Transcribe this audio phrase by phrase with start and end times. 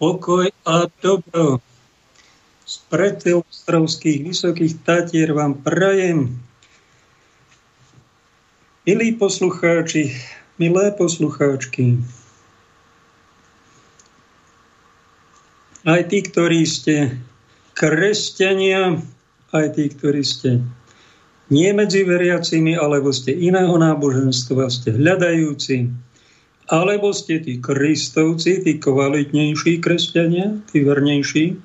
[0.00, 1.60] pokoj a dobro.
[2.64, 6.40] Z predostrovských vysokých tatier vám prajem.
[8.88, 10.16] Milí poslucháči,
[10.56, 12.00] milé poslucháčky,
[15.84, 17.20] aj tí, ktorí ste
[17.76, 19.00] kresťania,
[19.52, 20.64] aj tí, ktorí ste
[21.50, 25.90] nie medzi veriacimi, alebo ste iného náboženstva, ste hľadajúci,
[26.70, 31.58] alebo ste tí kristovci, tí kvalitnejší kresťania, tí vernejší,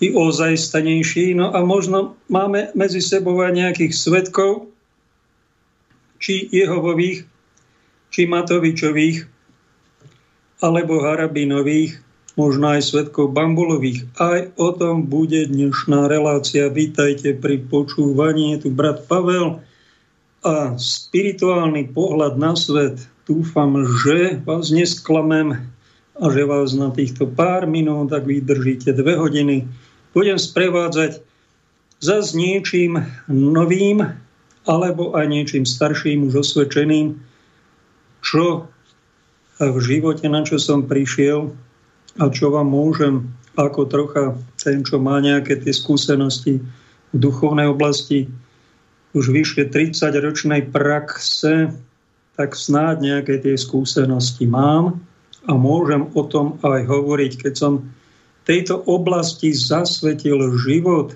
[0.00, 1.36] tí ozajstanejší.
[1.36, 4.72] No a možno máme medzi sebou aj nejakých svetkov,
[6.16, 7.28] či Jehovových,
[8.08, 9.28] či Matovičových,
[10.64, 12.00] alebo Harabinových,
[12.40, 14.08] možno aj svetkov Bambulových.
[14.16, 16.72] Aj o tom bude dnešná relácia.
[16.72, 18.56] Vítajte pri počúvaní.
[18.56, 19.60] Je tu brat Pavel
[20.40, 25.54] a spirituálny pohľad na svet– Dúfam, že vás nesklamem
[26.18, 29.70] a že vás na týchto pár minút, tak vydržíte dve hodiny,
[30.10, 31.22] budem sprevádzať
[32.02, 32.98] za s niečím
[33.30, 34.02] novým
[34.66, 37.14] alebo aj niečím starším, už osvedčeným,
[38.26, 38.66] čo
[39.58, 41.54] v živote, na čo som prišiel
[42.18, 43.22] a čo vám môžem
[43.54, 44.24] ako trocha
[44.58, 46.58] ten, čo má nejaké tie skúsenosti
[47.12, 48.26] v duchovnej oblasti,
[49.14, 51.70] už vyššie 30-ročnej praxe
[52.36, 55.00] tak snáď nejaké tie skúsenosti mám
[55.44, 57.72] a môžem o tom aj hovoriť, keď som
[58.48, 61.14] tejto oblasti zasvetil život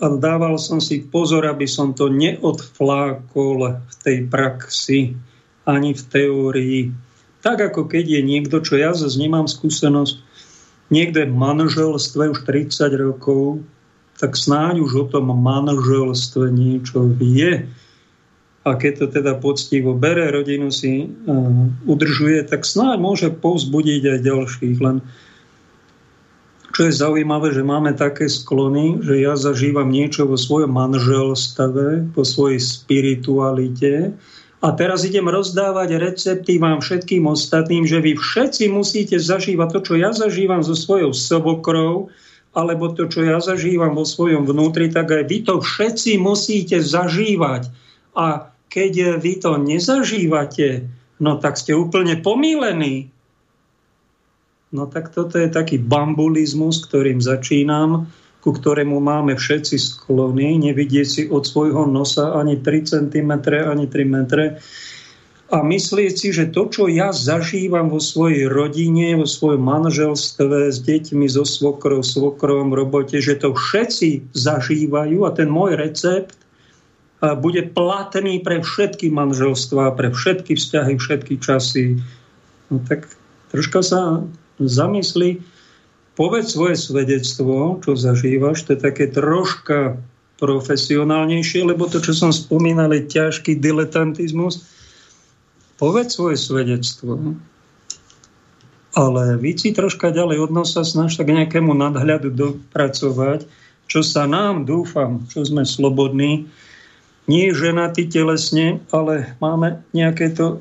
[0.00, 5.12] a dával som si pozor, aby som to neodflákol v tej praxi
[5.68, 6.80] ani v teórii.
[7.44, 10.16] Tak ako keď je niekto, čo ja zase nemám skúsenosť,
[10.88, 13.60] niekde v manželstve už 30 rokov,
[14.16, 17.68] tak snáď už o tom manželstve niečo vie
[18.60, 24.18] a keď to teda poctivo bere, rodinu si uh, udržuje, tak snáď môže povzbudiť aj
[24.20, 24.76] ďalších.
[24.84, 25.00] Len
[26.70, 32.22] čo je zaujímavé, že máme také sklony, že ja zažívam niečo vo svojom manželstve, po
[32.22, 34.14] svojej spiritualite
[34.60, 39.94] a teraz idem rozdávať recepty vám všetkým ostatným, že vy všetci musíte zažívať to, čo
[39.96, 42.12] ja zažívam so svojou sobokrou,
[42.52, 47.72] alebo to, čo ja zažívam vo svojom vnútri, tak aj vy to všetci musíte zažívať.
[48.16, 50.86] A keď vy to nezažívate,
[51.18, 53.10] no tak ste úplne pomílení.
[54.70, 58.06] No tak toto je taký bambulizmus, ktorým začínam,
[58.40, 64.06] ku ktorému máme všetci sklony, nevidieť si od svojho nosa ani 3 cm, ani 3
[64.06, 64.62] metre.
[65.50, 70.78] A myslieť si, že to, čo ja zažívam vo svojej rodine, vo svojom manželstve, s
[70.78, 76.38] deťmi, so svokrou, svokrom, robote, že to všetci zažívajú a ten môj recept
[77.20, 82.00] bude platný pre všetky manželstvá, pre všetky vzťahy, všetky časy.
[82.72, 83.12] No tak
[83.52, 84.24] troška sa
[84.56, 85.44] zamysli,
[86.16, 90.00] povedz svoje svedectvo, čo zažívaš, to je také troška
[90.40, 94.64] profesionálnejšie, lebo to, čo som spomínal, je ťažký diletantizmus.
[95.76, 97.36] Povedz svoje svedectvo.
[98.96, 103.46] Ale víc si troška ďalej od nosa snaž tak nejakému nadhľadu dopracovať,
[103.86, 106.48] čo sa nám, dúfam, čo sme slobodní,
[107.30, 110.58] nie ženatí telesne, ale máme nejaké to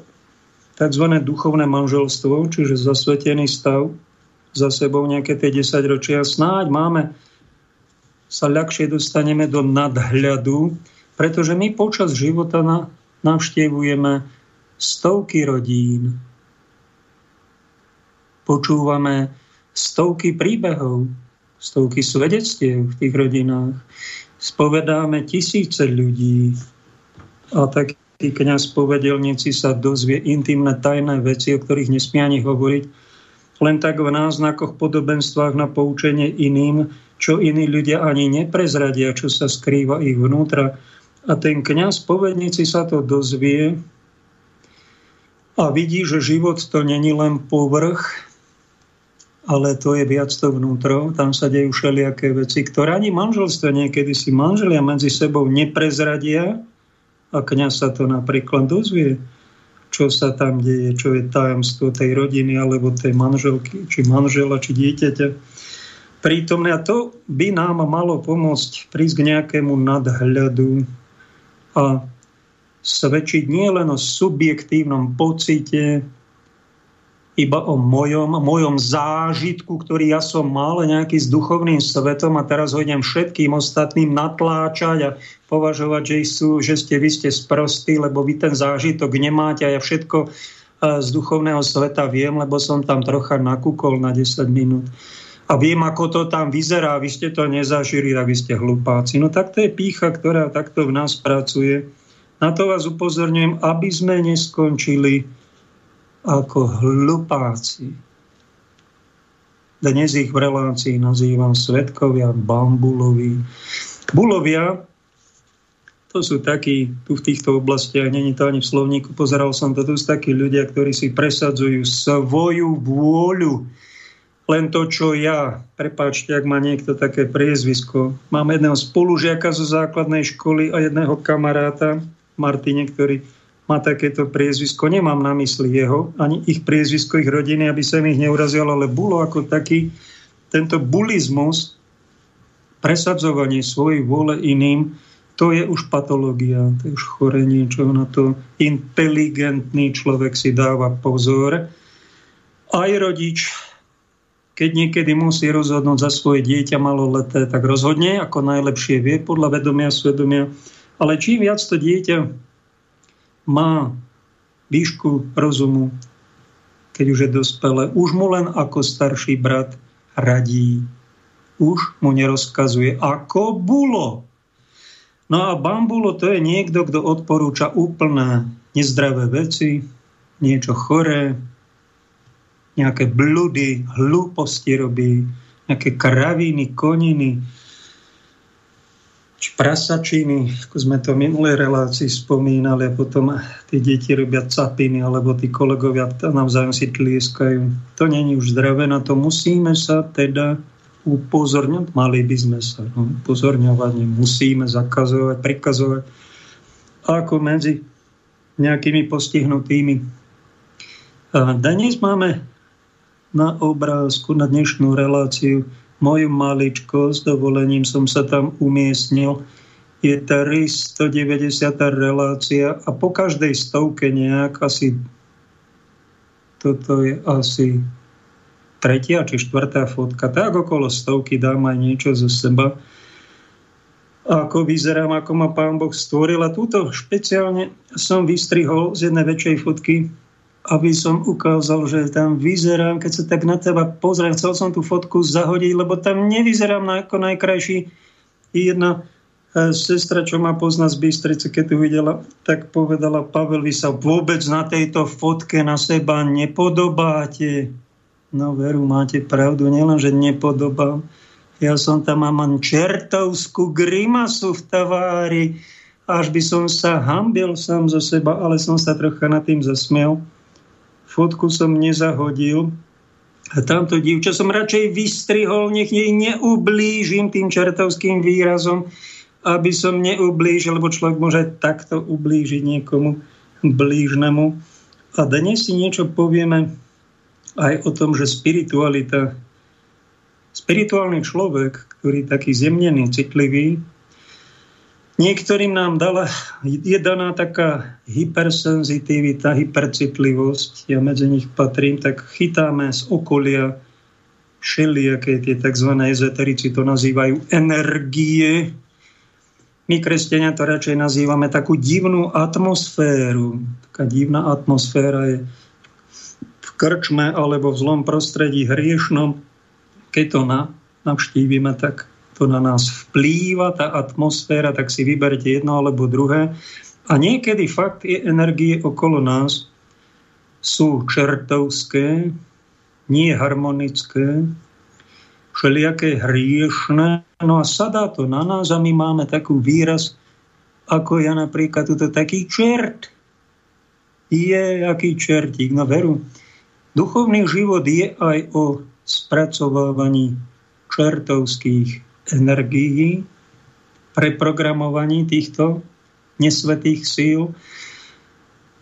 [0.77, 1.05] tzv.
[1.25, 3.89] duchovné manželstvo, čiže zasvetený stav
[4.53, 6.21] za sebou nejaké tie 10 ročia.
[6.21, 7.01] Snáď máme
[8.29, 10.77] sa ľahšie dostaneme do nadhľadu,
[11.17, 12.85] pretože my počas života na,
[13.25, 14.21] navštevujeme
[14.77, 16.21] stovky rodín.
[18.45, 19.33] Počúvame
[19.73, 21.09] stovky príbehov,
[21.57, 23.75] stovky svedectiev v tých rodinách
[24.39, 26.55] spovedáme tisíce ľudí
[27.51, 32.83] a taký kniaz povedelníci sa dozvie intimné tajné veci, o ktorých nesmie ani hovoriť,
[33.59, 36.87] len tak v náznakoch, podobenstvách na poučenie iným,
[37.19, 40.79] čo iní ľudia ani neprezradia, čo sa skrýva ich vnútra.
[41.27, 43.75] A ten kniaz povedníci sa to dozvie
[45.59, 48.28] a vidí, že život to není len povrch,
[49.49, 54.13] ale to je viac to vnútro, tam sa dejú všelijaké veci, ktoré ani manželstvo niekedy
[54.13, 56.61] si manželia medzi sebou neprezradia
[57.33, 59.17] a kniaz sa to napríklad dozvie,
[59.89, 64.77] čo sa tam deje, čo je tajomstvo tej rodiny alebo tej manželky, či manžela, či
[64.77, 65.27] dieťaťa
[66.21, 66.69] prítomné.
[66.69, 70.85] A to by nám malo pomôcť prísť k nejakému nadhľadu
[71.73, 72.05] a
[72.85, 76.05] svedčiť nielen o subjektívnom pocite,
[77.39, 82.75] iba o mojom, mojom zážitku, ktorý ja som mal nejaký s duchovným svetom a teraz
[82.75, 85.09] ho idem všetkým ostatným natláčať a
[85.47, 89.79] považovať, že, sú, že ste vy ste sprostí, lebo vy ten zážitok nemáte a ja
[89.79, 90.27] všetko
[90.79, 94.87] z duchovného sveta viem, lebo som tam trocha nakúkol na 10 minút.
[95.49, 99.17] A viem, ako to tam vyzerá, vy ste to nezažili, tak vy ste hlupáci.
[99.17, 101.89] No tak to je pícha, ktorá takto v nás pracuje.
[102.37, 105.38] Na to vás upozorňujem, aby sme neskončili
[106.23, 107.95] ako hlupáci.
[109.79, 113.39] Dnes ich v relácii nazývam svetkovia bambuloví.
[114.11, 114.89] Bulovia
[116.09, 119.85] to sú takí, tu v týchto oblastiach, není to ani v slovníku, pozeral som to,
[119.85, 123.69] tu sú takí ľudia, ktorí si presadzujú svoju vôľu,
[124.49, 125.61] len to, čo ja.
[125.77, 128.17] Prepáčte, ak má niekto také priezvisko.
[128.33, 132.01] Mám jedného spolužiaka zo základnej školy a jedného kamaráta,
[132.41, 133.21] Martine, ktorý
[133.69, 134.89] má takéto priezvisko.
[134.89, 139.21] Nemám na mysli jeho, ani ich priezvisko, ich rodiny, aby sa ich neurazil, ale bolo
[139.21, 139.93] ako taký
[140.49, 141.77] tento bulizmus,
[142.81, 144.97] presadzovanie svojej vôle iným,
[145.37, 150.91] to je už patológia, to je už chorenie, čo na to inteligentný človek si dáva
[150.91, 151.71] pozor.
[152.73, 153.47] Aj rodič,
[154.59, 159.87] keď niekedy musí rozhodnúť za svoje dieťa maloleté, tak rozhodne, ako najlepšie vie, podľa vedomia,
[159.87, 160.51] svedomia.
[160.99, 162.48] Ale čím viac to dieťa
[163.49, 163.89] má
[164.69, 165.89] výšku rozumu,
[166.93, 169.73] keď už je dospelé, už mu len ako starší brat
[170.13, 170.85] radí.
[171.57, 174.29] Už mu nerozkazuje, ako bolo
[175.29, 179.85] No a bambulo to je niekto, kto odporúča úplné nezdravé veci,
[180.41, 181.37] niečo choré,
[182.73, 185.29] nejaké bludy, hlúposti robí,
[185.69, 187.45] nejaké kraviny, koniny,
[189.55, 193.39] prasačiny, ako sme to v minulej relácii spomínali, a potom
[193.71, 197.95] tí deti robia capiny, alebo tí kolegovia navzájom si tlieskajú.
[197.95, 200.59] To není už zdravé, na to musíme sa teda
[201.07, 206.03] upozorňovať, mali by sme sa no, upozorňovať, musíme zakazovať, prikazovať,
[207.07, 207.79] ako medzi
[208.59, 209.95] nejakými postihnutými.
[211.31, 212.43] A dnes máme
[213.31, 215.63] na obrázku, na dnešnú reláciu
[215.99, 216.31] moju
[217.11, 219.43] s dovolením som sa tam umiestnil.
[219.99, 221.11] Je 390.
[221.91, 224.95] relácia a po každej stovke nejak asi
[226.59, 227.83] toto je asi
[228.79, 232.79] tretia či štvrtá fotka, tak okolo stovky dám aj niečo zo seba.
[234.29, 236.43] Ako vyzerám, ako ma pán Boh stvoril.
[236.45, 239.95] A túto špeciálne som vystrihol z jednej väčšej fotky,
[240.67, 244.83] aby som ukázal, že tam vyzerám, keď sa tak na teba pozriem, chcel som tú
[244.83, 247.87] fotku zahodiť, lebo tam nevyzerám ako najkrajší.
[248.51, 249.07] Jedna
[249.55, 252.13] e, sestra, čo ma pozná z Bystrice, keď tu videla,
[252.43, 257.71] tak povedala, Pavel, vy sa vôbec na tejto fotke na seba nepodobáte.
[258.29, 261.01] No veru, máte pravdu, nielen, že nepodobám.
[261.59, 265.45] Ja som tam mám čertovskú grimasu v tavári,
[266.07, 270.23] až by som sa hambil sám zo seba, ale som sa trocha nad tým zasmiel.
[271.09, 272.69] Fotku som nezahodil.
[273.49, 278.85] A tamto divča som radšej vystrihol, nech jej neublížim tým čertovským výrazom,
[279.41, 283.17] aby som neublížil, lebo človek môže takto ublížiť niekomu
[283.65, 284.53] blížnemu.
[285.17, 286.77] A dnes si niečo povieme
[287.57, 289.33] aj o tom, že spiritualita,
[290.53, 293.81] spirituálny človek, ktorý je taký zemnený, citlivý,
[295.19, 296.31] niektorým nám dala,
[296.63, 303.77] je daná taká hypersenzitivita, hypercitlivosť, ja medzi nich patrím, tak chytáme z okolia
[304.63, 305.91] všelijaké tie tzv.
[306.07, 308.73] ezoterici to nazývajú energie.
[309.89, 313.63] My, kresťania, to radšej nazývame takú divnú atmosféru.
[313.89, 315.37] Taká divná atmosféra je
[316.79, 319.43] krčme alebo v zlom prostredí hriešnom,
[320.15, 320.61] keď to na,
[321.03, 322.08] navštívime, tak
[322.39, 326.55] to na nás vplýva, tá atmosféra, tak si vyberte jedno alebo druhé.
[327.11, 329.67] A niekedy fakt je energie okolo nás
[330.63, 332.31] sú čertovské,
[333.11, 334.47] nie harmonické,
[335.51, 337.27] všelijaké hriešné.
[337.43, 340.15] No a sadá to na nás a my máme takú výraz,
[340.87, 343.11] ako ja napríklad, tuto taký čert.
[344.29, 346.21] Je aký čertík, no veru.
[346.93, 350.37] Duchovný život je aj o spracovávaní
[350.93, 353.23] čertovských energií,
[354.17, 355.85] preprogramovaní týchto
[356.41, 357.53] nesvetých síl,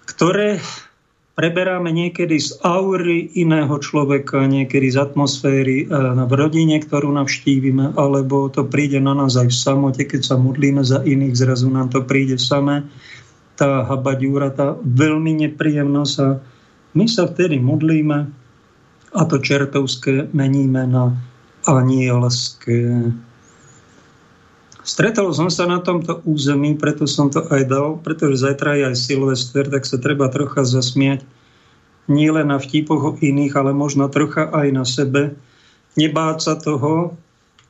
[0.08, 0.62] ktoré
[1.38, 5.94] preberáme niekedy z aury iného človeka, niekedy z atmosféry e,
[6.25, 10.82] v rodine, ktorú navštívime, alebo to príde na nás aj v samote, keď sa modlíme
[10.82, 12.89] za iných, zrazu nám to príde samé.
[13.54, 16.42] Tá habaďúra, tá veľmi nepríjemnosť a
[16.98, 18.18] my sa vtedy modlíme
[19.13, 21.13] a to čertovské meníme na
[21.70, 23.13] anielské.
[24.88, 28.96] Stretol som sa na tomto území, preto som to aj dal, pretože zajtra je aj
[28.96, 31.27] Silvester, tak sa treba trocha zasmiať.
[32.08, 35.36] nie len na vtipoch iných, ale možno trocha aj na sebe.
[36.00, 37.20] Nebáť sa toho,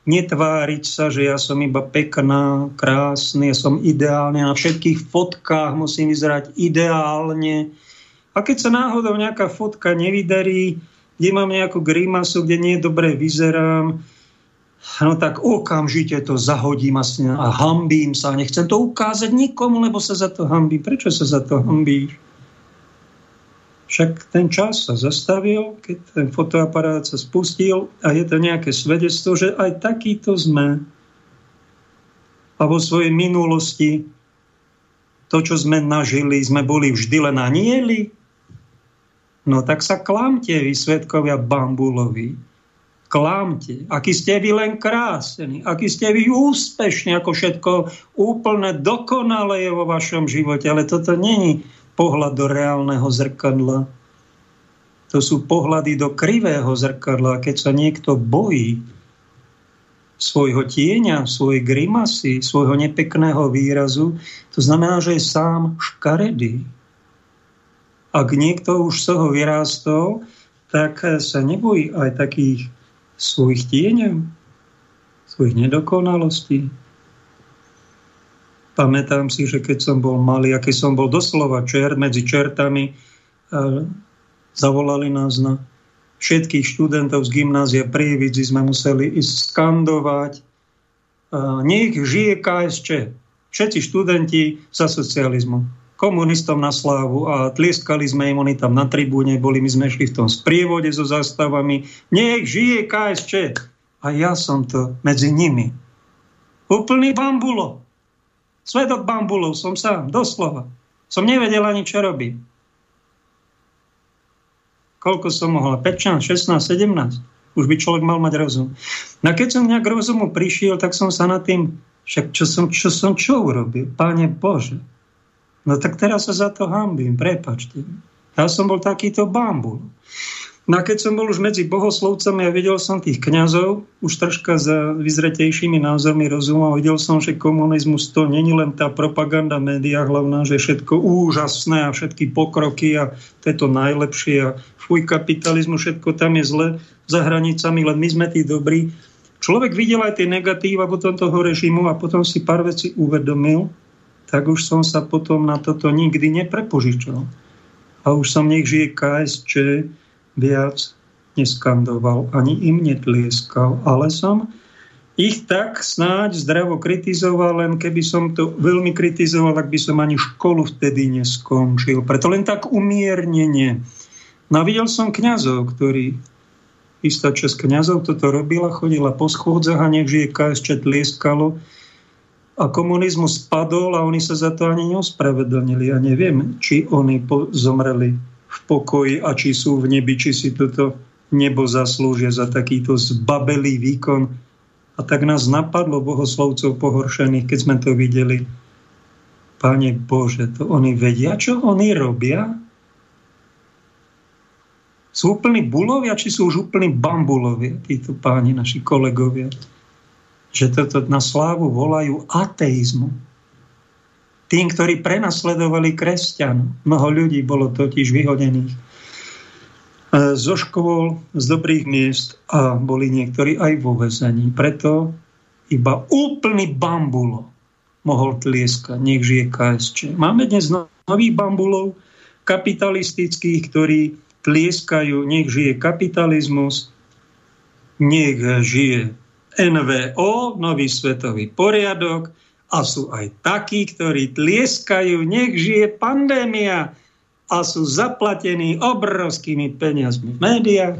[0.06, 6.14] netváriť sa, že ja som iba pekná, krásny, ja som ideálne, na všetkých fotkách musím
[6.14, 7.74] vyzerať ideálne.
[8.30, 10.78] A keď sa náhodou nejaká fotka nevydarí,
[11.18, 14.06] kde mám nejakú grimasu, kde nie dobre vyzerám,
[15.02, 18.34] no tak okamžite to zahodím a hambím sa.
[18.34, 20.82] Nechcem to ukázať nikomu, lebo sa za to hambím.
[20.82, 22.14] Prečo sa za to hambíš?
[23.88, 29.32] Však ten čas sa zastavil, keď ten fotoaparát sa spustil a je to nejaké svedectvo,
[29.32, 30.84] že aj takýto sme.
[32.60, 34.04] A vo svojej minulosti
[35.32, 38.12] to, čo sme nažili, sme boli vždy len anieli.
[39.48, 42.47] No tak sa klamte, vy svetkovia bambulovi.
[43.08, 43.88] Klamte.
[43.88, 47.72] Aký ste vy len krásni, aký ste vy úspešní, ako všetko
[48.20, 50.68] úplne dokonale je vo vašom živote.
[50.68, 51.64] Ale toto není
[51.96, 53.88] pohľad do reálneho zrkadla.
[55.08, 57.40] To sú pohľady do krivého zrkadla.
[57.40, 58.84] Keď sa niekto bojí
[60.20, 64.20] svojho tieňa, svojej grimasy, svojho nepekného výrazu,
[64.52, 66.60] to znamená, že je sám škaredý.
[68.12, 70.28] Ak niekto už z toho vyrástol,
[70.68, 72.68] tak sa nebojí aj takých
[73.18, 74.22] svojich tieňov,
[75.28, 76.70] svojich nedokonalostí,
[78.78, 82.94] Pamätám si, že keď som bol malý, aký som bol doslova čer medzi čertami,
[84.54, 85.58] zavolali nás na
[86.22, 90.32] všetkých študentov z gymnázia Prievidzi, sme museli ísť skandovať.
[91.66, 93.10] Nech žije KSČ.
[93.50, 95.66] Všetci študenti za socializmu
[95.98, 100.06] komunistom na slávu a tlieskali sme im, oni tam na tribúne boli, my sme šli
[100.06, 101.90] v tom sprievode so zástavami.
[102.14, 103.32] Nech žije KSČ.
[103.98, 105.74] A ja som to medzi nimi.
[106.70, 107.82] Úplný bambulo.
[108.62, 110.70] Svedok bambulov som sám, doslova.
[111.10, 112.46] Som nevedel ani, čo robím.
[115.02, 115.82] Koľko som mohla?
[115.82, 117.58] 15, 16, 17?
[117.58, 118.78] Už by človek mal mať rozum.
[119.26, 121.74] No keď som nejak rozumu prišiel, tak som sa nad tým,
[122.06, 123.90] však čo som čo, som čo urobil?
[123.98, 124.78] Páne Bože.
[125.68, 127.84] No tak teraz sa za to hambím, prepačte.
[128.40, 129.84] Ja som bol takýto bambul.
[130.68, 134.60] No a keď som bol už medzi bohoslovcami a videl som tých kňazov, už troška
[134.60, 140.44] za vyzretejšími názormi rozumom, videl som, že komunizmus to není len tá propaganda média hlavná,
[140.44, 146.16] že všetko úžasné a všetky pokroky a to je to najlepšie a fuj kapitalizmu, všetko
[146.16, 146.66] tam je zle
[147.08, 148.92] za hranicami, len my sme tí dobrí.
[149.40, 153.72] Človek videl aj tie negatíva potom toho režimu a potom si pár vecí uvedomil,
[154.28, 157.24] tak už som sa potom na toto nikdy neprepožičal.
[158.04, 159.52] A už som nech žije KSČ,
[160.38, 160.78] viac
[161.34, 164.52] neskandoval, ani im netlieskal, ale som
[165.18, 170.14] ich tak snáď zdravo kritizoval, len keby som to veľmi kritizoval, tak by som ani
[170.14, 172.06] školu vtedy neskončil.
[172.06, 173.82] Preto len tak umiernenie.
[174.46, 176.14] No videl som kňazov, ktorí
[177.02, 181.58] istá časť kňazov toto robila, chodila po schôdzach a nech žije KSČ tlieskalo
[182.58, 185.94] a komunizmus spadol a oni sa za to ani neospravedlnili.
[185.94, 187.22] Ja neviem, či oni
[187.54, 190.98] zomreli v pokoji a či sú v nebi, či si toto
[191.30, 194.26] nebo zaslúžia za takýto zbabelý výkon.
[194.98, 198.42] A tak nás napadlo bohoslovcov pohoršených, keď sme to videli.
[199.62, 202.58] Pane Bože, to oni vedia, čo oni robia?
[205.14, 209.50] Sú úplní bulovia, či sú už úplní bambulovia, títo páni, naši kolegovia?
[210.58, 213.14] Že toto na slávu volajú ateizmu
[214.48, 216.82] tým, ktorí prenasledovali kresťan.
[216.88, 218.78] Mnoho ľudí bolo totiž vyhodených e,
[220.34, 224.50] zo škôl, z dobrých miest a boli niektorí aj vo vezení.
[224.50, 225.12] Preto
[225.68, 227.52] iba úplný bambulo
[228.08, 228.96] mohol tlieskať.
[228.96, 230.16] Nech žije KSČ.
[230.16, 231.92] Máme dnes nových bambulov
[232.48, 234.16] kapitalistických, ktorí
[234.48, 236.88] tlieskajú, nech žije kapitalizmus,
[238.00, 239.12] nech žije
[239.58, 242.30] NVO, nový svetový poriadok,
[242.68, 246.92] a sú aj takí, ktorí tlieskajú, nech žije pandémia
[247.48, 250.96] a sú zaplatení obrovskými peniazmi v médiách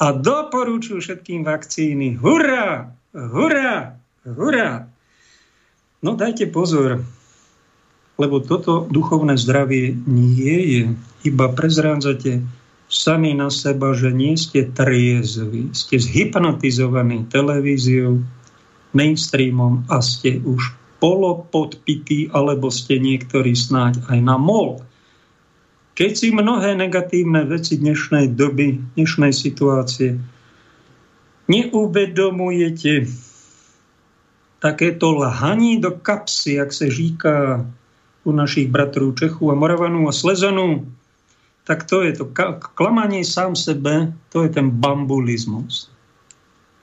[0.00, 2.16] a doporučujú všetkým vakcíny.
[2.16, 2.88] Hurá!
[3.12, 4.00] Hurá!
[4.24, 4.88] Hurá!
[6.00, 7.04] No dajte pozor,
[8.16, 10.82] lebo toto duchovné zdravie nie je.
[11.28, 12.40] Iba prezrádzate
[12.94, 18.22] sami na seba, že nie ste triezvi, ste zhypnotizovaní televíziou,
[18.94, 20.70] mainstreamom a ste už
[21.02, 24.78] polopodpitý, alebo ste niektorí snáď aj na mol.
[25.98, 30.16] Keď si mnohé negatívne veci dnešnej doby, dnešnej situácie
[31.50, 33.10] neuvedomujete,
[34.64, 37.66] takéto lhaní do kapsy, jak se říká
[38.24, 40.88] u našich bratrů Čechů a Moravanů a Slezanů,
[41.64, 42.24] tak to je to
[42.76, 45.88] klamanie sám sebe, to je ten bambulizmus.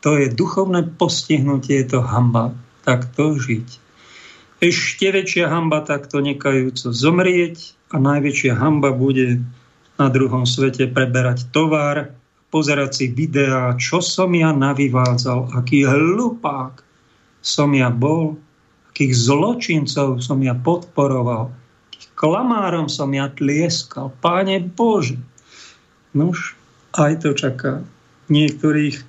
[0.02, 2.58] To je duchovné postihnutie, je to hamba.
[2.82, 3.68] Tak to žiť.
[4.62, 9.42] Ešte väčšia hamba takto nekajúco zomrieť a najväčšia hamba bude
[10.02, 12.18] na druhom svete preberať tovar,
[12.50, 16.82] pozerať si videá, čo som ja navyvádzal, aký hlupák
[17.46, 18.38] som ja bol,
[18.94, 21.54] akých zločincov som ja podporoval,
[22.22, 24.14] klamárom som ja tlieskal.
[24.22, 25.18] Páne Bože.
[26.14, 26.54] Nož,
[26.94, 27.82] aj to čaká
[28.30, 29.02] niektorých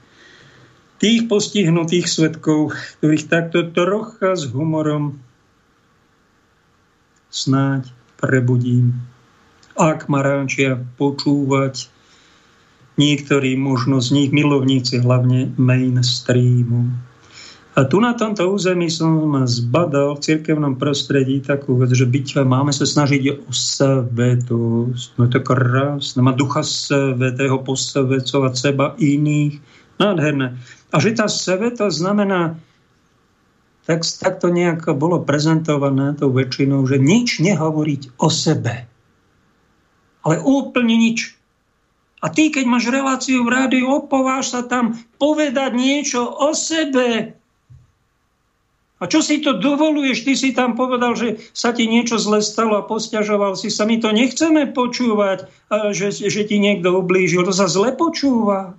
[0.97, 5.21] tých postihnutých svetkov, ktorých takto trocha s humorom
[7.29, 8.97] snáď prebudím.
[9.75, 11.91] Ak ma ránčia počúvať,
[13.01, 16.93] niektorí možno z nich milovníci, hlavne mainstreamu.
[17.73, 22.69] A tu na tomto území som zbadal v cirkevnom prostredí takú vec, že byť, máme
[22.69, 25.17] sa snažiť o svetosť.
[25.17, 26.21] No to krásne.
[26.21, 29.57] Má ducha svetého posvetcovať seba iných.
[29.97, 30.61] Nádherné.
[30.93, 32.61] A že tá svetosť znamená,
[33.89, 38.85] tak, tak to nejako bolo prezentované tou väčšinou, že nič nehovoriť o sebe.
[40.29, 41.41] Ale úplne nič.
[42.21, 47.41] A ty, keď máš reláciu v rádiu, opováš sa tam povedať niečo o sebe.
[49.03, 50.23] A čo si to dovoluješ?
[50.23, 53.83] Ty si tam povedal, že sa ti niečo zle stalo a posťažoval si sa.
[53.83, 55.51] My to nechceme počúvať,
[55.91, 57.43] že, že ti niekto ublížil.
[57.43, 58.79] To sa zle počúva.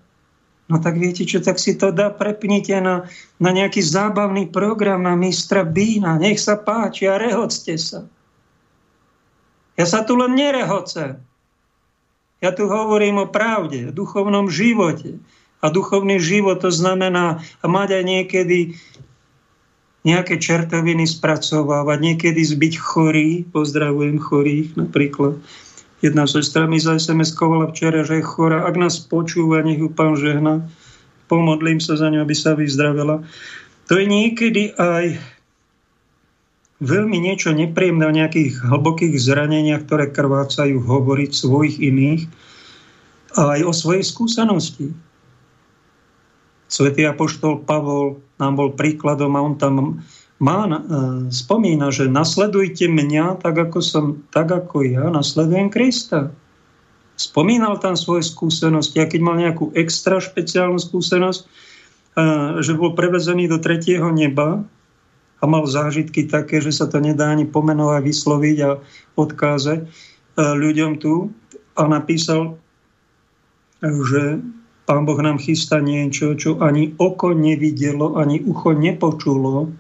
[0.72, 3.04] No tak viete čo, tak si to dá, prepnite na,
[3.36, 6.16] na nejaký zábavný program na mistra Bína.
[6.16, 8.08] Nech sa páči a rehocte sa.
[9.76, 11.20] Ja sa tu len nerehocem.
[12.40, 15.20] Ja tu hovorím o pravde, o duchovnom živote.
[15.60, 18.60] A duchovný život to znamená mať aj niekedy
[20.04, 25.40] nejaké čertoviny spracovávať, niekedy zbyť chorý, pozdravujem chorých napríklad.
[26.04, 28.68] Jedna sestra mi za SMS-kovala včera, že je chora.
[28.68, 30.68] Ak nás počúva, nech ju pán žehna.
[31.32, 33.24] Pomodlím sa za ňu, aby sa vyzdravila.
[33.88, 35.16] To je niekedy aj
[36.84, 42.28] veľmi niečo nepríjemné o nejakých hlbokých zraneniach, ktoré krvácajú hovoriť svojich iných
[43.40, 44.92] a aj o svojej skúsenosti.
[46.74, 50.02] Svetý apoštol Pavol nám bol príkladom a on tam
[50.42, 50.74] má, e,
[51.30, 56.34] spomína, že nasledujte mňa tak ako, som, tak ako ja nasledujem Krista.
[57.14, 61.48] Spomínal tam svoje skúsenosti a keď mal nejakú extra špeciálnu skúsenosť, e,
[62.66, 64.66] že bol prevezený do tretieho neba
[65.38, 68.82] a mal zážitky také, že sa to nedá ani pomenovať, vysloviť a
[69.14, 69.88] odkázať e,
[70.42, 71.30] ľuďom tu
[71.78, 72.58] a napísal,
[73.84, 74.42] že
[74.84, 79.72] Pán Boh nám chystá niečo, čo ani oko nevidelo, ani ucho nepočulo,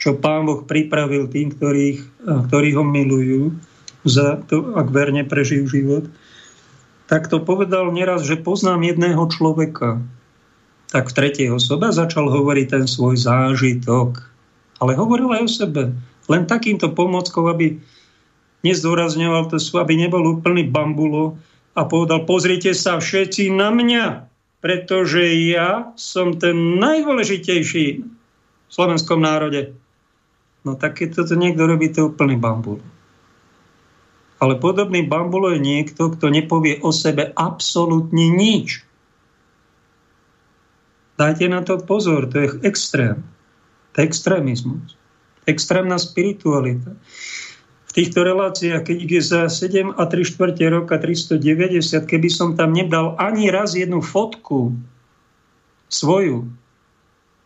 [0.00, 3.52] čo Pán Boh pripravil tým, ktorých, ktorí ho milujú,
[4.02, 6.04] za to, ak verne prežijú život.
[7.06, 10.02] Tak to povedal neraz, že poznám jedného človeka.
[10.90, 14.18] Tak v tretej osobe začal hovoriť ten svoj zážitok.
[14.82, 15.82] Ale hovoril aj o sebe.
[16.26, 17.78] Len takýmto pomockou, aby
[18.66, 21.38] nezdôrazňoval to, aby nebol úplný bambulo,
[21.72, 24.28] a povedal, pozrite sa všetci na mňa,
[24.60, 29.72] pretože ja som ten najdôležitejší v slovenskom národe.
[30.62, 32.78] No tak keď toto niekto robí, to je úplný bambul.
[34.42, 38.82] Ale podobný bambulo je niekto, kto nepovie o sebe absolútne nič.
[41.16, 43.22] Dajte na to pozor, to je extrém.
[43.94, 44.98] To je extrémizmus.
[45.46, 46.94] Extrémna spiritualita
[47.92, 52.72] týchto reláciách, keď ich je za 7 a 3 čtvrte roka 390, keby som tam
[52.72, 54.72] nedal ani raz jednu fotku
[55.92, 56.48] svoju,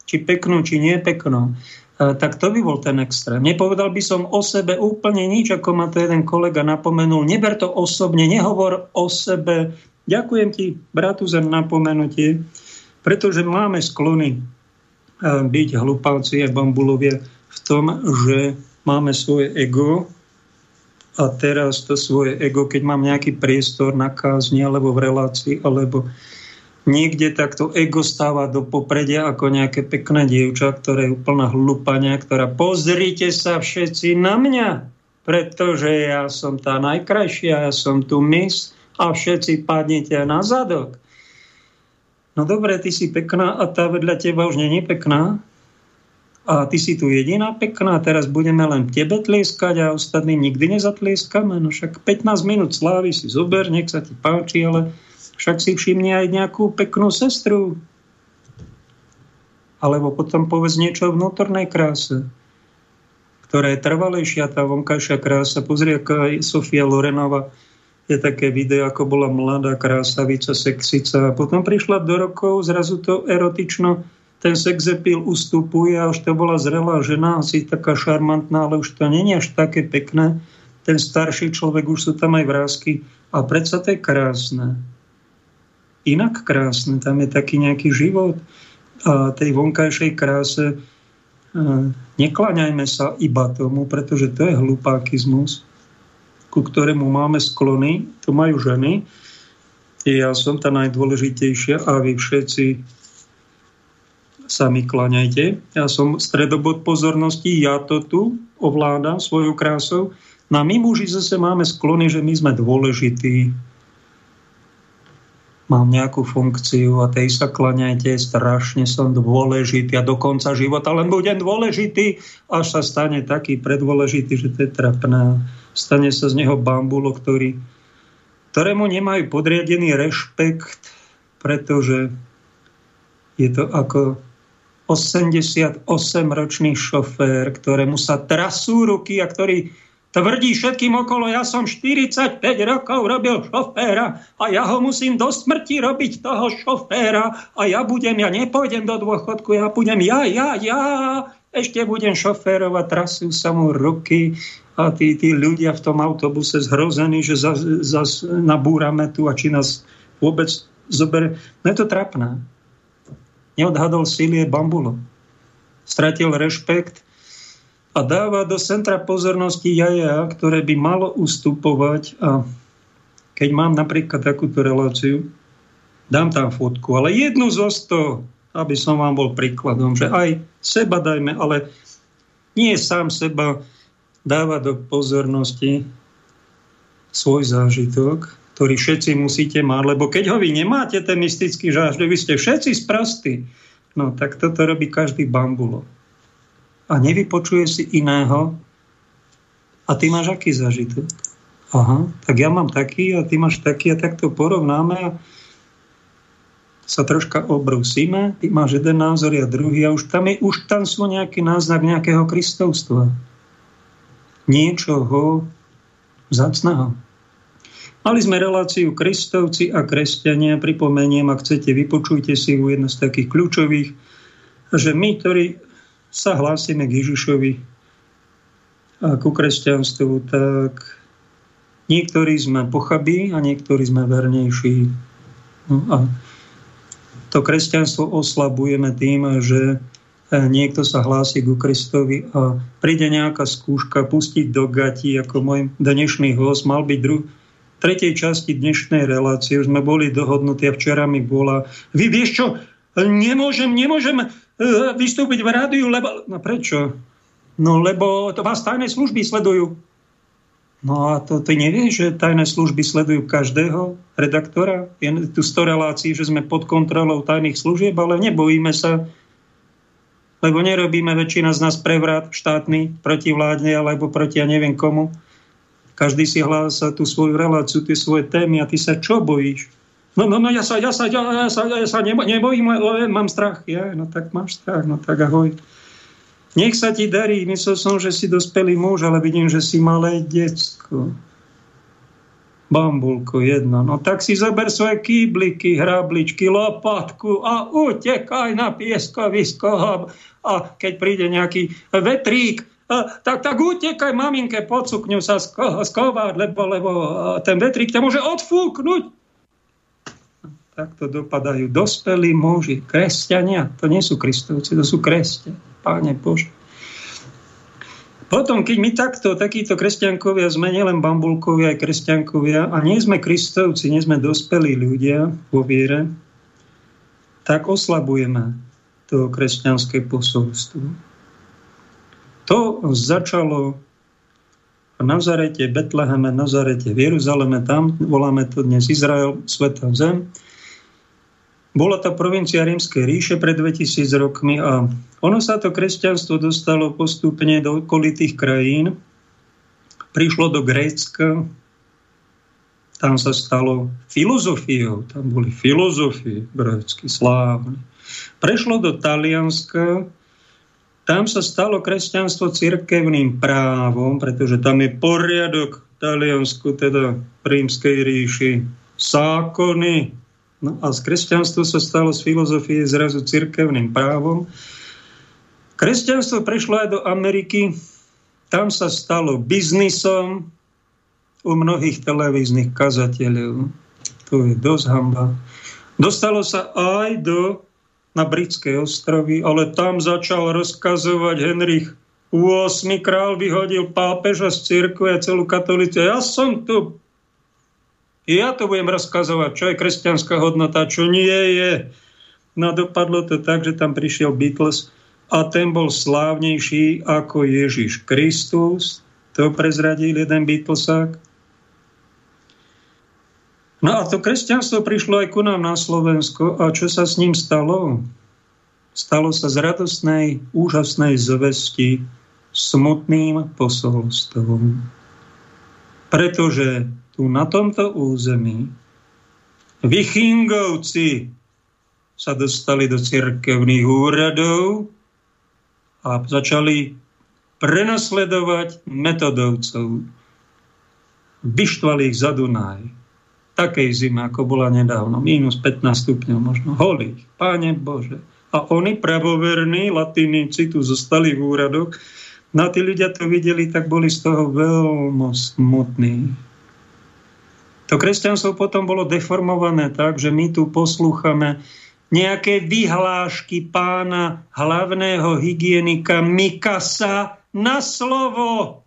[0.06, 1.50] či peknú, či nie peknú,
[1.98, 3.42] e, tak to by bol ten extrém.
[3.42, 7.26] Nepovedal by som o sebe úplne nič, ako ma to jeden kolega napomenul.
[7.26, 9.74] Neber to osobne, nehovor o sebe.
[10.06, 12.46] Ďakujem ti, bratu, za napomenutie,
[13.02, 14.38] pretože máme sklony e,
[15.26, 17.18] byť hlupáci a bambulovia
[17.50, 18.54] v tom, že
[18.86, 20.06] máme svoje ego,
[21.16, 26.04] a teraz to svoje ego, keď mám nejaký priestor na kázni alebo v relácii, alebo
[26.86, 32.52] niekde takto ego stáva do popredia ako nejaké pekné dievča, ktoré je úplná hlupania, ktorá
[32.52, 34.68] pozrite sa všetci na mňa,
[35.26, 41.00] pretože ja som tá najkrajšia, ja som tu mis a všetci padnete na zadok.
[42.36, 45.40] No dobre, ty si pekná a tá vedľa teba už je pekná,
[46.46, 51.58] a ty si tu jediná pekná, teraz budeme len tebe tlieskať a ostatným nikdy nezatlieskame.
[51.58, 54.94] No však 15 minút slávy si zober, nech sa ti páči, ale
[55.42, 57.74] však si všimni aj nejakú peknú sestru.
[59.82, 62.24] Alebo potom povedz niečo o vnútornej kráse,
[63.50, 65.66] ktorá je trvalejšia, tá vonkajšia krása.
[65.66, 67.50] Pozri, aká je Sofia Lorenova
[68.06, 71.30] je také video, ako bola mladá krásavica, sexica.
[71.30, 74.06] A potom prišla do rokov, zrazu to erotično,
[74.38, 78.94] ten sex appeal ustupuje a už to bola zrelá žena, asi taká šarmantná, ale už
[78.94, 80.40] to není až také pekné.
[80.84, 83.02] Ten starší človek, už sú tam aj vrázky.
[83.34, 84.78] A predsa to je krásne.
[86.06, 88.38] Inak krásne, tam je taký nejaký život.
[89.02, 90.78] A tej vonkajšej kráse
[92.20, 95.66] nekláňajme sa iba tomu, pretože to je hlupákizmus
[96.56, 99.04] ku ktorému máme sklony, to majú ženy.
[100.08, 102.80] Ja som tá najdôležitejšia a vy všetci
[104.48, 105.76] sa mi klaňajte.
[105.76, 108.20] Ja som stredobod pozornosti, ja to tu
[108.62, 110.16] ovládam svojou krásou.
[110.48, 113.50] No a my muži zase máme sklony, že my sme dôležití.
[115.66, 121.10] Mám nejakú funkciu a tej sa klaňajte, strašne som dôležitý a do konca života len
[121.10, 125.42] budem dôležitý, až sa stane taký predôležitý, že to je trapné
[125.76, 127.60] stane sa z neho bambulo, ktorý,
[128.56, 130.88] ktorému nemajú podriadený rešpekt,
[131.38, 132.08] pretože
[133.36, 134.16] je to ako
[134.86, 139.70] 88-ročný šofér, ktorému sa trasú ruky a ktorý
[140.16, 145.84] tvrdí všetkým okolo, ja som 45 rokov robil šoféra a ja ho musím do smrti
[145.84, 150.80] robiť toho šoféra a ja budem, ja nepôjdem do dôchodku, ja budem, ja, ja, ja,
[151.52, 154.40] ešte budem šoférovať, trasú sa mu ruky
[154.76, 159.52] a tí, tí ľudia v tom autobuse zhrození, že zas, zas nabúrame tu a či
[159.52, 159.84] nás
[160.20, 160.48] vôbec
[160.88, 161.36] zoberie.
[161.64, 162.40] No je to trapné.
[163.56, 165.00] Neodhadol sílie bambulo.
[165.88, 167.00] Stratil rešpekt
[167.96, 172.44] a dáva do centra pozornosti jaja, ktoré by malo ustupovať a
[173.36, 175.28] keď mám napríklad takúto reláciu,
[176.08, 178.24] dám tam fotku, ale jednu zo sto,
[178.56, 181.68] aby som vám bol príkladom, že aj seba dajme, ale
[182.56, 183.60] nie sám seba
[184.24, 185.84] dáva do pozornosti
[187.12, 192.16] svoj zážitok, ktorý všetci musíte mať, lebo keď ho vy nemáte, ten mystický zážitok, vy
[192.16, 193.44] ste všetci sprostí,
[193.92, 195.84] no tak toto robí každý bambulo.
[196.88, 198.56] A nevypočuje si iného,
[199.86, 201.06] a ty máš aký zážitok?
[201.76, 205.08] Aha, tak ja mám taký a ty máš taký a tak to porovnáme a
[206.86, 210.86] sa troška obrusíme, ty máš jeden názor a druhý a už tam, je, už tam
[210.86, 213.10] sú nejaký náznak nejakého kristovstva
[214.46, 215.42] niečoho
[216.30, 216.94] vzácného.
[218.06, 220.62] Mali sme reláciu Kristovci a kresťania.
[220.62, 223.88] Pripomeniem, ak chcete, vypočujte si ju jedno z takých kľúčových,
[224.70, 225.58] že my, ktorí
[226.14, 227.52] sa hlásime k Ježišovi
[229.02, 230.86] a ku kresťanstvu, tak
[231.90, 234.86] niektorí sme pochabí a niektorí sme vernejší.
[235.66, 235.96] No a
[237.34, 239.82] to kresťanstvo oslabujeme tým, že
[240.26, 245.60] E, niekto sa hlási ku Kristovi a príde nejaká skúška pustiť do gati, ako môj
[245.78, 247.26] dnešný host mal byť dru-
[247.78, 249.60] tretej časti dnešnej relácie.
[249.60, 251.68] Už sme boli dohodnutí a včera mi bola.
[251.92, 252.46] Vy vieš čo,
[252.96, 254.26] nemôžem, nemôžem e,
[254.96, 256.24] vystúpiť v rádiu, lebo...
[256.30, 256.96] No prečo?
[257.56, 259.76] No lebo to vás tajné služby sledujú.
[260.84, 264.92] No a to ty nevieš, že tajné služby sledujú každého redaktora?
[265.00, 269.08] Je tu 100 relácií, že sme pod kontrolou tajných služieb, ale nebojíme sa
[270.44, 275.10] lebo nerobíme väčšina z nás prevrat štátny vládne alebo proti ja neviem komu.
[275.96, 279.72] Každý si hlása tú svoju reláciu, tie svoje témy a ty sa čo bojíš?
[280.16, 283.08] No, no, no, ja sa, ja sa, ja, ja sa, ja sa nebo, nebojím, ale
[283.08, 283.64] mám strach.
[283.68, 285.52] Ja, no tak máš strach, no tak ahoj.
[286.56, 287.44] Nech sa ti darí.
[287.44, 291.12] Myslel som, že si dospelý muž, ale vidím, že si malé decko
[292.66, 293.82] bambulku jedno.
[293.82, 299.68] No tak si zober svoje kýbliky, hrabličky, lopatku a utekaj na pieskovisko.
[300.42, 306.62] A keď príde nejaký vetrík, tak, tak utekaj maminke pod sukňu sa sko- skovať, lebo,
[306.70, 306.90] lebo
[307.42, 309.10] ten vetrík ťa môže odfúknuť.
[310.76, 313.72] Takto dopadajú dospelí muži, kresťania.
[313.80, 315.58] To nie sú kristovci, to sú kresťania.
[315.82, 316.52] Páne Bože.
[318.26, 323.86] Potom, keď my takto, takíto kresťankovia sme nielen bambulkovia, aj kresťankovia a nie sme kristovci,
[323.86, 326.10] nie sme dospelí ľudia vo viere,
[327.46, 328.58] tak oslabujeme
[329.06, 331.05] to kresťanské posolstvo.
[332.46, 333.74] To začalo
[334.96, 340.32] v Nazarete, Betleheme, Nazarete, v Jeruzaleme, tam voláme to dnes Izrael, Sveta Zem,
[341.76, 344.88] bola to provincia Rímskej ríše pred 2000 rokmi a
[345.20, 348.96] ono sa to kresťanstvo dostalo postupne do okolitých krajín.
[350.16, 351.44] Prišlo do Grécka,
[352.96, 357.76] tam sa stalo filozofiou, tam boli filozofie grécky, slávne.
[358.40, 360.08] Prešlo do Talianska,
[361.06, 368.52] tam sa stalo kresťanstvo cirkevným právom, pretože tam je poriadok Taliansku, teda v rímskej ríši,
[368.98, 370.12] zákony.
[370.60, 374.50] No a z kresťanstva sa stalo z filozofie zrazu cirkevným právom.
[375.78, 377.76] Kresťanstvo prešlo aj do Ameriky,
[378.50, 380.50] tam sa stalo biznisom
[381.46, 383.70] u mnohých televíznych kazateľov.
[384.26, 385.30] To je dosť hamba.
[386.02, 387.62] Dostalo sa aj do,
[388.16, 391.92] na britské ostrovy, ale tam začal rozkazovať Henrich
[392.32, 392.88] 8.
[393.04, 396.10] král vyhodil pápeža z cirkve a celú katolíciu.
[396.10, 396.96] Ja som tu.
[398.26, 401.72] Ja to budem rozkazovať, čo je kresťanská hodnota, čo nie je.
[402.58, 404.90] No dopadlo to tak, že tam prišiel Beatles
[405.30, 409.04] a ten bol slávnejší ako Ježiš Kristus.
[409.38, 411.20] To prezradil jeden Beatlesák.
[413.84, 416.56] No a to kresťanstvo prišlo aj ku nám na Slovensko.
[416.56, 418.00] A čo sa s ním stalo?
[418.96, 422.00] Stalo sa z radostnej, úžasnej zvesti
[422.56, 424.80] smutným posolstvom.
[426.08, 428.72] Pretože tu na tomto území
[429.84, 431.28] Vichingovci
[432.16, 434.88] sa dostali do cirkevných úradov
[436.00, 436.96] a začali
[437.60, 440.00] prenasledovať metodovcov.
[441.44, 442.95] Vyštvali ich za Dunaj.
[443.56, 445.16] Takej zime, ako bola nedávno.
[445.18, 446.68] Minus 15 stupňov možno.
[446.76, 447.24] Holých.
[447.40, 448.20] Páne Bože.
[448.52, 451.96] A oni, pravoverní latiníci, tu zostali v úradoch
[452.56, 456.32] No a tí ľudia to videli, tak boli z toho veľmi smutní.
[457.92, 461.60] To kresťanstvo potom bolo deformované tak, že my tu poslúchame
[462.08, 468.82] nejaké vyhlášky pána hlavného hygienika Mikasa na slovo.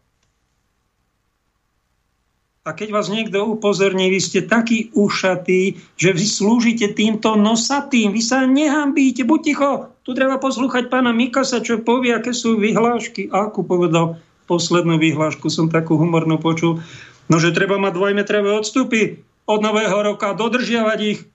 [2.70, 8.22] A keď vás niekto upozorní, vy ste takí ušatí, že vy slúžite týmto nosatým, vy
[8.22, 13.34] sa nehambíte, buď ticho, tu treba poslúchať pána Mikasa, čo povie, aké sú vyhlášky.
[13.34, 16.78] Akú povedal poslednú vyhlášku, som takú humornú počul.
[17.26, 19.18] No, že treba mať dvojmetrové odstupy
[19.50, 21.26] od nového roka, dodržiavať ich.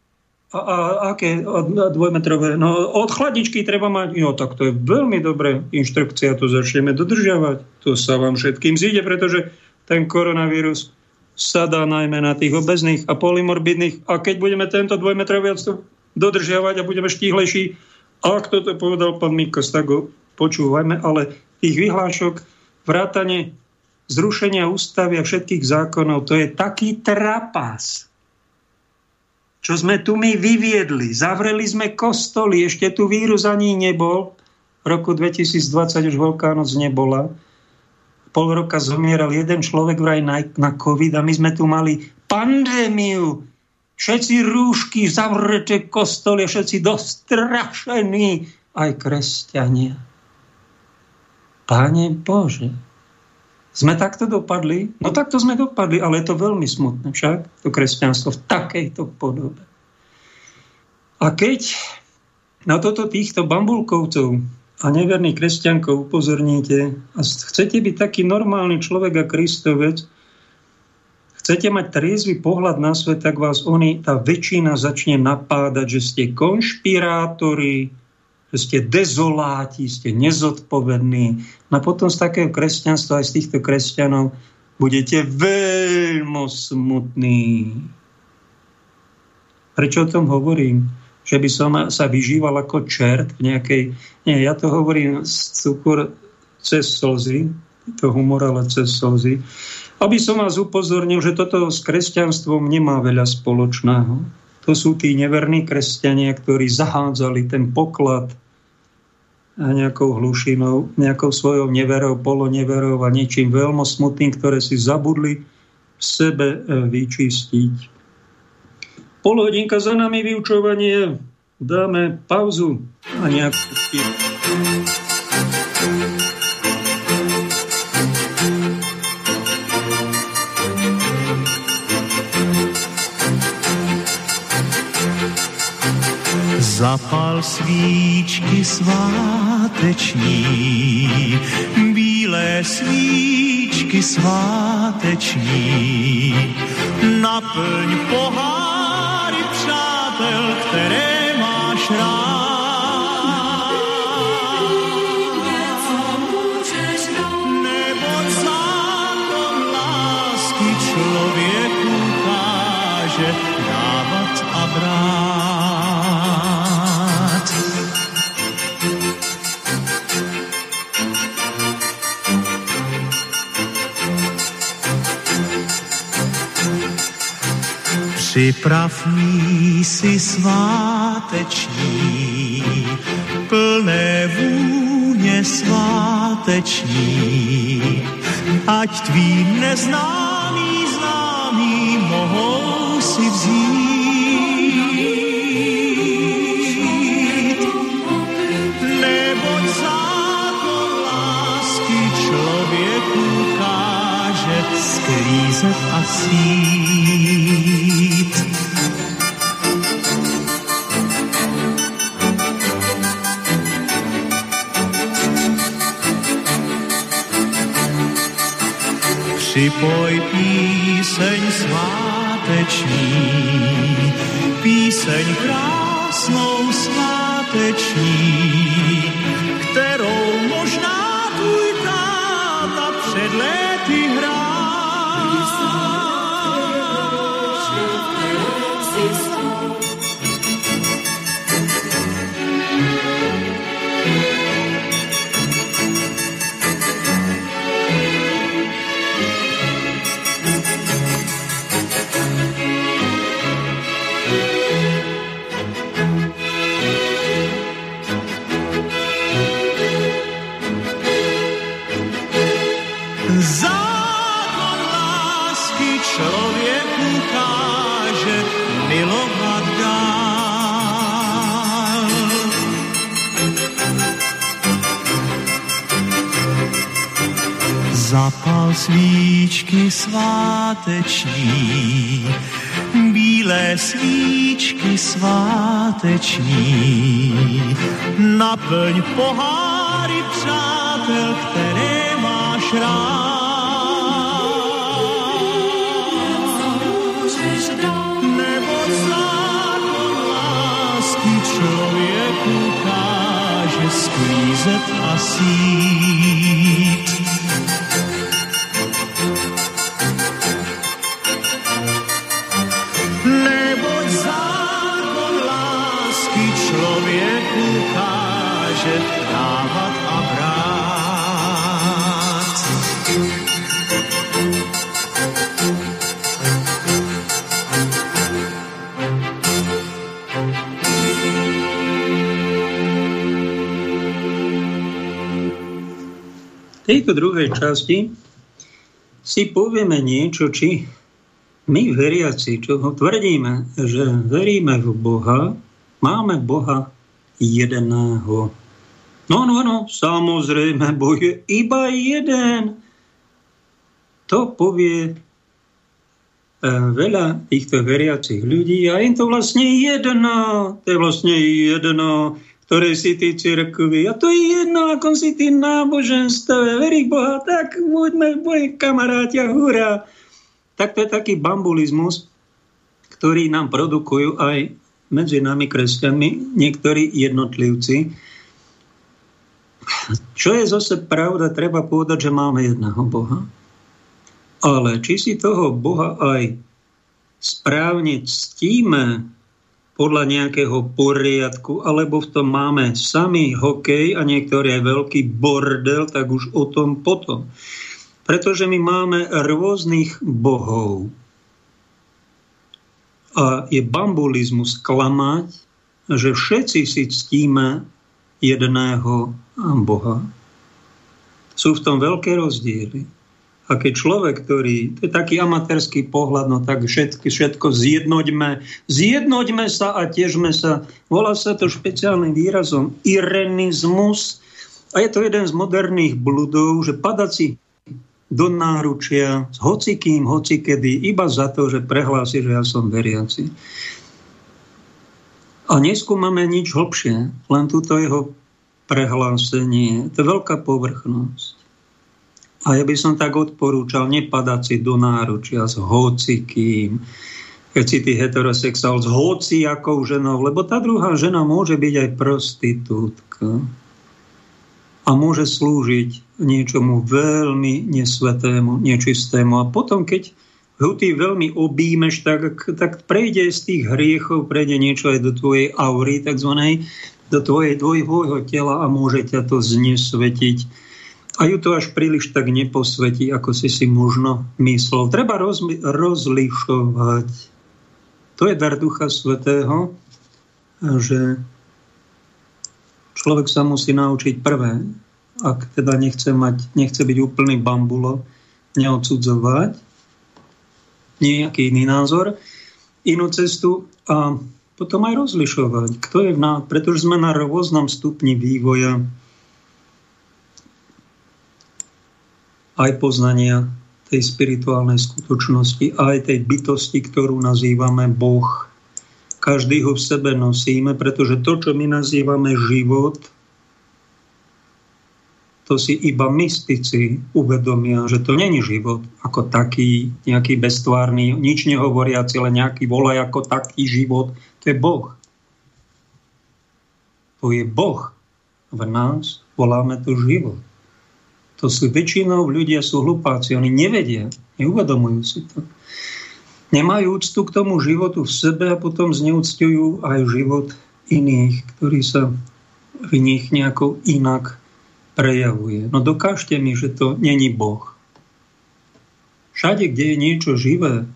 [0.54, 0.74] A, a
[1.18, 1.42] aké
[1.90, 2.54] dvojmetrové?
[2.54, 4.14] No, od chladničky treba mať.
[4.22, 7.82] No, tak to je veľmi dobré inštrukcia, to začneme dodržiavať.
[7.82, 9.50] To sa vám všetkým zíde, pretože
[9.90, 10.94] ten koronavírus
[11.34, 14.06] sa dá najmä na tých obezných a polymorbidných.
[14.06, 15.82] A keď budeme tento dvojmetrový odstup
[16.14, 17.74] dodržiavať a budeme štíhlejší,
[18.22, 22.40] ak toto povedal pán Mikos, tak ho počúvajme, ale tých vyhlášok,
[22.86, 23.52] vrátane
[24.08, 28.06] zrušenia ústavy a všetkých zákonov, to je taký trapas,
[29.64, 31.16] čo sme tu my vyviedli.
[31.16, 34.36] Zavreli sme kostoly, ešte tu vírus ani nebol.
[34.84, 37.32] V roku 2020 už Veľká noc nebola
[38.34, 43.46] pol roka zomieral jeden človek vraj na, na COVID a my sme tu mali pandémiu.
[43.94, 49.94] Všetci rúšky, zavreté kostoly, všetci dostrašení, aj kresťania.
[51.64, 52.74] Páne Bože,
[53.74, 54.90] sme takto dopadli?
[54.98, 59.62] No takto sme dopadli, ale je to veľmi smutné však, to kresťanstvo v takejto podobe.
[61.22, 61.70] A keď
[62.66, 64.42] na toto týchto bambulkovcov
[64.82, 70.02] a neverný kresťankov upozorníte a chcete byť taký normálny človek a kristovec,
[71.38, 76.22] chcete mať triezvy pohľad na svet, tak vás oni, tá väčšina začne napádať, že ste
[76.34, 77.94] konšpirátori,
[78.50, 81.44] že ste dezoláti, ste nezodpovední.
[81.70, 84.34] No a potom z takého kresťanstva aj z týchto kresťanov
[84.82, 87.78] budete veľmi smutní.
[89.74, 91.03] Prečo o tom hovorím?
[91.24, 93.82] Že by som sa vyžíval ako čert v nejakej...
[94.28, 96.12] Nie, ja to hovorím cukor
[96.60, 97.48] cez slzy,
[98.00, 99.40] to humor, ale cez slzy.
[100.00, 104.14] Aby som vás upozornil, že toto s kresťanstvom nemá veľa spoločného.
[104.64, 108.32] To sú tí neverní kresťania, ktorí zahádzali ten poklad
[109.54, 115.46] nejakou hlušinou, nejakou svojou neverou, poloneverou a niečím veľmi smutným, ktoré si zabudli
[115.94, 117.93] v sebe e, vyčistiť.
[119.24, 121.16] Pol hodinka za nami vyučovanie.
[121.56, 122.84] Dáme pauzu
[123.24, 123.56] a nejakú
[136.60, 140.44] Zapal svíčky sváteční,
[141.96, 145.64] bílé svíčky sváteční,
[147.22, 148.73] naplň pohár
[150.14, 152.33] přátel, které máš rád.
[178.34, 178.90] Připrav
[179.82, 181.74] si sváteční,
[183.48, 187.02] plné vůně sváteční,
[188.66, 193.54] ať tvý neznámý známý mohou si vzít.
[199.00, 203.24] Neboť zákon lásky člověku
[203.58, 207.63] káže sklízet a sít.
[219.54, 222.92] Připoj píseň sváteční,
[224.62, 228.73] píseň krásnou sváteční,
[278.74, 281.34] svíčky sváteční,
[283.12, 286.54] bílé svíčky sváteční,
[288.18, 293.34] naplň poháry přátel, které máš rád.
[298.22, 298.76] Nebo
[299.08, 306.33] zákon lásky člověku káže sklízet a sít.
[336.84, 338.12] Tejto druhej časti
[339.24, 340.84] si povieme niečo, či
[341.64, 345.56] my veriaci, čo ho tvrdíme, že veríme v Boha,
[346.04, 346.92] máme Boha
[347.40, 348.52] jedného.
[349.32, 352.76] No, no, no, samozrejme, Boh je iba jeden.
[354.28, 355.12] To povie e,
[356.68, 360.76] veľa týchto veriacich ľudí a im to vlastne jedno.
[360.84, 364.08] To je vlastne jedno, ktoré si ty cirkvi.
[364.08, 366.80] A to je jedno, ako si ty náboženstve.
[366.80, 370.08] Verí Boha, tak buďme moji kamarátia, hurá.
[370.80, 372.26] Tak to je taký bambulizmus,
[373.12, 374.72] ktorý nám produkujú aj
[375.12, 378.10] medzi nami kresťanmi niektorí jednotlivci.
[380.32, 383.44] Čo je zase pravda, treba povedať, že máme jedného Boha.
[384.64, 386.56] Ale či si toho Boha aj
[387.44, 389.28] správne ctíme
[389.94, 396.34] podľa nejakého poriadku, alebo v tom máme samý hokej a niektorý aj veľký bordel, tak
[396.34, 397.46] už o tom potom.
[398.26, 401.12] Pretože my máme rôznych bohov.
[403.38, 405.50] A je bambulizmus klamať,
[406.10, 407.86] že všetci si ctíme
[408.42, 409.34] jedného
[409.86, 410.16] Boha.
[411.54, 413.06] Sú v tom veľké rozdiely.
[413.64, 418.60] A keď človek, ktorý, to je taký amatérsky pohľad, no tak všetko, všetko zjednoďme,
[418.92, 420.84] zjednoďme sa a tiežme sa.
[421.08, 424.44] Volá sa to špeciálnym výrazom irenizmus
[424.92, 427.46] a je to jeden z moderných bludov, že padať si
[428.28, 433.48] do náručia s hocikým, hocikedy, iba za to, že prehlási, že ja som veriaci.
[435.72, 438.36] A neskúmame nič hlbšie, len túto jeho
[438.90, 440.12] prehlásenie.
[440.12, 441.53] To je veľká povrchnosť.
[442.64, 446.96] A ja by som tak odporúčal nepadať si do náručia s hocikým,
[447.76, 453.60] keď si ty heterosexuál s hociakou ženou, lebo tá druhá žena môže byť aj prostitútka
[455.04, 459.60] a môže slúžiť niečomu veľmi nesvetému, nečistému.
[459.60, 460.32] A potom, keď
[460.80, 465.70] ho ty veľmi obímeš, tak, tak prejde z tých hriechov, prejde niečo aj do tvojej
[465.76, 466.88] aury, takzvanej,
[467.28, 470.83] do tvojej, tvojho tela a môže ťa to znesvetiť.
[471.34, 475.10] A ju to až príliš tak neposvetí, ako si si možno myslel.
[475.10, 477.28] Treba rozli- rozlišovať.
[478.38, 479.94] To je dar Ducha Svetého,
[480.78, 481.42] že
[483.18, 484.84] človek sa musí naučiť prvé,
[485.42, 488.22] ak teda nechce, mať, nechce byť úplný bambulo,
[488.78, 489.74] neodsudzovať.
[491.18, 492.38] Nejaký iný názor,
[493.06, 494.38] inú cestu a
[494.74, 498.98] potom aj rozlišovať, kto je v nás, pretože sme na rôznom stupni vývoja
[502.74, 503.66] aj poznania
[504.10, 508.46] tej spirituálnej skutočnosti, aj tej bytosti, ktorú nazývame Boh.
[509.40, 513.20] Každý ho v sebe nosíme, pretože to, čo my nazývame život,
[515.64, 522.36] to si iba mystici uvedomia, že to není život ako taký, nejaký bestvárny, nič nehovoriaci,
[522.36, 524.36] ale nejaký volaj ako taký život.
[524.60, 525.16] To je Boh.
[527.40, 528.12] To je Boh.
[528.68, 530.60] V nás voláme to život.
[531.64, 534.28] To sú väčšinou ľudia sú hlupáci, oni nevedia,
[534.60, 535.64] neuvedomujú si to.
[536.76, 540.76] Nemajú úctu k tomu životu v sebe a potom zneúctujú aj život
[541.08, 542.28] iných, ktorí sa
[543.00, 544.60] v nich nejako inak
[545.16, 545.88] prejavuje.
[545.88, 547.96] No dokážte mi, že to není Boh.
[549.56, 551.08] Všade, kde je niečo živé,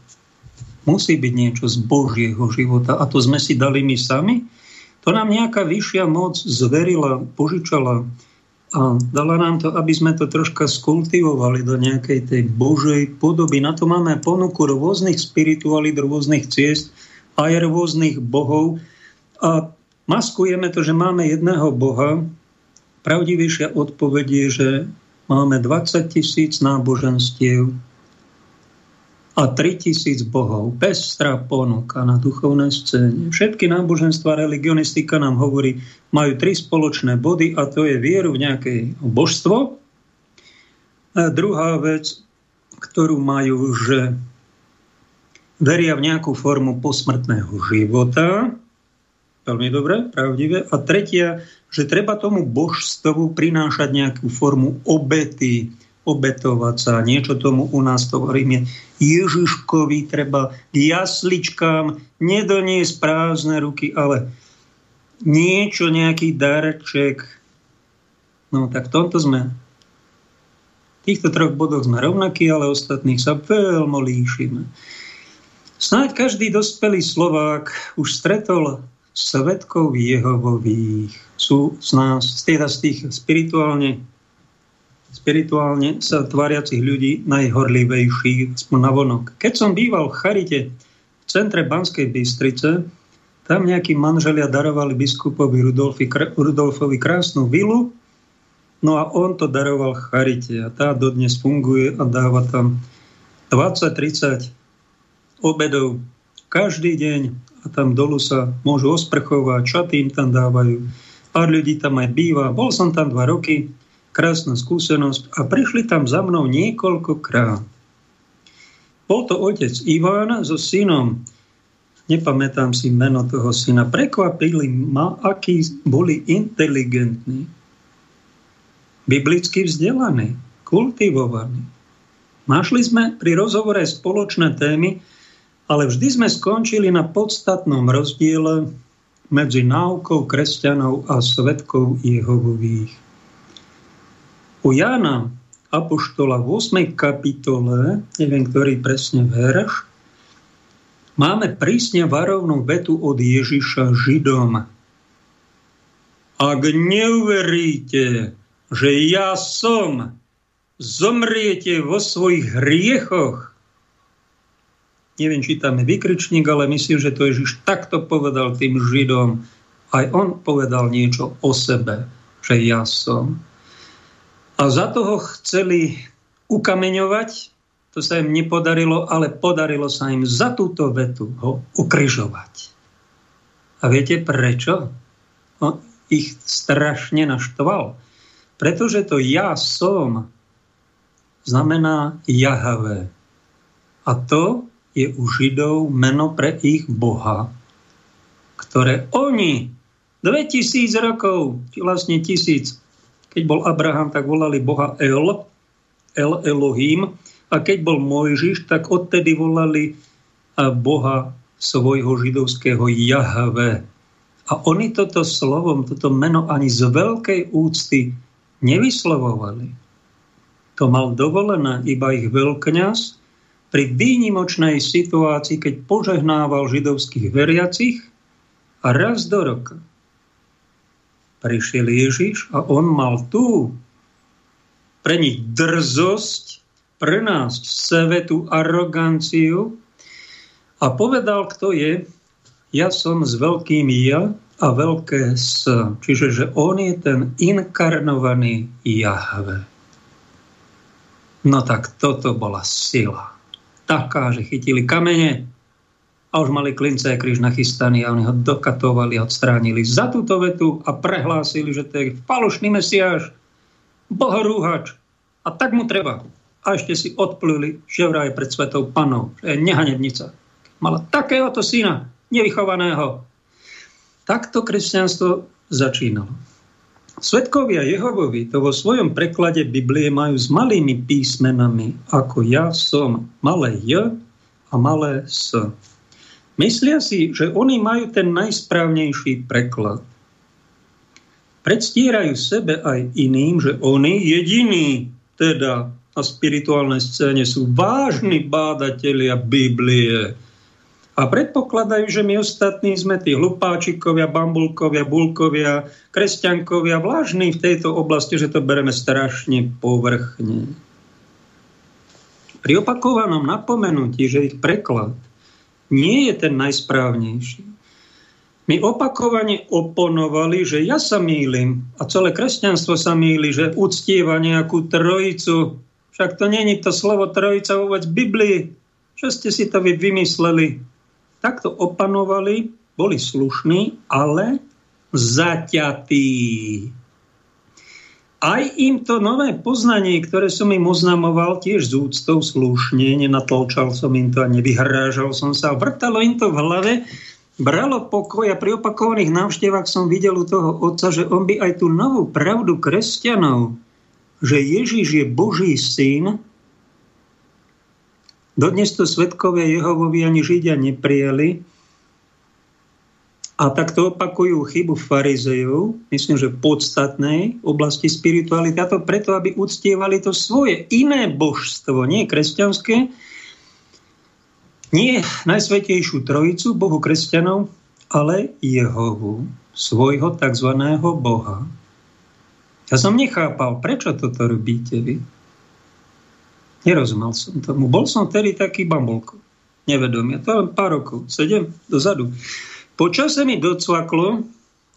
[0.88, 2.96] musí byť niečo z Božieho života.
[2.96, 4.48] A to sme si dali my sami.
[5.04, 8.08] To nám nejaká vyššia moc zverila, požičala
[8.68, 13.64] a dala nám to, aby sme to troška skultivovali do nejakej tej Božej podoby.
[13.64, 16.92] Na to máme ponuku rôznych spiritualít, rôznych ciest,
[17.40, 18.76] aj rôznych bohov.
[19.40, 19.72] A
[20.04, 22.20] maskujeme to, že máme jedného Boha.
[23.08, 24.68] Pravdivejšia odpoveď je, že
[25.32, 27.72] máme 20 tisíc náboženstiev,
[29.38, 30.74] a 3000 bohov.
[30.82, 33.30] Pestrá ponuka na duchovnej scéne.
[33.30, 35.78] Všetky náboženstva religionistika nám hovorí,
[36.10, 39.78] majú tri spoločné body a to je vieru v nejaké božstvo.
[41.14, 42.18] A druhá vec,
[42.82, 44.18] ktorú majú, že
[45.62, 48.50] veria v nejakú formu posmrtného života.
[49.46, 50.66] Veľmi dobre, pravdivé.
[50.66, 55.70] A tretia, že treba tomu božstvu prinášať nejakú formu obety,
[56.08, 57.04] obetovať sa.
[57.04, 58.64] Niečo tomu u nás to hovoríme.
[58.96, 64.32] Ježiškovi treba jasličkám nedoniesť prázdne ruky, ale
[65.22, 67.28] niečo, nejaký darček.
[68.48, 69.52] No tak v tomto sme.
[70.98, 74.64] V týchto troch bodoch sme rovnakí, ale ostatných sa veľmi líšime.
[75.78, 78.82] Snáď každý dospelý Slovák už stretol
[79.14, 81.14] svetkov Jehovových.
[81.38, 82.42] Sú z nás, z
[82.82, 84.02] tých spirituálne
[85.12, 89.24] spirituálne sa tváriacich ľudí najhorlivejší, aspoň na vonok.
[89.40, 92.84] Keď som býval v Charite v centre Banskej Bystrice,
[93.48, 96.04] tam nejakí manželia darovali biskupovi Rudolfi,
[96.36, 97.88] Rudolfovi krásnu vilu,
[98.84, 102.76] no a on to daroval Charite a tá dodnes funguje a dáva tam
[103.48, 104.52] 20-30
[105.40, 105.96] obedov
[106.52, 107.20] každý deň
[107.64, 110.84] a tam dolu sa môžu osprchovať, čaty im tam dávajú.
[111.32, 112.52] Pár ľudí tam aj býva.
[112.52, 113.68] Bol som tam dva roky,
[114.18, 117.62] krásna skúsenosť a prišli tam za mnou niekoľkokrát.
[119.06, 121.22] Bol to otec Iván so synom,
[122.10, 127.46] nepamätám si meno toho syna, prekvapili ma, akí boli inteligentní,
[129.06, 130.34] biblicky vzdelaní,
[130.66, 131.62] kultivovaní.
[132.50, 134.98] Našli sme pri rozhovore spoločné témy,
[135.70, 138.72] ale vždy sme skončili na podstatnom rozdiele
[139.30, 143.07] medzi náukou kresťanov a svetkov Jehovových.
[144.68, 145.32] U Jána
[145.72, 146.92] Apoštola v 8.
[146.92, 149.88] kapitole, neviem, ktorý presne verš,
[151.16, 154.68] máme prísne varovnú vetu od Ježiša Židom.
[156.36, 158.36] Ak neuveríte,
[158.68, 160.12] že ja som,
[160.76, 163.56] zomriete vo svojich hriechoch.
[165.16, 169.48] Neviem, či tam je vykričník, ale myslím, že to Ježiš takto povedal tým Židom.
[169.96, 172.04] Aj on povedal niečo o sebe,
[172.44, 173.48] že ja som.
[174.58, 176.02] A za toho chceli
[176.50, 177.30] ukameňovať,
[177.94, 182.74] to sa im nepodarilo, ale podarilo sa im za túto vetu ho ukryžovať.
[183.78, 184.90] A viete prečo?
[185.62, 185.78] On
[186.10, 187.94] ich strašne naštval.
[188.58, 190.26] Pretože to ja som
[191.46, 193.06] znamená Jahave.
[194.02, 194.66] A to
[194.98, 197.54] je u Židov meno pre ich Boha,
[198.58, 199.70] ktoré oni
[200.26, 202.82] 2000 rokov, vlastne tisíc
[203.28, 205.44] keď bol Abraham, tak volali Boha El,
[206.16, 207.14] El Elohim.
[207.48, 209.96] A keď bol Mojžiš, tak odtedy volali
[210.58, 213.84] Boha svojho židovského Jahve.
[214.48, 218.16] A oni toto slovom, toto meno ani z veľkej úcty
[218.64, 219.68] nevyslovovali.
[220.80, 222.98] To mal dovolené iba ich veľkňaz
[223.68, 228.00] pri výnimočnej situácii, keď požehnával židovských veriacich
[228.80, 229.76] a raz do roka
[231.42, 233.74] prišiel Ježiš a on mal tú
[235.02, 236.58] pre nich drzosť
[236.98, 239.78] prenásť sevetu aroganciu
[240.82, 242.02] a povedal, kto je,
[242.74, 245.70] ja som s veľkým ja a veľké S.
[246.02, 249.62] Čiže, že on je ten inkarnovaný Jahve.
[251.46, 253.30] No tak toto bola sila.
[253.86, 255.46] Taká, že chytili kamene
[256.28, 260.92] a už mali klince kríž nachystaný a oni ho dokatovali odstránili za túto vetu a
[260.92, 263.32] prehlásili, že to je falošný mesiáš,
[264.12, 264.92] bohorúhač
[265.44, 266.20] a tak mu treba.
[266.68, 270.36] A ešte si odpluli, že vraj pred svetou panou, že je nehanebnica.
[270.84, 273.24] Mala takéhoto syna, nevychovaného.
[274.28, 276.28] Takto kresťanstvo začínalo.
[277.18, 283.74] Svetkovia Jehovovi to vo svojom preklade Biblie majú s malými písmenami, ako ja som, malé
[283.82, 284.14] J
[284.70, 285.50] a malé S.
[286.58, 290.02] Myslia si, že oni majú ten najsprávnejší preklad.
[291.62, 300.34] Predstierajú sebe aj iným, že oni jediní, teda na spirituálnej scéne, sú vážni bádatelia Biblie,
[301.18, 308.38] a predpokladajú, že my ostatní sme tí hlupáčikovia, bambulkovia, bulkovia, kresťankovia, vlážni v tejto oblasti,
[308.38, 310.70] že to bereme strašne povrchne.
[312.62, 315.18] Pri opakovanom napomenutí, že ich preklad
[315.88, 317.64] nie je ten najsprávnejší,
[318.68, 324.92] my opakovane oponovali, že ja sa mýlim a celé kresťanstvo sa mýli, že uctieva nejakú
[324.92, 325.80] trojicu.
[326.12, 328.58] Však to není to slovo trojica vôbec v Biblii.
[329.16, 330.84] Čo ste si to vy vymysleli?
[331.40, 334.58] takto opanovali, boli slušní, ale
[335.14, 336.26] zaťatí.
[338.38, 344.14] Aj im to nové poznanie, ktoré som im oznamoval, tiež z úctou slušne, nenatolčal som
[344.14, 346.92] im to a nevyhrážal som sa, vrtalo im to v hlave,
[347.58, 351.82] bralo pokoj a pri opakovaných návštevách som videl u toho otca, že on by aj
[351.82, 353.74] tú novú pravdu kresťanov,
[354.38, 356.38] že Ježiš je Boží syn,
[358.58, 361.62] Dodnes to svetkové Jehovovi ani Židia neprijali
[363.58, 369.58] a takto opakujú chybu farizejov, myslím, že v podstatnej oblasti spirituality, a to preto, aby
[369.58, 373.10] uctievali to svoje iné božstvo, nie kresťanské,
[374.94, 375.12] nie
[375.44, 377.66] najsvetejšiu trojicu, Bohu kresťanov,
[378.08, 380.70] ale Jehovu, svojho tzv.
[381.02, 381.66] Boha.
[382.88, 385.20] Ja som nechápal, prečo toto robíte vy.
[386.86, 387.90] Nerozumel som tomu.
[387.90, 389.36] Bol som tedy taký bambulko.
[389.84, 390.40] Nevedomie.
[390.40, 391.28] To len pár rokov.
[391.28, 392.32] Sedem dozadu.
[392.98, 394.42] Počase mi docvaklo,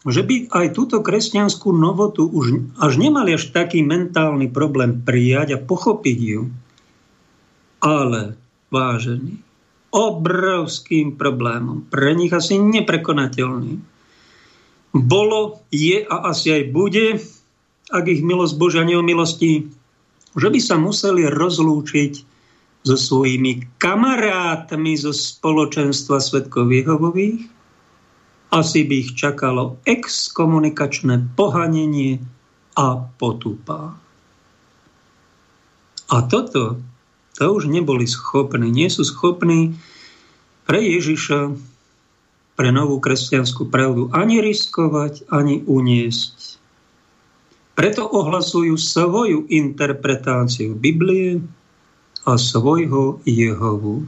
[0.10, 5.62] že by aj túto kresťanskú novotu už až nemali až taký mentálny problém prijať a
[5.62, 6.50] pochopiť ju.
[7.86, 8.34] Ale,
[8.74, 9.38] vážený,
[9.94, 13.78] obrovským problémom, pre nich asi neprekonateľný.
[14.98, 17.22] Bolo, je a asi aj bude,
[17.94, 19.70] ak ich milosť Božia neomilostí,
[20.34, 22.14] že by sa museli rozlúčiť
[22.82, 27.61] so svojimi kamarátmi zo spoločenstva svetkov Jehovových,
[28.52, 32.20] asi by ich čakalo exkomunikačné pohanenie
[32.76, 33.96] a potupa.
[36.12, 36.84] A toto,
[37.40, 39.80] to už neboli schopní, nie sú schopní
[40.68, 41.56] pre Ježiša,
[42.60, 46.62] pre novú kresťanskú pravdu ani riskovať, ani uniesť
[47.82, 51.42] preto ohlasujú svoju interpretáciu Biblie
[52.30, 54.06] a svojho Jehovu.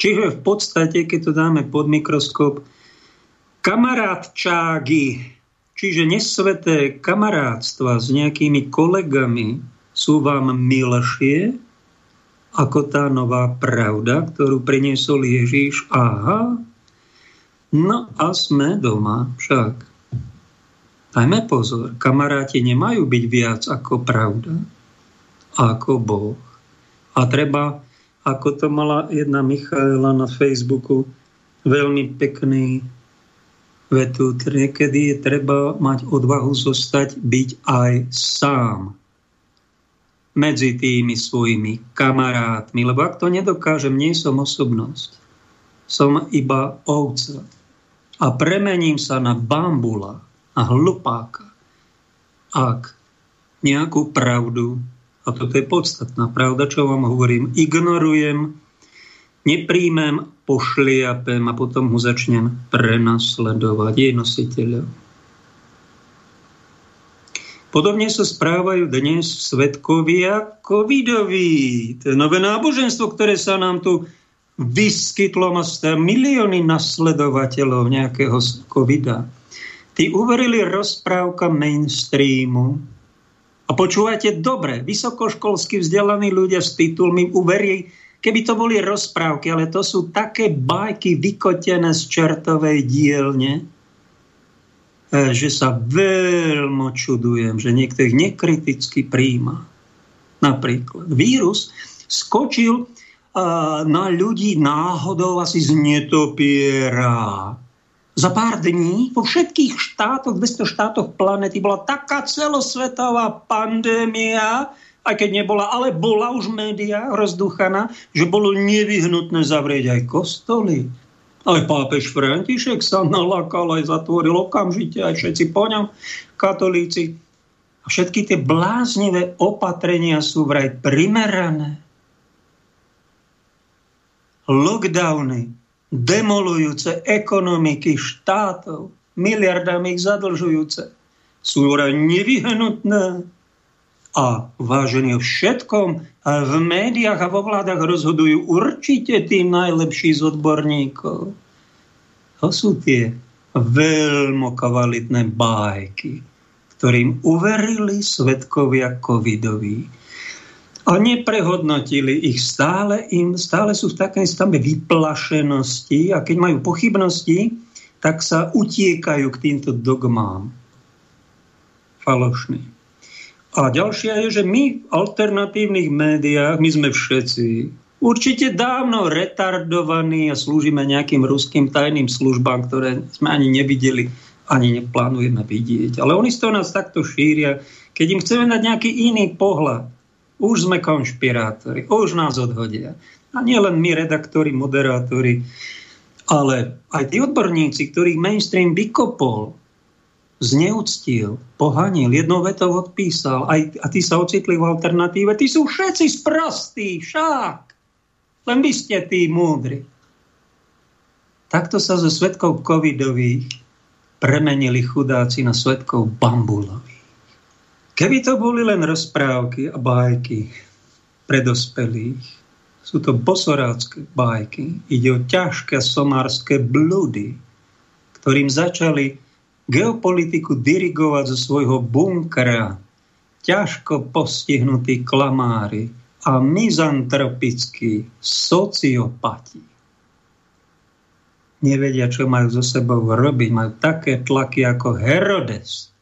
[0.00, 2.64] Čiže v podstate, keď to dáme pod mikroskop,
[3.66, 5.26] kamarátčágy,
[5.74, 9.58] čiže nesveté kamarátstva s nejakými kolegami
[9.90, 11.58] sú vám milšie
[12.54, 15.84] ako tá nová pravda, ktorú priniesol Ježíš.
[15.90, 16.56] Aha,
[17.74, 19.74] no a sme doma však.
[21.10, 24.54] Dajme pozor, kamaráti nemajú byť viac ako pravda,
[25.58, 26.38] ako Boh.
[27.18, 27.82] A treba,
[28.22, 31.08] ako to mala jedna Michaela na Facebooku,
[31.66, 32.95] veľmi pekný
[33.92, 38.94] vetu, niekedy je treba mať odvahu zostať, byť aj sám
[40.36, 42.84] medzi tými svojimi kamarátmi.
[42.84, 45.16] Lebo ak to nedokážem, nie som osobnosť.
[45.86, 47.46] Som iba ovca.
[48.18, 50.26] A premením sa na bambula,
[50.56, 51.52] a hlupáka,
[52.56, 52.96] ak
[53.60, 54.80] nejakú pravdu,
[55.28, 58.56] a toto je podstatná pravda, čo vám hovorím, ignorujem,
[59.46, 64.86] nepríjmem, pošliapem a potom ho začnem prenasledovať jej nositeľov.
[67.74, 71.92] Podobne sa správajú dnes svetkovia covidoví.
[72.00, 74.08] To je nové náboženstvo, ktoré sa nám tu
[74.56, 78.40] vyskytlo, má milióny nasledovateľov nejakého
[78.72, 79.28] covida.
[79.92, 82.80] Tí uverili rozprávka mainstreamu.
[83.66, 87.92] A počúvajte dobre, vysokoškolsky vzdelaní ľudia s titulmi uverí,
[88.26, 93.62] keby to boli rozprávky, ale to sú také bajky vykotené z čertovej dielne,
[95.06, 99.62] E, že sa veľmi čudujem, že niekto ich nekriticky príjma.
[100.42, 101.70] Napríklad vírus
[102.10, 102.86] skočil e,
[103.86, 107.54] na ľudí náhodou asi z netopiera.
[108.16, 114.72] Za pár dní po všetkých štátoch, 200 štátoch planety bola taká celosvetová pandémia,
[115.06, 120.90] aj keď nebola, ale bola už média rozduchaná, že bolo nevyhnutné zavrieť aj kostoly,
[121.46, 125.86] ale pápež František sa nalakal aj zatvoril okamžite, aj všetci po ňom,
[126.34, 127.14] katolíci.
[127.82, 131.78] A všetky tie bláznivé opatrenia sú vraj primerané.
[134.50, 135.54] Lockdowny,
[135.94, 140.90] demolujúce ekonomiky štátov, miliardami ich zadlžujúce,
[141.46, 143.35] sú vraj nevyhnutné
[144.16, 145.88] a vážení o všetkom
[146.24, 151.36] v médiách a vo vládach rozhodujú určite tí najlepší z odborníkov.
[152.40, 153.12] To sú tie
[153.52, 156.24] veľmi kvalitné bájky,
[156.80, 159.84] ktorým uverili svetkovia covidoví.
[160.86, 167.58] A neprehodnotili ich stále, im, stále sú v takej stave vyplašenosti a keď majú pochybnosti,
[167.98, 170.54] tak sa utiekajú k týmto dogmám.
[172.06, 172.75] Falošný.
[173.56, 177.48] A ďalšia je, že my v alternatívnych médiách, my sme všetci
[178.04, 184.12] určite dávno retardovaní a slúžime nejakým ruským tajným službám, ktoré sme ani nevideli,
[184.52, 185.98] ani neplánujeme vidieť.
[186.04, 187.64] Ale oni z toho nás takto šíria.
[187.96, 189.88] Keď im chceme dať nejaký iný pohľad,
[190.36, 192.92] už sme konšpirátori, už nás odhodia.
[193.32, 195.40] A nie len my, redaktori, moderátori,
[196.28, 199.56] ale aj tí odborníci, ktorých mainstream vykopol,
[200.36, 205.32] zneúctil, pohanil, jednou vetou odpísal aj, a tí sa ocitli v alternatíve.
[205.32, 207.72] Tí sú všetci sprostí, však.
[208.46, 209.80] Len vy ste tí múdri.
[211.48, 213.48] Takto sa zo svetkov covidových
[214.20, 217.04] premenili chudáci na svetkov bambulových.
[217.96, 220.52] Keby to boli len rozprávky a bajky
[221.24, 222.44] pre dospelých,
[222.86, 227.34] sú to bosorácké bajky, ide o ťažké somárske blúdy,
[228.20, 229.18] ktorým začali
[229.66, 232.78] geopolitiku dirigovať zo svojho bunkra
[233.46, 235.86] ťažko postihnutí klamári
[236.26, 239.62] a mizantropickí sociopati.
[241.62, 243.50] Nevedia, čo majú so sebou robiť.
[243.54, 245.94] Majú také tlaky ako Herodes.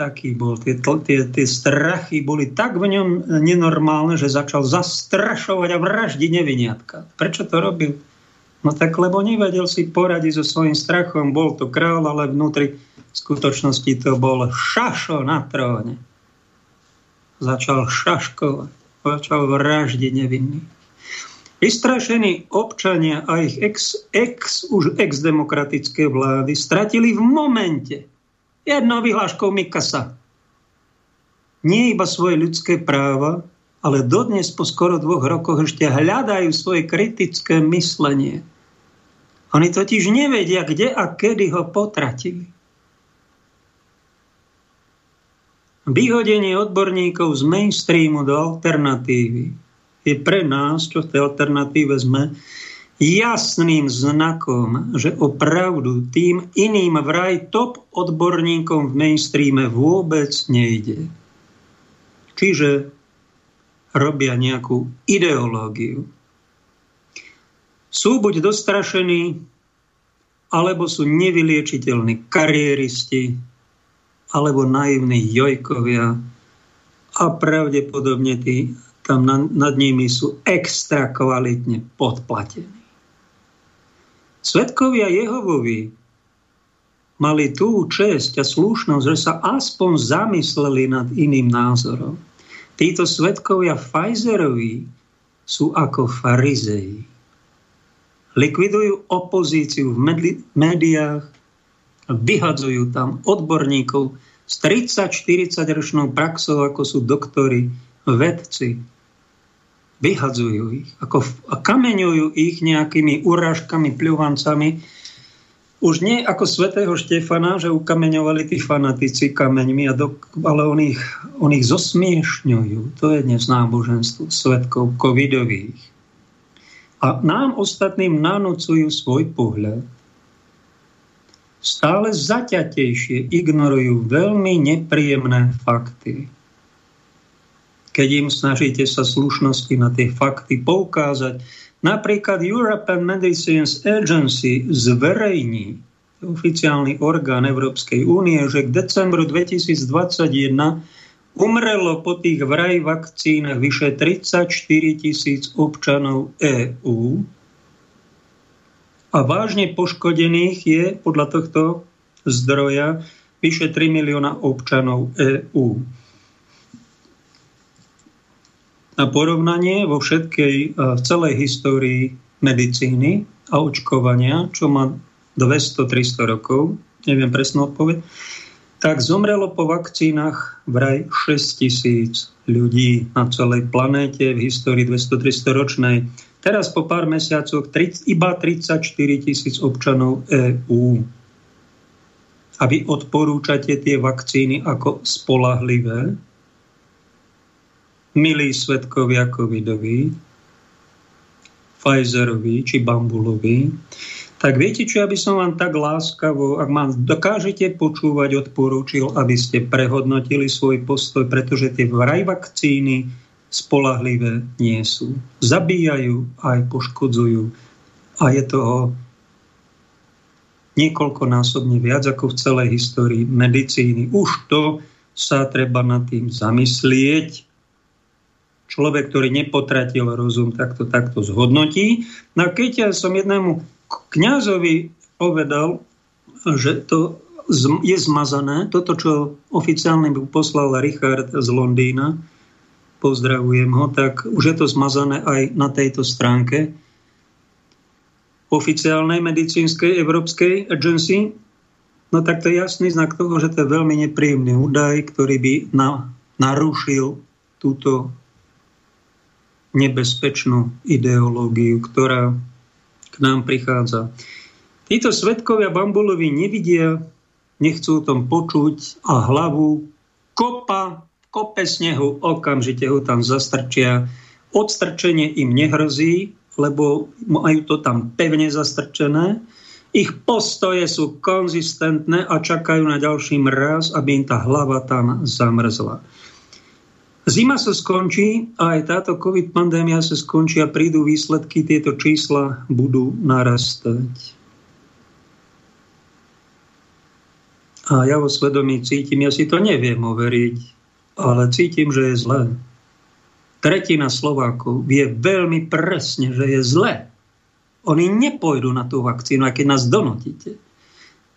[0.00, 0.56] Taký bol.
[0.56, 3.08] Tie, tie, tie strachy boli tak v ňom
[3.44, 7.04] nenormálne, že začal zastrašovať a vraždiť neviniatka.
[7.20, 8.00] Prečo to robil?
[8.60, 11.32] No tak, lebo nevedel si poradiť so svojím strachom.
[11.32, 15.96] Bol to král, ale vnútri v skutočnosti to bol šašo na tróne.
[17.40, 20.60] Začal šaškovať, začal vraždiť nevinný.
[21.60, 27.96] Vystrašení občania a ich ex, ex, už ex-demokratické vlády stratili v momente
[28.64, 30.20] jednou vyhláškou Mikasa
[31.60, 33.44] nie iba svoje ľudské práva,
[33.80, 38.44] ale dodnes po skoro dvoch rokoch ešte hľadajú svoje kritické myslenie.
[39.56, 42.46] Oni totiž nevedia, kde a kedy ho potratili.
[45.90, 49.50] Vyhodenie odborníkov z mainstreamu do alternatívy
[50.06, 52.36] je pre nás, čo v tej alternatíve sme,
[53.00, 61.08] jasným znakom, že opravdu tým iným vraj top odborníkom v mainstreame vôbec nejde.
[62.36, 62.92] Čiže
[63.94, 66.06] robia nejakú ideológiu.
[67.90, 69.42] Sú buď dostrašení,
[70.50, 73.34] alebo sú nevyliečiteľní kariéristi,
[74.30, 76.14] alebo naivní jojkovia
[77.18, 78.70] a pravdepodobne tí
[79.02, 82.70] tam nad, nimi sú extra kvalitne podplatení.
[84.40, 85.90] Svetkovia Jehovovi
[87.18, 92.16] mali tú česť a slušnosť, že sa aspoň zamysleli nad iným názorom.
[92.80, 94.88] Títo svetkovia Pfizerovi
[95.44, 97.04] sú ako farizeji.
[98.40, 100.00] Likvidujú opozíciu v
[100.56, 101.28] médiách,
[102.08, 104.16] vyhadzujú tam odborníkov
[104.48, 107.68] s 30-40 ročnou praxou, ako sú doktory,
[108.08, 108.80] vedci.
[110.00, 111.20] Vyhadzujú ich ako,
[111.60, 114.80] kameňujú ich nejakými urážkami, pľuvancami.
[115.80, 120.12] Už nie ako svätého Štefana, že ukameňovali tí fanatici kameňmi, a do,
[120.44, 121.00] ale on ich,
[121.40, 123.00] on ich zosmiešňujú.
[123.00, 125.80] To je dnes náboženstvo svetkov covidových.
[127.00, 129.80] A nám ostatným nanúcujú svoj pohľad.
[131.64, 136.28] Stále zaťatejšie ignorujú veľmi nepríjemné fakty.
[137.96, 141.40] Keď im snažíte sa slušnosti na tie fakty poukázať,
[141.80, 145.80] Napríklad European Medicines Agency zverejní
[146.20, 150.84] oficiálny orgán Európskej únie, že k decembru 2021
[151.40, 154.44] umrelo po tých vraj vakcínach vyše 34
[155.00, 157.24] tisíc občanov EÚ
[159.10, 161.62] a vážne poškodených je podľa tohto
[162.28, 163.00] zdroja
[163.40, 165.80] vyše 3 milióna občanov EÚ
[169.00, 172.12] na porovnanie vo všetkej, e, v celej histórii
[172.44, 174.92] medicíny a očkovania, čo má
[175.40, 176.76] 200-300 rokov,
[177.08, 178.04] neviem presnú odpoveď,
[178.80, 185.96] tak zomrelo po vakcínach vraj 6 tisíc ľudí na celej planéte v histórii 200-300 ročnej.
[186.40, 187.68] Teraz po pár mesiacoch
[188.08, 188.80] iba 34
[189.20, 191.04] tisíc občanov EÚ.
[192.60, 196.16] A vy odporúčate tie vakcíny ako spolahlivé?
[198.14, 200.10] Milí svetkovia covidoví,
[201.80, 203.72] Pfizerovi či Bambulovi,
[204.40, 209.64] tak viete čo, aby som vám tak láskavo, ak mám dokážete počúvať, odporúčil, aby ste
[209.68, 213.04] prehodnotili svoj postoj, pretože tie vraj vakcíny
[213.52, 215.12] spolahlivé nie sú.
[215.44, 217.52] Zabíjajú aj poškodzujú.
[218.20, 218.96] A je toho
[220.80, 224.08] niekoľkonásobne viac ako v celej histórii medicíny.
[224.08, 224.80] Už to
[225.12, 227.49] sa treba nad tým zamyslieť,
[228.70, 232.06] človek, ktorý nepotratil rozum, tak to takto zhodnotí.
[232.38, 233.60] No a keď ja som jednému
[233.90, 235.82] kňazovi povedal,
[236.46, 237.18] že to
[237.82, 239.10] je zmazané, toto, čo
[239.50, 242.14] oficiálne poslal Richard z Londýna,
[243.02, 246.70] pozdravujem ho, tak už je to zmazané aj na tejto stránke
[248.50, 251.34] oficiálnej medicínskej európskej agency,
[252.10, 255.54] no tak to je jasný znak toho, že to je veľmi nepríjemný údaj, ktorý by
[255.70, 256.10] na,
[256.42, 257.18] narušil
[257.62, 258.10] túto
[259.72, 262.34] nebezpečnú ideológiu, ktorá
[263.10, 264.10] k nám prichádza.
[264.90, 266.98] Títo svetkovia Bambulovi nevidia,
[267.62, 269.86] nechcú o tom počuť a hlavu
[270.34, 274.10] kopa, kope snehu, okamžite ho tam zastrčia.
[274.50, 279.38] Odstrčenie im nehrozí, lebo majú to tam pevne zastrčené.
[279.94, 286.02] Ich postoje sú konzistentné a čakajú na ďalší mraz, aby im tá hlava tam zamrzla.
[287.30, 292.66] Zima sa skončí a aj táto COVID pandémia sa skončí a prídu výsledky, tieto čísla
[292.66, 294.10] budú narastať.
[297.90, 300.58] A ja vo svedomí cítim, ja si to neviem overiť,
[301.22, 302.42] ale cítim, že je zlé.
[303.62, 307.06] Tretina Slovákov vie veľmi presne, že je zlé.
[307.86, 310.58] Oni nepôjdu na tú vakcínu, aj keď nás donotíte.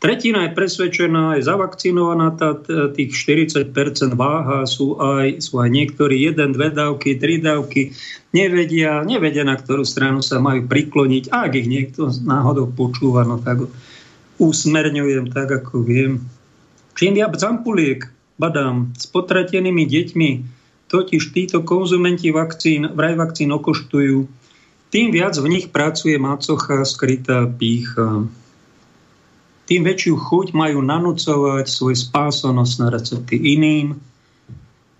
[0.03, 2.59] Tretina je presvedčená, je zavakcinovaná, tá,
[2.91, 3.71] tých 40%
[4.19, 7.95] váha sú aj, sú aj niektorí jeden, dve dávky, tri dávky,
[8.35, 11.31] nevedia, nevedia, na ktorú stranu sa majú prikloniť.
[11.31, 13.63] A ak ich niekto náhodou počúva, no tak
[14.43, 16.19] usmerňujem tak, ako viem.
[16.99, 18.03] Čím viac zampuliek
[18.35, 20.29] badám s potratenými deťmi,
[20.91, 24.27] totiž títo konzumenti vakcín, vraj vakcín okoštujú,
[24.91, 28.27] tým viac v nich pracuje macocha, skrytá pícha
[29.73, 33.97] tým väčšiu chuť majú nanúcovať svoj spásonosť na recepty iným,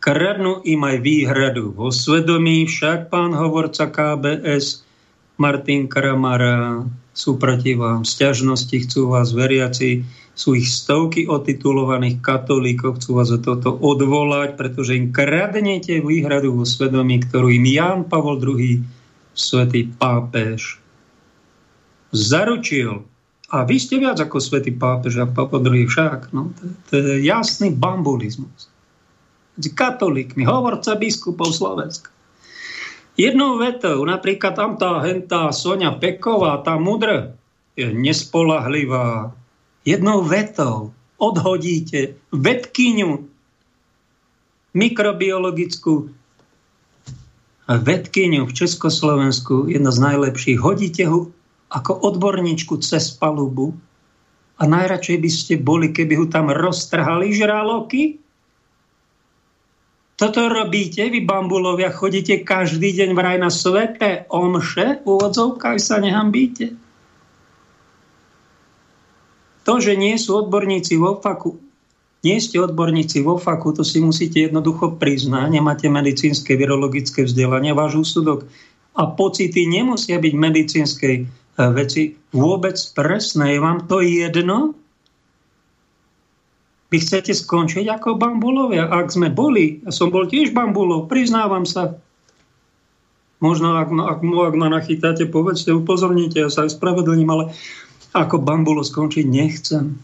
[0.02, 4.82] kradnú im aj výhradu vo svedomí, však pán hovorca KBS
[5.38, 8.02] Martin Kramara sú proti vám.
[8.02, 10.02] Sťažnosti, chcú vás veriaci,
[10.34, 16.66] sú ich stovky otitulovaných katolíkov, chcú vás o toto odvolať, pretože im kradnete výhradu vo
[16.66, 18.82] svedomí, ktorú im Ján Pavol II,
[19.38, 20.82] svätý pápež,
[22.10, 23.13] zaručil
[23.54, 26.34] a vy ste viac ako svätý pápež a Papa II však.
[26.34, 28.66] No, to, to je jasný bambulizmus.
[29.54, 32.10] Medzi katolíkmi, hovorca biskupov Slovenska.
[33.14, 37.38] Jednou vetou, napríklad tam tá hentá Sonia Peková, tá mudr,
[37.78, 39.30] je nespolahlivá.
[39.86, 40.90] Jednou vetou
[41.22, 43.30] odhodíte vedkyňu
[44.74, 46.10] mikrobiologickú
[47.70, 51.30] vedkyňu v Československu, jedna z najlepších, hodíte ho
[51.74, 53.74] ako odborníčku cez palubu
[54.62, 58.22] a najradšej by ste boli, keby ho tam roztrhali žraloky?
[60.14, 66.78] Toto robíte, vy bambulovia, chodíte každý deň vraj na sveté omše, v úvodzovkách sa nehambíte.
[69.66, 71.58] To, že nie sú odborníci vo faku,
[72.24, 78.00] nie ste odborníci vo faku, to si musíte jednoducho priznať, nemáte medicínske virologické vzdelanie, váš
[78.06, 78.48] úsudok
[78.94, 81.16] a pocity nemusia byť medicínskej
[81.58, 83.58] veci vôbec presné.
[83.58, 84.74] Je vám to jedno?
[86.94, 88.86] Vy chcete skončiť ako bambulovia?
[88.86, 91.98] Ak sme boli, ja som bol tiež bambulov, priznávam sa.
[93.42, 97.44] Možno, ak, ak, ak ma nachytáte, povedzte, upozornite, ja sa aj spravedlním, ale
[98.14, 99.98] ako bambulo skončiť nechcem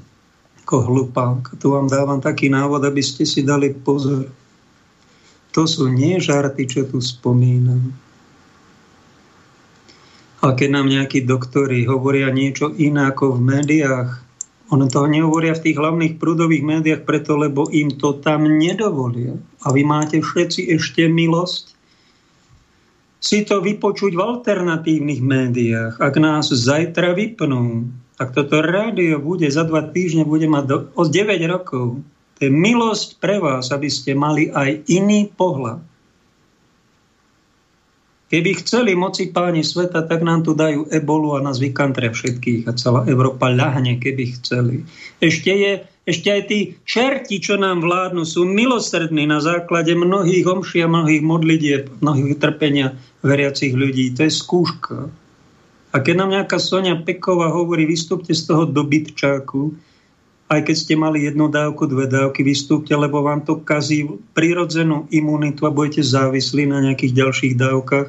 [0.70, 1.58] ako hlupák.
[1.58, 4.30] Tu vám dávam taký návod, aby ste si dali pozor.
[5.58, 7.90] To sú nie žarty, čo tu spomínam.
[10.40, 14.10] A keď nám nejakí doktori hovoria niečo iné ako v médiách,
[14.70, 19.36] ono toho nehovoria v tých hlavných prúdových médiách preto, lebo im to tam nedovolia.
[19.66, 21.76] A vy máte všetci ešte milosť
[23.20, 26.00] si to vypočuť v alternatívnych médiách.
[26.00, 31.04] Ak nás zajtra vypnú, tak toto rádio bude za dva týždne bude mať do, o
[31.04, 32.00] 9 rokov.
[32.40, 35.84] To je milosť pre vás, aby ste mali aj iný pohľad.
[38.30, 42.78] Keby chceli moci páni sveta, tak nám tu dajú ebolu a nás vykantria všetkých a
[42.78, 44.86] celá Európa ľahne, keby chceli.
[45.18, 50.86] Ešte, je, ešte aj tí čerti, čo nám vládnu, sú milosrdní na základe mnohých omší
[50.86, 52.94] a mnohých modlitieb, mnohých trpenia
[53.26, 54.14] veriacich ľudí.
[54.14, 55.10] To je skúška.
[55.90, 59.74] A keď nám nejaká Sonia Peková hovorí, vystúpte z toho dobytčáku,
[60.50, 65.70] aj keď ste mali jednu dávku, dve dávky, vystúpte, lebo vám to kazí prirodzenú imunitu
[65.70, 68.08] a budete závislí na nejakých ďalších dávkach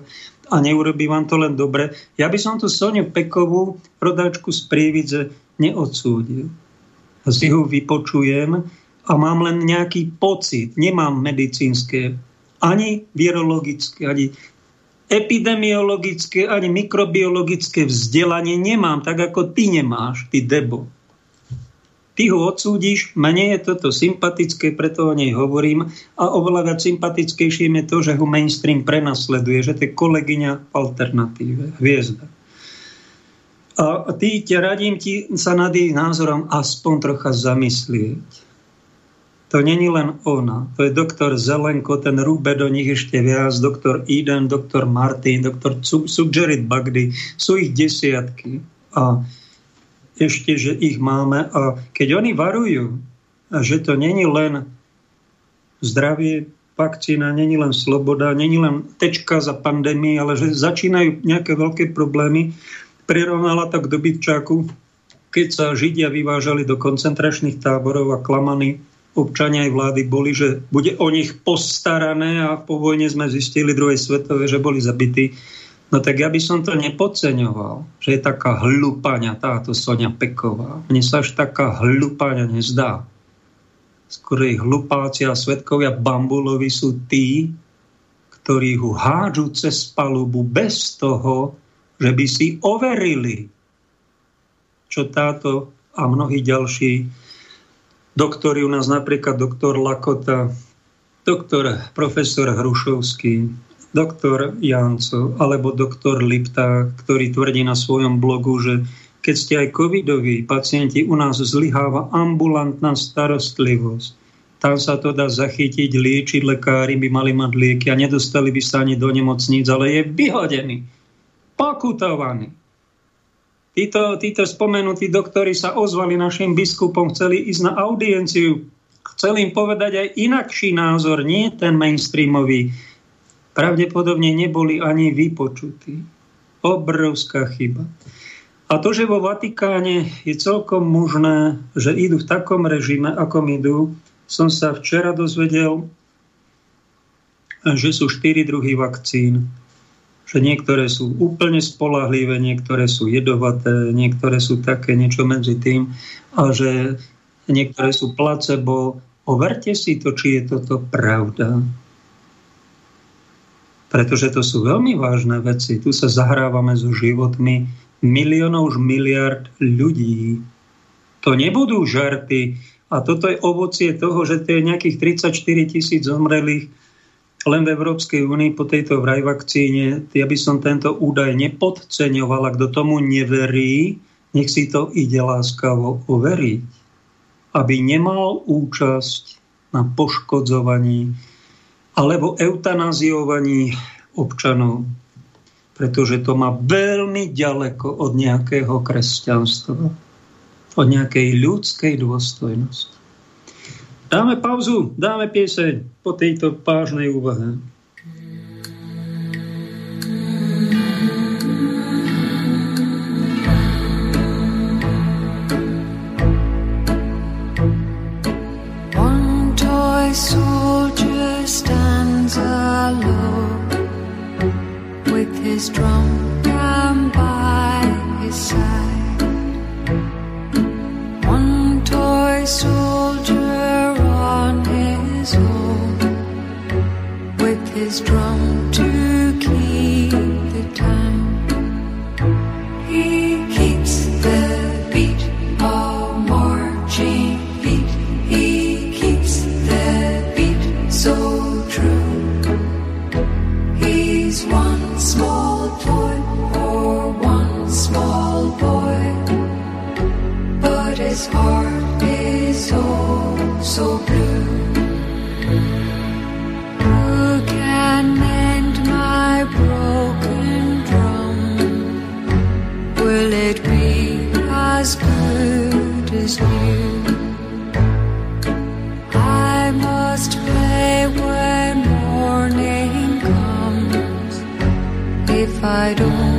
[0.50, 1.92] a neurobí vám to len dobre.
[2.16, 5.20] Ja by som tu Soniu Pekovú, rodáčku z Prievidze,
[5.60, 6.48] neodsúdil.
[7.28, 8.56] Si ho vypočujem
[9.04, 12.16] a mám len nejaký pocit, nemám medicínske,
[12.64, 14.32] ani virologické, ani
[15.10, 20.86] epidemiologické ani mikrobiologické vzdelanie nemám, tak ako ty nemáš, ty debo.
[22.20, 25.88] Ty ho odsúdiš, mne je toto sympatické, preto o nej hovorím
[26.20, 31.80] a oveľa viac sympatickejšie je to, že ho mainstream prenasleduje, že to je kolegyňa alternatíve,
[31.80, 32.28] hviezda.
[33.80, 38.50] A ty, ťa radím ti sa nad jej názorom aspoň trocha zamyslieť
[39.50, 40.70] to není len ona.
[40.78, 45.82] To je doktor Zelenko, ten rúbe do nich ešte viac, doktor Eden, doktor Martin, doktor
[45.82, 47.10] Suggerit Bagdy.
[47.34, 48.62] Sú ich desiatky.
[48.94, 49.26] A
[50.20, 51.48] ešte, že ich máme.
[51.50, 53.00] A keď oni varujú,
[53.50, 54.68] že to není len
[55.80, 56.46] zdravie,
[56.80, 62.56] vakcína, není len sloboda, není len tečka za pandémii, ale že začínajú nejaké veľké problémy,
[63.04, 64.70] prirovnala tak do Bytčáku,
[65.28, 68.80] keď sa Židia vyvážali do koncentračných táborov a klamaní
[69.18, 73.98] občania aj vlády boli, že bude o nich postarané a po vojne sme zistili druhej
[73.98, 75.34] svetovej, že boli zabití.
[75.90, 80.86] No tak ja by som to nepodceňoval, že je taká hlupáňa táto Sonia Peková.
[80.86, 83.02] Mne sa až taká hlupáňa nezdá.
[84.06, 87.50] Skôr ich hlupáci a svetkovia Bambulovi sú tí,
[88.42, 91.58] ktorí ho hádžu cez palubu bez toho,
[91.98, 93.50] že by si overili,
[94.86, 97.06] čo táto a mnohí ďalší
[98.14, 100.54] doktori u nás, napríklad doktor Lakota,
[101.26, 103.50] doktor profesor Hrušovský,
[103.90, 108.74] doktor Janco alebo doktor Lipta, ktorý tvrdí na svojom blogu, že
[109.20, 114.16] keď ste aj covidoví pacienti, u nás zlyháva ambulantná starostlivosť.
[114.60, 118.84] Tam sa to dá zachytiť, liečiť, lekári by mali mať lieky a nedostali by sa
[118.84, 120.84] ani do nemocníc, ale je vyhodený,
[121.56, 122.52] pokutovaný.
[123.72, 128.68] Títo, títo spomenutí doktori sa ozvali našim biskupom, chceli ísť na audienciu,
[129.16, 132.72] chceli im povedať aj inakší názor, nie ten mainstreamový.
[133.60, 136.00] Pravdepodobne neboli ani vypočutí.
[136.64, 137.84] Obrovská chyba.
[138.72, 143.78] A to, že vo Vatikáne je celkom možné, že idú v takom režime, ako idú,
[144.24, 145.92] som sa včera dozvedel,
[147.66, 149.52] že sú štyri druhy vakcín
[150.30, 155.90] že niektoré sú úplne spolahlivé, niektoré sú jedovaté, niektoré sú také niečo medzi tým
[156.38, 157.02] a že
[157.50, 159.02] niektoré sú placebo.
[159.26, 161.58] Overte si to, či je toto pravda.
[163.90, 165.82] Pretože to sú veľmi vážne veci.
[165.82, 167.66] Tu sa zahrávame so životmi
[168.00, 170.40] miliónov, už miliard ľudí.
[171.26, 172.56] To nebudú žarty.
[172.90, 176.70] A toto je ovocie toho, že to je nejakých 34 tisíc zomrelých
[177.48, 182.68] len v Európskej únii po tejto vraj vakcíne, ja by som tento údaj nepodceňoval, kto
[182.68, 183.96] tomu neverí,
[184.36, 186.60] nech si to ide láskavo overiť.
[187.56, 189.40] Aby nemal účasť
[189.72, 191.16] na poškodzovaní
[192.00, 193.76] alebo eutanaziovaní
[194.16, 194.88] občanov,
[195.76, 200.08] pretože to má veľmi ďaleko od nejakého kresťanstva.
[200.78, 202.94] o nejakej ľudskej dôstojnosti.
[204.06, 207.58] Dáme pauzu, dáme pieseň po tejto pážnej úvahe.
[220.10, 221.09] soldier
[221.46, 223.68] stands alone
[225.06, 227.80] with his drum down by
[228.22, 229.22] his side.
[231.26, 233.96] One toy soldier
[234.34, 235.98] on his own
[237.38, 238.70] with his drum
[285.62, 286.29] I don't,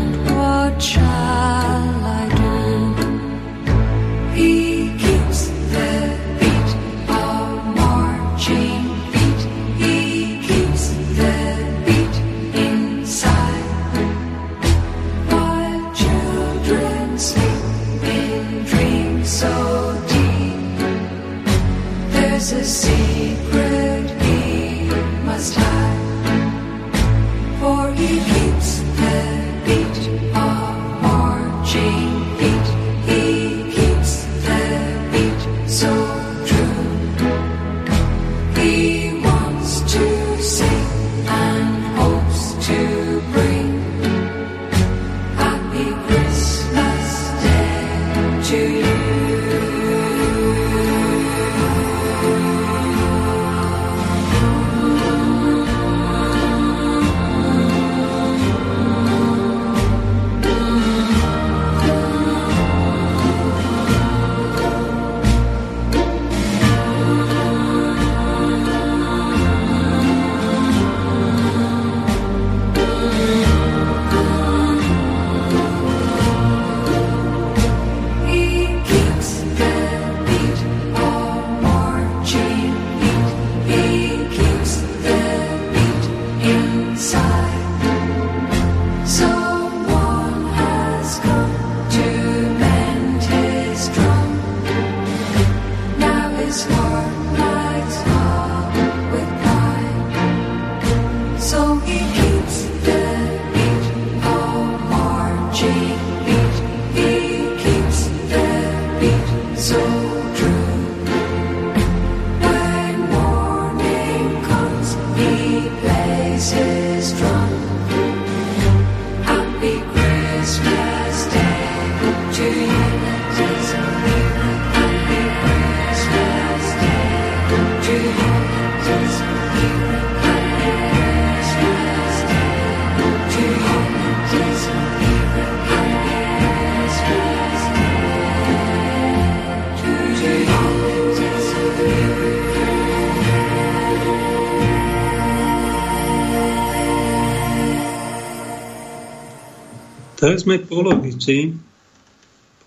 [150.32, 151.52] Tak sme polovici.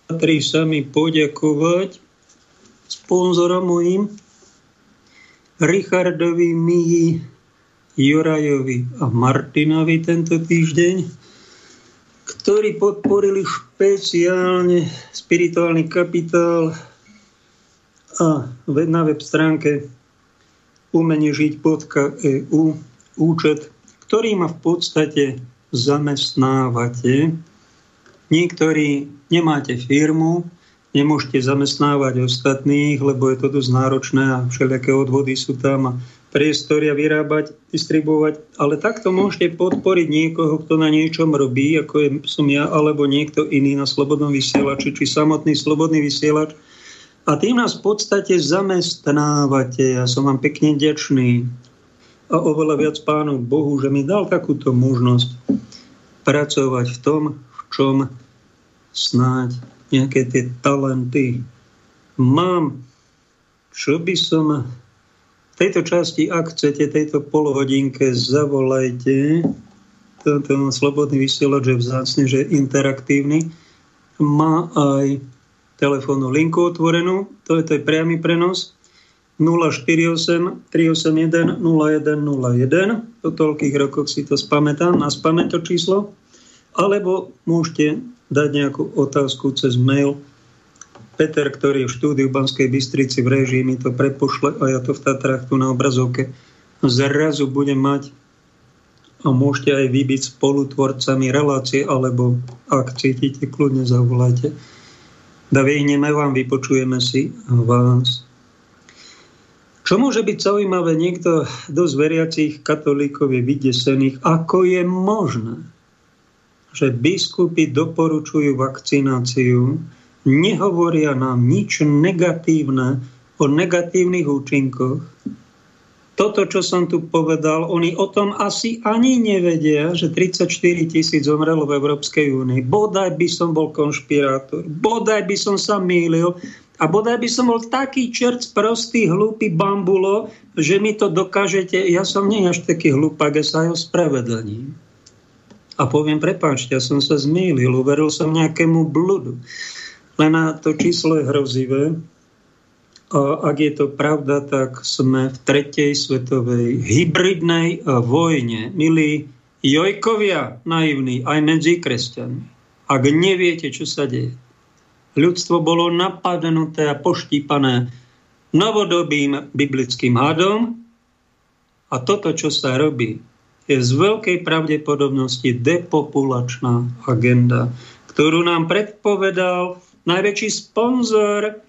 [0.04, 1.96] Patrí sa mi poďakovať
[2.92, 4.12] sponzorom mojim
[5.64, 7.24] Richardovi, Mii,
[7.96, 11.08] Jurajovi a Martinovi tento týždeň,
[12.28, 14.84] ktorí podporili špeciálne
[15.16, 16.76] spirituálny kapitál
[18.20, 19.88] a na web stránke
[20.92, 22.64] umeniežiť.eu
[23.16, 23.72] účet,
[24.04, 25.40] ktorý ma v podstate
[25.72, 27.53] zamestnávate.
[28.34, 30.42] Niektorí nemáte firmu,
[30.90, 35.92] nemôžete zamestnávať ostatných, lebo je to dosť náročné a všelijaké odvody sú tam a
[36.34, 42.50] priestory a vyrábať, distribuovať, ale takto môžete podporiť niekoho, kto na niečom robí, ako som
[42.50, 46.58] ja, alebo niekto iný na slobodnom vysielači, či samotný slobodný vysielač.
[47.30, 49.94] A tým nás v podstate zamestnávate.
[49.94, 51.46] Ja som vám pekne ďačný
[52.34, 55.38] a oveľa viac pánu Bohu, že mi dal takúto možnosť
[56.26, 57.94] pracovať v tom, v čom
[58.94, 59.58] snáď
[59.90, 61.44] nejaké tie talenty
[62.14, 62.86] Mám,
[63.74, 64.70] čo by som
[65.50, 69.42] v tejto časti, ak chcete, tejto polhodinke, zavolajte.
[70.22, 73.50] Tento slobodný vysielač je vzácne, že interaktívny.
[74.22, 75.18] Má aj
[75.74, 78.78] telefónnu linku otvorenú, to je, to je priamy prenos.
[79.42, 83.18] 048 381 0101.
[83.18, 86.14] Po toľkých rokoch si to spamätám, na spamäť to číslo.
[86.78, 90.18] Alebo môžete dať nejakú otázku cez mail.
[91.14, 94.90] Peter, ktorý je v štúdiu Banskej Bystrici v režii, mi to prepošle a ja to
[94.90, 96.34] v Tatrách tu na obrazovke
[96.88, 98.12] zrazu budem mať
[99.24, 102.36] a môžete aj vy byť spolutvorcami relácie, alebo
[102.68, 104.52] ak cítite, kľudne zavolajte.
[105.48, 108.28] Da vyhneme vám, vypočujeme si vás.
[109.84, 115.56] Čo môže byť zaujímavé, niekto dosť veriacich katolíkov je vydesených, ako je možné,
[116.74, 119.78] že biskupy doporučujú vakcináciu,
[120.26, 122.98] nehovoria nám nič negatívne
[123.38, 125.00] o negatívnych účinkoch.
[126.14, 130.46] Toto, čo som tu povedal, oni o tom asi ani nevedia, že 34
[130.86, 132.62] tisíc zomrelo v Európskej únii.
[132.62, 136.38] Bodaj by som bol konšpirátor, bodaj by som sa mýlil,
[136.82, 141.78] a bodaj by som bol taký čert prostý, hlúpy bambulo, že mi to dokážete.
[141.86, 144.83] Ja som nie až taký hlúpak, ja sa aj ospravedlním.
[145.74, 149.42] A poviem, prepáčte, ja som sa zmýlil, uveril som nejakému bludu.
[150.14, 151.98] Len to číslo je hrozivé.
[153.10, 153.20] A
[153.50, 158.70] ak je to pravda, tak sme v tretej svetovej hybridnej vojne.
[158.70, 159.26] Milí
[159.66, 162.42] jojkovia naivní, aj medzi kresťanmi.
[162.84, 164.36] Ak neviete, čo sa deje,
[165.18, 167.90] ľudstvo bolo napadnuté a poštípané
[168.54, 170.78] novodobým biblickým hadom
[171.90, 173.18] a toto, čo sa robí,
[173.64, 177.72] je z veľkej pravdepodobnosti depopulačná agenda,
[178.12, 181.64] ktorú nám predpovedal najväčší sponzor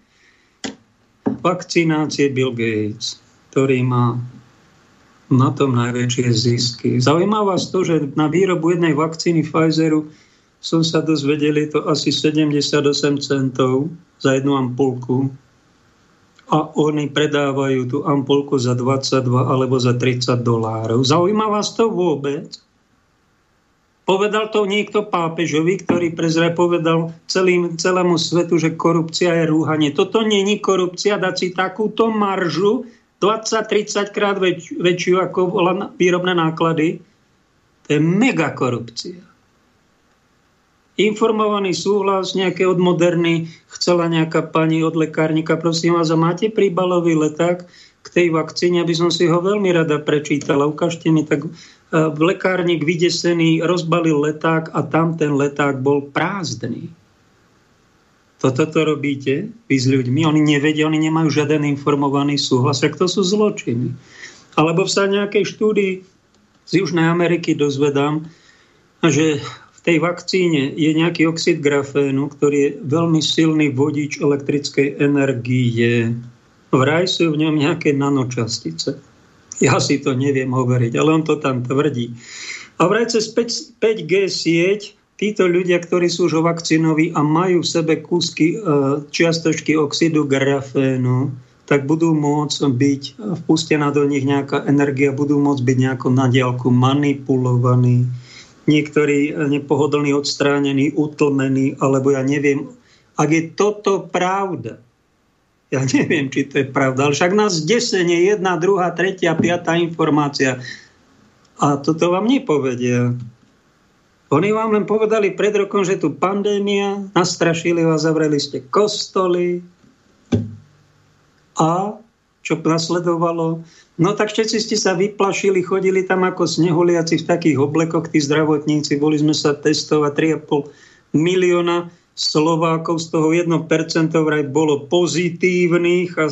[1.40, 4.20] vakcinácie Bill Gates, ktorý má
[5.32, 6.90] na tom najväčšie zisky.
[7.02, 10.12] Zaujíma vás to, že na výrobu jednej vakcíny Pfizeru
[10.62, 13.90] som sa dozvedel, je to asi 78 centov
[14.22, 15.30] za jednu ampulku
[16.46, 21.02] a oni predávajú tú ampulku za 22 alebo za 30 dolárov.
[21.02, 22.62] Zaujíma vás to vôbec?
[24.06, 29.90] Povedal to niekto pápežovi, ktorý prezre povedal celým, celému svetu, že korupcia je rúhanie.
[29.98, 32.86] Toto není korupcia, dať si takúto maržu
[33.18, 35.40] 20-30 krát väč, väčšiu ako
[35.98, 37.02] výrobné náklady.
[37.90, 39.35] To je mega korupcia
[40.96, 47.20] informovaný súhlas nejaké od moderny, chcela nejaká pani od lekárnika, prosím vás, a máte príbalový
[47.20, 47.68] leták
[48.06, 50.70] k tej vakcíne, aby som si ho veľmi rada prečítala.
[50.70, 51.50] Ukážte mi, tak e,
[52.00, 56.94] lekárnik vydesený rozbalil leták a tam ten leták bol prázdny.
[58.40, 63.10] Toto to robíte vy s ľuďmi, oni nevedia, oni nemajú žiaden informovaný súhlas, ak to
[63.10, 63.96] sú zločiny.
[64.54, 65.94] Alebo sa nejakej štúdii
[66.70, 68.30] z Južnej Ameriky dozvedám,
[69.02, 69.42] že
[69.86, 76.10] tej vakcíne je nejaký oxid grafénu, ktorý je veľmi silný vodič elektrickej energie.
[76.74, 78.98] Vraj sú v ňom nejaké nanočastice.
[79.62, 82.18] Ja si to neviem hovoriť, ale on to tam tvrdí.
[82.82, 88.03] A vraj cez 5G sieť títo ľudia, ktorí sú už vakcínoví a majú v sebe
[88.03, 88.68] kúsky e,
[89.07, 91.32] čiastočky oxidu grafénu,
[91.70, 93.03] tak budú môcť byť
[93.45, 98.24] vpustená do nich nejaká energia, budú môcť byť nejako na diálku manipulovaní
[98.66, 102.70] niektorí nepohodlní odstránení, utlmení, alebo ja neviem.
[103.16, 104.82] Ak je toto pravda,
[105.74, 110.62] ja neviem, či to je pravda, ale však nás desenie, jedna, druhá, tretia, piatá informácia.
[111.56, 113.16] A toto vám nepovedia.
[114.34, 119.64] Oni vám len povedali pred rokom, že tu pandémia, nastrašili vás, zavreli ste kostoly
[121.56, 121.96] a
[122.46, 123.66] čo nasledovalo.
[123.98, 129.02] No tak všetci ste sa vyplašili, chodili tam ako snehuliaci v takých oblekoch, tí zdravotníci,
[129.02, 133.68] boli sme sa testovať 3,5 milióna Slovákov, z toho 1%
[134.14, 136.32] vraj bolo pozitívnych a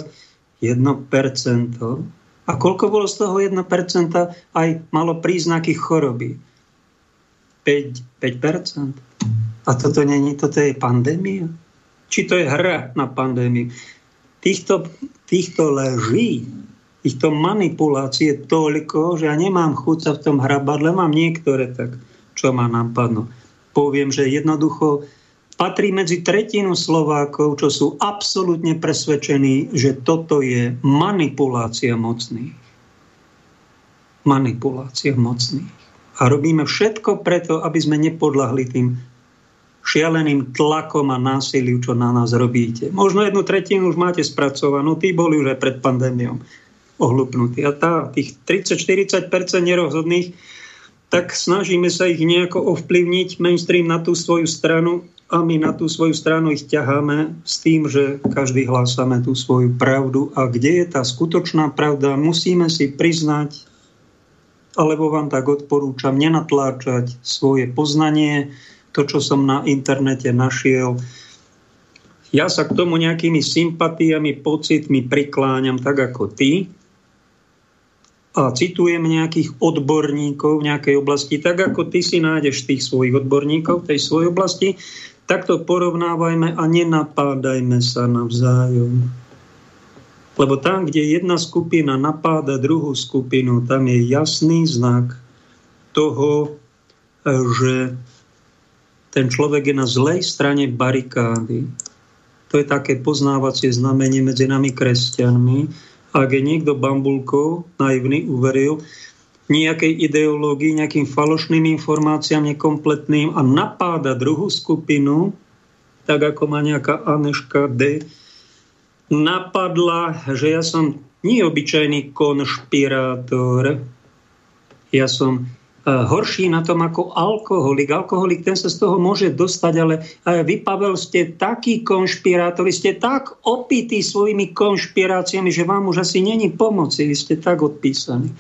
[0.64, 0.80] 1%.
[2.44, 3.60] A koľko bolo z toho 1%
[4.56, 6.38] aj malo príznaky choroby?
[7.65, 8.95] 5, 5%.
[9.64, 11.48] A toto není, toto je pandémia?
[12.11, 13.72] Či to je hra na pandémiu?
[14.44, 14.88] Týchto
[15.27, 16.47] týchto leží,
[17.03, 21.71] týchto manipulácií je toľko, že ja nemám chuť sa v tom hrabať, len mám niektoré
[21.71, 21.99] tak,
[22.35, 23.27] čo ma napadnú.
[23.73, 25.03] Poviem, že jednoducho
[25.57, 32.53] patrí medzi tretinu Slovákov, čo sú absolútne presvedčení, že toto je manipulácia mocných.
[34.23, 35.69] Manipulácia mocných.
[36.21, 38.87] A robíme všetko preto, aby sme nepodľahli tým
[39.84, 42.88] šialeným tlakom a násiliu, čo na nás robíte.
[42.95, 46.39] Možno jednu tretinu už máte spracovanú, tí boli už aj pred pandémiou
[47.03, 47.68] ohlupnutí.
[47.68, 49.27] A tá, tých 30-40%
[49.60, 50.31] nerozhodných,
[51.11, 55.89] tak snažíme sa ich nejako ovplyvniť mainstream na tú svoju stranu a my na tú
[55.89, 60.34] svoju stranu ich ťaháme s tým, že každý hlásame tú svoju pravdu.
[60.34, 63.65] A kde je tá skutočná pravda, musíme si priznať,
[64.73, 68.53] alebo vám tak odporúčam, nenatláčať svoje poznanie,
[68.93, 71.01] to, čo som na internete našiel.
[72.33, 76.69] Ja sa k tomu nejakými sympatiami, pocitmi prikláňam tak ako ty
[78.33, 83.85] a citujem nejakých odborníkov v nejakej oblasti, tak ako ty si nájdeš tých svojich odborníkov
[83.85, 84.69] v tej svojej oblasti,
[85.29, 89.05] tak to porovnávajme a nenapádajme sa navzájom.
[90.33, 95.13] Lebo tam, kde jedna skupina napáda druhú skupinu, tam je jasný znak
[95.93, 96.57] toho,
[97.61, 97.93] že
[99.14, 101.69] ten človek je na zlej strane barikády.
[102.49, 105.69] To je také poznávacie znamenie medzi nami kresťanmi.
[106.14, 108.81] Ak je niekto bambulkou, naivný, uveril
[109.49, 115.34] nejakej ideológii, nejakým falošným informáciám, nekompletným a napáda druhú skupinu,
[116.10, 118.02] tak ako má nejaká Aneška D,
[119.14, 123.84] napadla, že ja som nie obyčajný konšpirátor,
[124.94, 125.49] ja som
[125.84, 127.91] horší na tom ako alkoholik.
[127.91, 133.35] Alkoholik ten sa z toho môže dostať, ale vy, Pavel, ste takí konšpirátori, ste tak
[133.43, 138.31] opití svojimi konšpiráciami, že vám už asi není pomoci, vy ste tak odpísaní.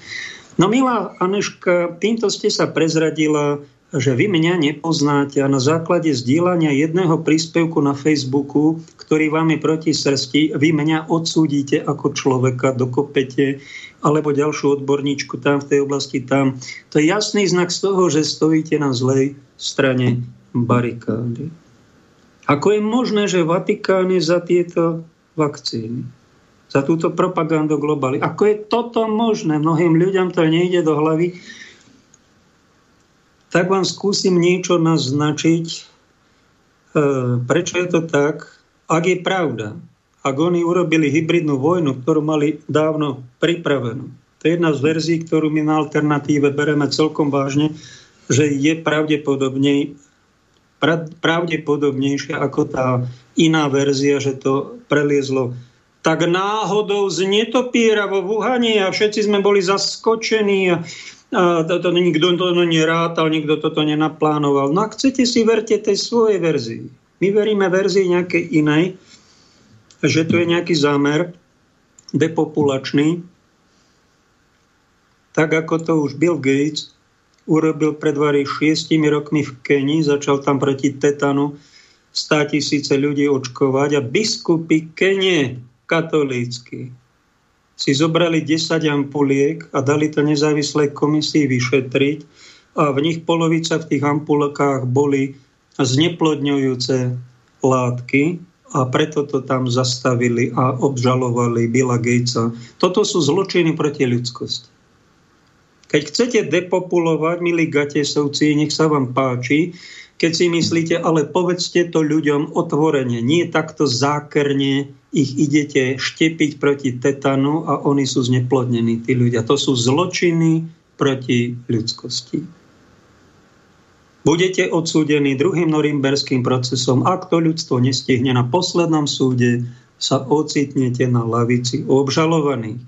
[0.55, 3.59] No milá Aneška, týmto ste sa prezradila,
[3.93, 9.59] že vy mňa nepoznáte a na základe zdieľania jedného príspevku na Facebooku, ktorý vám je
[9.61, 13.61] proti srsti, vy mňa odsúdite ako človeka, dokopete
[14.03, 16.59] alebo ďalšiu odborníčku tam v tej oblasti tam.
[16.91, 21.47] To je jasný znak z toho, že stojíte na zlej strane barikády.
[22.51, 25.07] Ako je možné, že Vatikán je za tieto
[25.39, 26.03] vakcíny?
[26.67, 28.19] Za túto propagandu globály.
[28.19, 29.63] Ako je toto možné?
[29.63, 31.39] Mnohým ľuďom to nejde do hlavy.
[33.53, 35.81] Tak vám skúsim niečo naznačiť, e,
[37.45, 38.49] prečo je to tak,
[38.89, 39.77] ak je pravda,
[40.23, 44.07] ak oni urobili hybridnú vojnu, ktorú mali dávno pripravenú.
[44.39, 47.75] To je jedna z verzií, ktorú my na alternatíve bereme celkom vážne,
[48.31, 49.99] že je pravdepodobnej,
[51.19, 52.87] pravdepodobnejšia ako tá
[53.35, 55.55] iná verzia, že to preliezlo
[56.03, 60.83] tak náhodou z netopiera vo Wuhane a všetci sme boli zaskočení a,
[61.31, 64.75] a to, to, nikto to nerátal, nikto toto nenaplánoval.
[64.75, 66.83] No a chcete si verte tej svojej verzii.
[67.23, 68.99] My veríme verzii nejakej inej,
[70.03, 71.31] že tu je nejaký zámer
[72.11, 73.23] depopulačný,
[75.33, 76.93] tak ako to už Bill Gates
[77.49, 81.57] urobil pred vari šiestimi rokmi v Kenii, začal tam proti tetanu
[82.13, 85.57] 100 tisíce ľudí očkovať a biskupy Kenie
[85.89, 86.93] katolícky
[87.73, 92.19] si zobrali 10 ampuliek a dali to nezávislej komisii vyšetriť
[92.77, 95.33] a v nich polovica v tých ampulkách boli
[95.77, 96.97] zneplodňujúce
[97.65, 98.23] látky,
[98.73, 102.49] a preto to tam zastavili a obžalovali Billa Gatesa.
[102.81, 104.69] Toto sú zločiny proti ľudskosti.
[105.93, 109.77] Keď chcete depopulovať, milí Gatesovci, nech sa vám páči,
[110.17, 116.97] keď si myslíte, ale povedzte to ľuďom otvorene, nie takto zákerne ich idete štepiť proti
[116.97, 119.45] tetanu a oni sú zneplodnení, tí ľudia.
[119.45, 120.65] To sú zločiny
[120.97, 122.62] proti ľudskosti
[124.23, 127.03] budete odsúdení druhým norimberským procesom.
[127.03, 129.67] Ak to ľudstvo nestihne na poslednom súde,
[130.03, 132.79] sa ocitnete na lavici obžalovaných.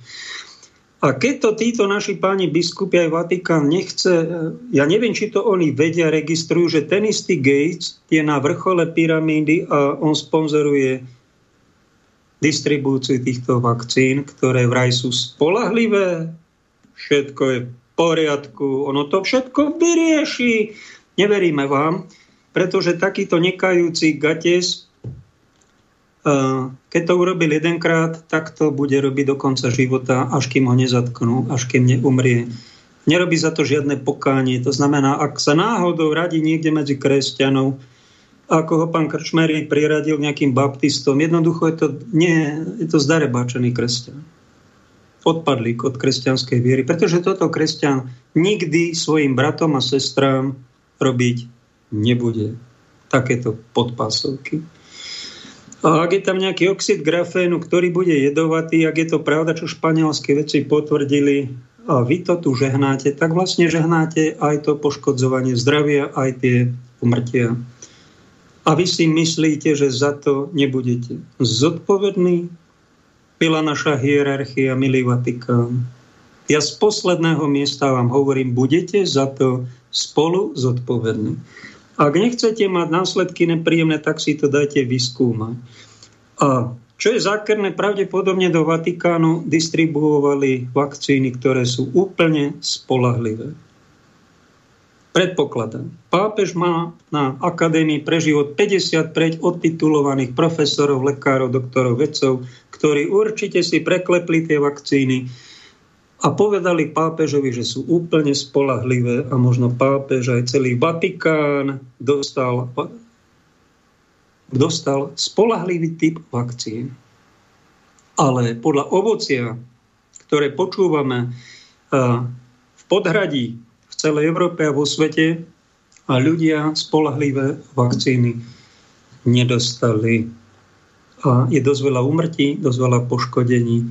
[1.06, 4.26] A keď to títo naši páni biskupy aj Vatikán nechce,
[4.74, 9.70] ja neviem, či to oni vedia, registrujú, že ten istý Gates je na vrchole pyramídy
[9.70, 11.06] a on sponzoruje
[12.41, 16.34] distribúciu týchto vakcín, ktoré vraj sú spolahlivé,
[16.98, 20.74] všetko je v poriadku, ono to všetko vyrieši
[21.15, 22.07] Neveríme vám,
[22.51, 24.87] pretože takýto nekajúci gates,
[26.89, 31.53] keď to urobil jedenkrát, tak to bude robiť do konca života, až kým ho nezatknú,
[31.53, 32.49] až kým neumrie.
[33.05, 34.57] Nerobí za to žiadne pokánie.
[34.65, 37.77] To znamená, ak sa náhodou radí niekde medzi kresťanov,
[38.49, 44.21] ako ho pán Krčmery priradil nejakým baptistom, jednoducho je to, nie, je to zdarebáčený kresťan.
[45.25, 46.81] Odpadlík od kresťanskej viery.
[46.85, 50.57] Pretože toto kresťan nikdy svojim bratom a sestrám
[50.99, 51.38] robiť
[51.91, 52.55] nebude.
[53.11, 54.65] Takéto podpásovky.
[55.85, 59.69] A ak je tam nejaký oxid grafénu, ktorý bude jedovatý, ak je to pravda, čo
[59.69, 61.53] španielské veci potvrdili,
[61.85, 66.57] a vy to tu žehnáte, tak vlastne žehnáte aj to poškodzovanie zdravia, aj tie
[67.05, 67.53] umrtia.
[68.65, 72.49] A vy si myslíte, že za to nebudete zodpovední?
[73.38, 75.85] Byla naša hierarchia, milý Vatikán.
[76.49, 81.39] Ja z posledného miesta vám hovorím, budete za to spolu zodpovední.
[81.95, 85.55] Ak nechcete mať následky nepríjemné, tak si to dajte vyskúmať.
[86.43, 93.55] A čo je zákerné, pravdepodobne do Vatikánu distribuovali vakcíny, ktoré sú úplne spolahlivé.
[95.15, 95.88] Predpokladám.
[96.11, 102.43] Pápež má na Akadémii pre život 55 odtitulovaných profesorov, lekárov, doktorov, vedcov,
[102.76, 105.31] ktorí určite si preklepli tie vakcíny
[106.26, 112.65] a povedali pápežovi, že sú úplne spolahlivé a možno pápež aj celý Vatikán dostal,
[114.49, 116.97] dostal spolahlivý typ vakcín.
[118.18, 119.53] Ale podľa ovocia,
[120.26, 121.30] ktoré počúvame
[122.73, 125.45] v podhradí v celej Európe a vo svete,
[126.06, 128.38] a ľudia spolahlivé vakcíny
[129.26, 130.30] nedostali.
[131.26, 133.89] A je dosť veľa umrtí, dosť veľa poškodení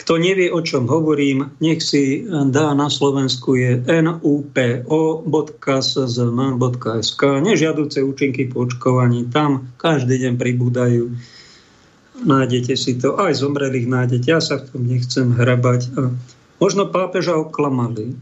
[0.00, 5.22] kto nevie, o čom hovorím, nech si dá na Slovensku je nupo.szm.sk
[7.44, 9.28] nežiaduce účinky po očkovaní.
[9.28, 11.12] Tam každý deň pribúdajú.
[12.24, 13.20] Nájdete si to.
[13.20, 14.26] Aj zomrelých nájdete.
[14.32, 15.92] Ja sa v tom nechcem hrabať.
[16.56, 18.16] Možno pápeža oklamali.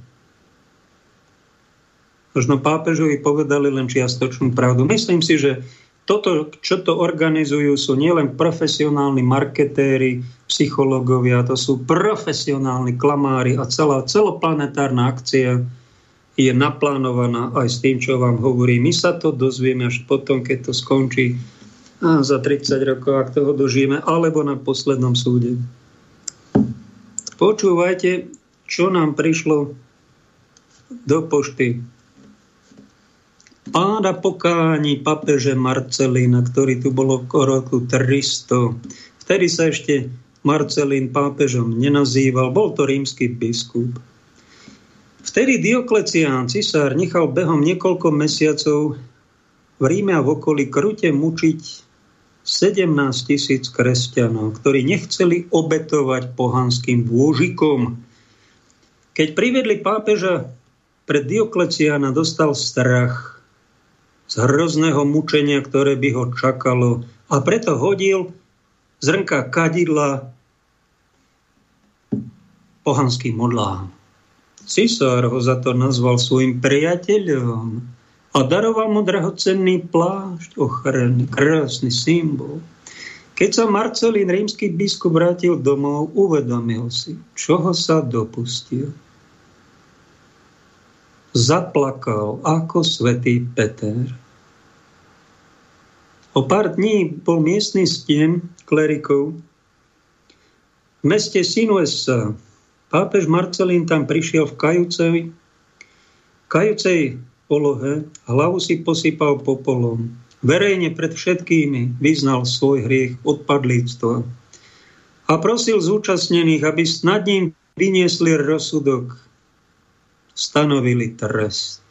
[2.34, 4.82] Možno pápežovi povedali len čiastočnú pravdu.
[4.86, 5.62] Myslím si, že
[6.08, 14.00] toto, čo to organizujú, sú nielen profesionálni marketéri, psychológovia, to sú profesionálni klamári a celá
[14.08, 15.60] celoplanetárna akcia
[16.40, 18.88] je naplánovaná aj s tým, čo vám hovorím.
[18.88, 21.36] My sa to dozvieme až potom, keď to skončí
[22.00, 25.60] za 30 rokov, ak toho dožijeme, alebo na poslednom súde.
[27.36, 28.32] Počúvajte,
[28.64, 29.76] čo nám prišlo
[31.04, 31.97] do pošty
[33.72, 38.74] páda pokání papeže Marcelína, ktorý tu bolo v roku 300.
[39.20, 40.08] Vtedy sa ešte
[40.42, 44.00] Marcelín pápežom nenazýval, bol to rímsky biskup.
[45.20, 48.96] Vtedy Dioklecián, cisár, nechal behom niekoľko mesiacov
[49.78, 51.60] v Ríme a v okolí krute mučiť
[52.48, 52.88] 17
[53.28, 58.00] tisíc kresťanov, ktorí nechceli obetovať pohanským dôžikom.
[59.12, 60.48] Keď privedli pápeža
[61.04, 63.37] pred Diokleciána, dostal strach
[64.28, 67.02] z hrozného mučenia, ktoré by ho čakalo.
[67.32, 68.32] A preto hodil
[69.00, 70.28] zrnka kadidla
[72.84, 73.88] pohanským modlám.
[74.68, 77.80] Cisár ho za to nazval svojim priateľom
[78.36, 82.60] a daroval mu drahocenný plášť, ochranný, krásny symbol.
[83.38, 88.92] Keď sa Marcelín, rímsky biskup, vrátil domov, uvedomil si, čoho sa dopustil.
[91.38, 94.10] Zaplakal ako svätý Peter.
[96.34, 99.38] O pár dní bol miestny stien klerikov
[100.98, 102.34] v meste Sinuesa.
[102.90, 105.16] Pápež Marcelín tam prišiel v kajúcej,
[106.50, 110.10] kajúcej polohe, hlavu si posypal popolom.
[110.42, 114.26] Verejne pred všetkými vyznal svoj hriech odpadlíctva
[115.28, 119.27] a prosil zúčastnených, aby nad ním vyniesli rozsudok,
[120.38, 121.82] stanovili trest.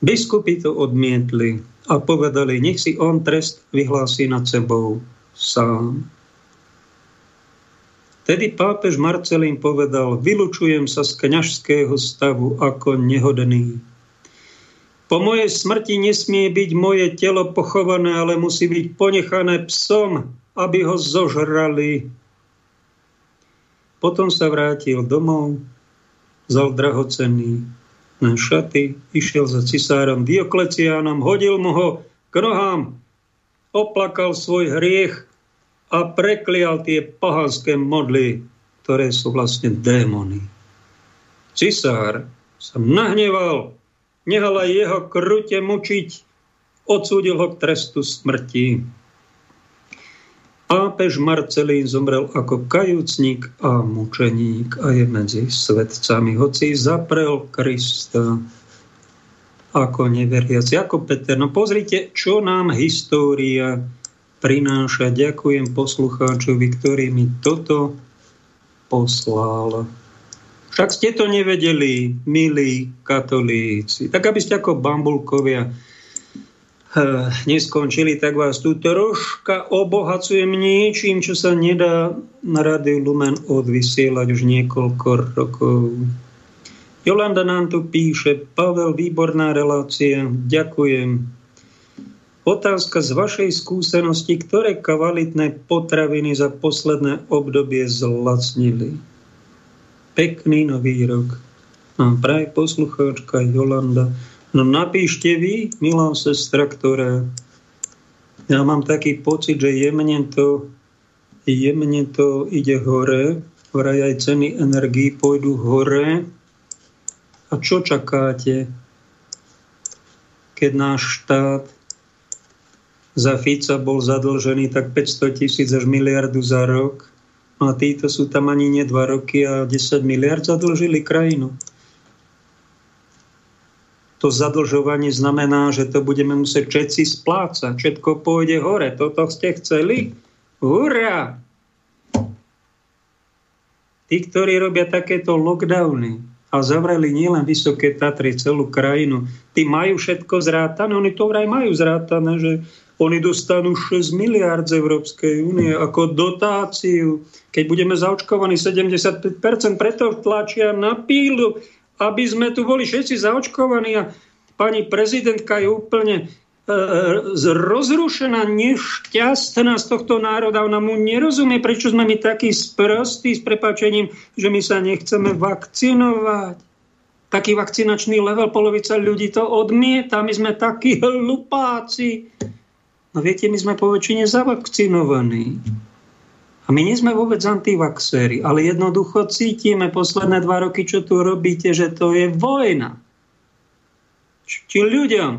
[0.00, 1.60] Biskupy to odmietli
[1.92, 5.04] a povedali, nech si on trest vyhlási nad sebou
[5.36, 6.08] sám.
[8.24, 13.80] Tedy pápež Marcelín povedal, vylučujem sa z kňažského stavu ako nehodný.
[15.08, 21.00] Po mojej smrti nesmie byť moje telo pochované, ale musí byť ponechané psom, aby ho
[21.00, 22.12] zožrali.
[24.04, 25.56] Potom sa vrátil domov,
[26.48, 27.64] vzal drahocenný
[28.18, 31.88] šaty, išiel za cisárom Diokleciánom, hodil mu ho
[32.34, 32.98] k nohám,
[33.70, 35.22] oplakal svoj hriech
[35.94, 38.42] a preklial tie pahanské modly,
[38.82, 40.42] ktoré sú vlastne démony.
[41.54, 42.26] Cisár
[42.58, 43.72] sa nahneval,
[44.26, 46.08] nehal aj jeho krute mučiť,
[46.90, 48.82] odsúdil ho k trestu smrti.
[50.68, 58.36] Pápež Marcelín zomrel ako kajúcník a mučeník a je medzi svetcami, hoci zaprel Krista
[59.72, 61.40] ako neveriaci, ako Peter.
[61.40, 63.80] No pozrite, čo nám história
[64.44, 65.08] prináša.
[65.08, 67.96] Ďakujem poslucháčovi, ktorý mi toto
[68.92, 69.88] poslal.
[70.72, 74.12] Však ste to nevedeli, milí katolíci.
[74.12, 75.68] Tak aby ste ako bambulkovia
[77.44, 84.40] neskončili, tak vás tu troška obohacujem niečím, čo sa nedá na Rádiu Lumen odvysielať už
[84.48, 85.92] niekoľko rokov.
[87.04, 91.24] Jolanda nám tu píše, Pavel, výborná relácia, ďakujem.
[92.48, 98.96] Otázka z vašej skúsenosti, ktoré kvalitné potraviny za posledné obdobie zlacnili?
[100.16, 101.36] Pekný nový rok.
[102.00, 104.08] Mám praje poslucháčka Jolanda.
[104.56, 107.28] No napíšte vy, milá sestra, ktorá
[108.48, 110.72] ja mám taký pocit, že jemne to,
[111.44, 113.44] jemne to ide hore,
[113.76, 116.24] vraj aj ceny energií pôjdu hore.
[117.52, 118.72] A čo čakáte,
[120.56, 121.68] keď náš štát
[123.18, 127.04] za Fica bol zadlžený tak 500 tisíc až miliardu za rok.
[127.60, 131.52] No a títo sú tam ani nie 2 roky a 10 miliard zadlžili krajinu.
[134.18, 137.78] To zadlžovanie znamená, že to budeme musieť všetci splácať.
[137.78, 138.90] Všetko pôjde hore.
[138.98, 140.10] Toto ste chceli?
[140.58, 141.38] Hurá!
[144.08, 146.18] Tí, ktorí robia takéto lockdowny
[146.48, 150.96] a zavreli nielen Vysoké Tatry, celú krajinu, tí majú všetko zrátané.
[150.96, 152.52] Oni to vraj majú zrátané, že
[152.98, 157.22] oni dostanú 6 miliard z Európskej únie ako dotáciu.
[157.54, 159.38] Keď budeme zaočkovaní 75%,
[159.78, 161.62] preto tlačia na pílu,
[161.98, 164.10] aby sme tu boli všetci zaočkovaní a
[164.54, 166.24] pani prezidentka je úplne e,
[167.42, 170.62] rozrušená, nešťastná z tohto národa.
[170.66, 176.58] Ona mu nerozumie, prečo sme my takí sprostí s prepačením, že my sa nechceme vakcinovať.
[177.28, 182.24] Taký vakcinačný level, polovica ľudí to odmieta, my sme takí hlupáci.
[183.12, 185.60] No viete, my sme po väčšine zavakcinovaní.
[186.68, 191.72] A my nie sme vôbec antivaxéri, ale jednoducho cítime posledné dva roky, čo tu robíte,
[191.72, 193.00] že to je vojna.
[194.44, 195.32] Či ľuďom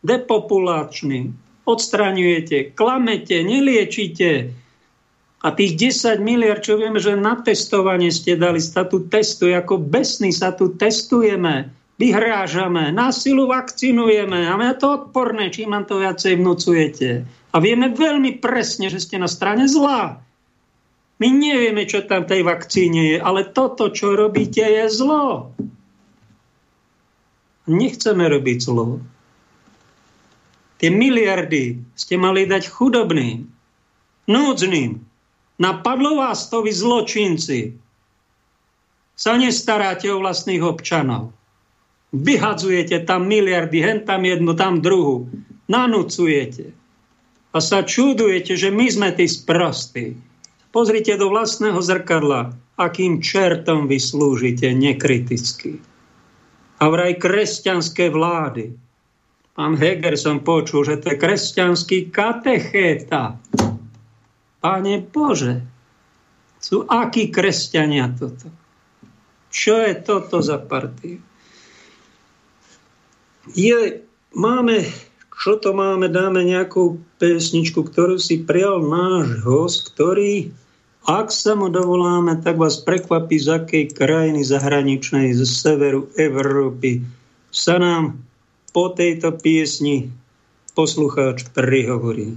[0.00, 1.36] depopulačným
[1.68, 4.56] odstraňujete, klamete, neliečite
[5.44, 9.76] a tých 10 miliard, čo vieme, že na testovanie ste dali, sa tu testuje, ako
[9.76, 16.42] besní sa tu testujeme vyhrážame, násilu vakcinujeme a je to odporné, čím nám to viacej
[16.42, 17.22] vnúcujete.
[17.54, 20.18] A vieme veľmi presne, že ste na strane zla.
[21.24, 25.56] My nevieme, čo tam tej vakcíne je, ale toto, čo robíte, je zlo.
[27.64, 29.00] Nechceme robiť zlo.
[30.76, 33.48] Tie miliardy ste mali dať chudobným,
[34.28, 35.00] núdznym.
[35.56, 37.72] Napadlo vás to vy zločinci.
[39.16, 41.32] Sa nestaráte o vlastných občanov.
[42.12, 45.24] Vyhadzujete tam miliardy, hen tam jednu, tam druhú.
[45.72, 46.68] Nanúcujete.
[47.56, 50.20] A sa čudujete, že my sme tí sprostí.
[50.74, 55.78] Pozrite do vlastného zrkadla, akým čertom vy slúžite nekriticky.
[56.82, 58.74] A vraj kresťanské vlády.
[59.54, 63.38] Pán Heger som počul, že to je kresťanský katechéta.
[64.58, 65.62] Pane Bože,
[66.58, 68.50] sú akí kresťania toto?
[69.54, 71.22] Čo je toto za partiu?
[73.52, 74.00] je,
[74.32, 74.88] máme,
[75.36, 80.48] čo to máme, dáme nejakú pesničku, ktorú si prijal náš host, ktorý,
[81.04, 87.04] ak sa mu dovoláme, tak vás prekvapí, z akej krajiny zahraničnej, z severu Európy
[87.52, 88.16] sa nám
[88.72, 90.08] po tejto piesni
[90.72, 92.34] poslucháč prihovorí.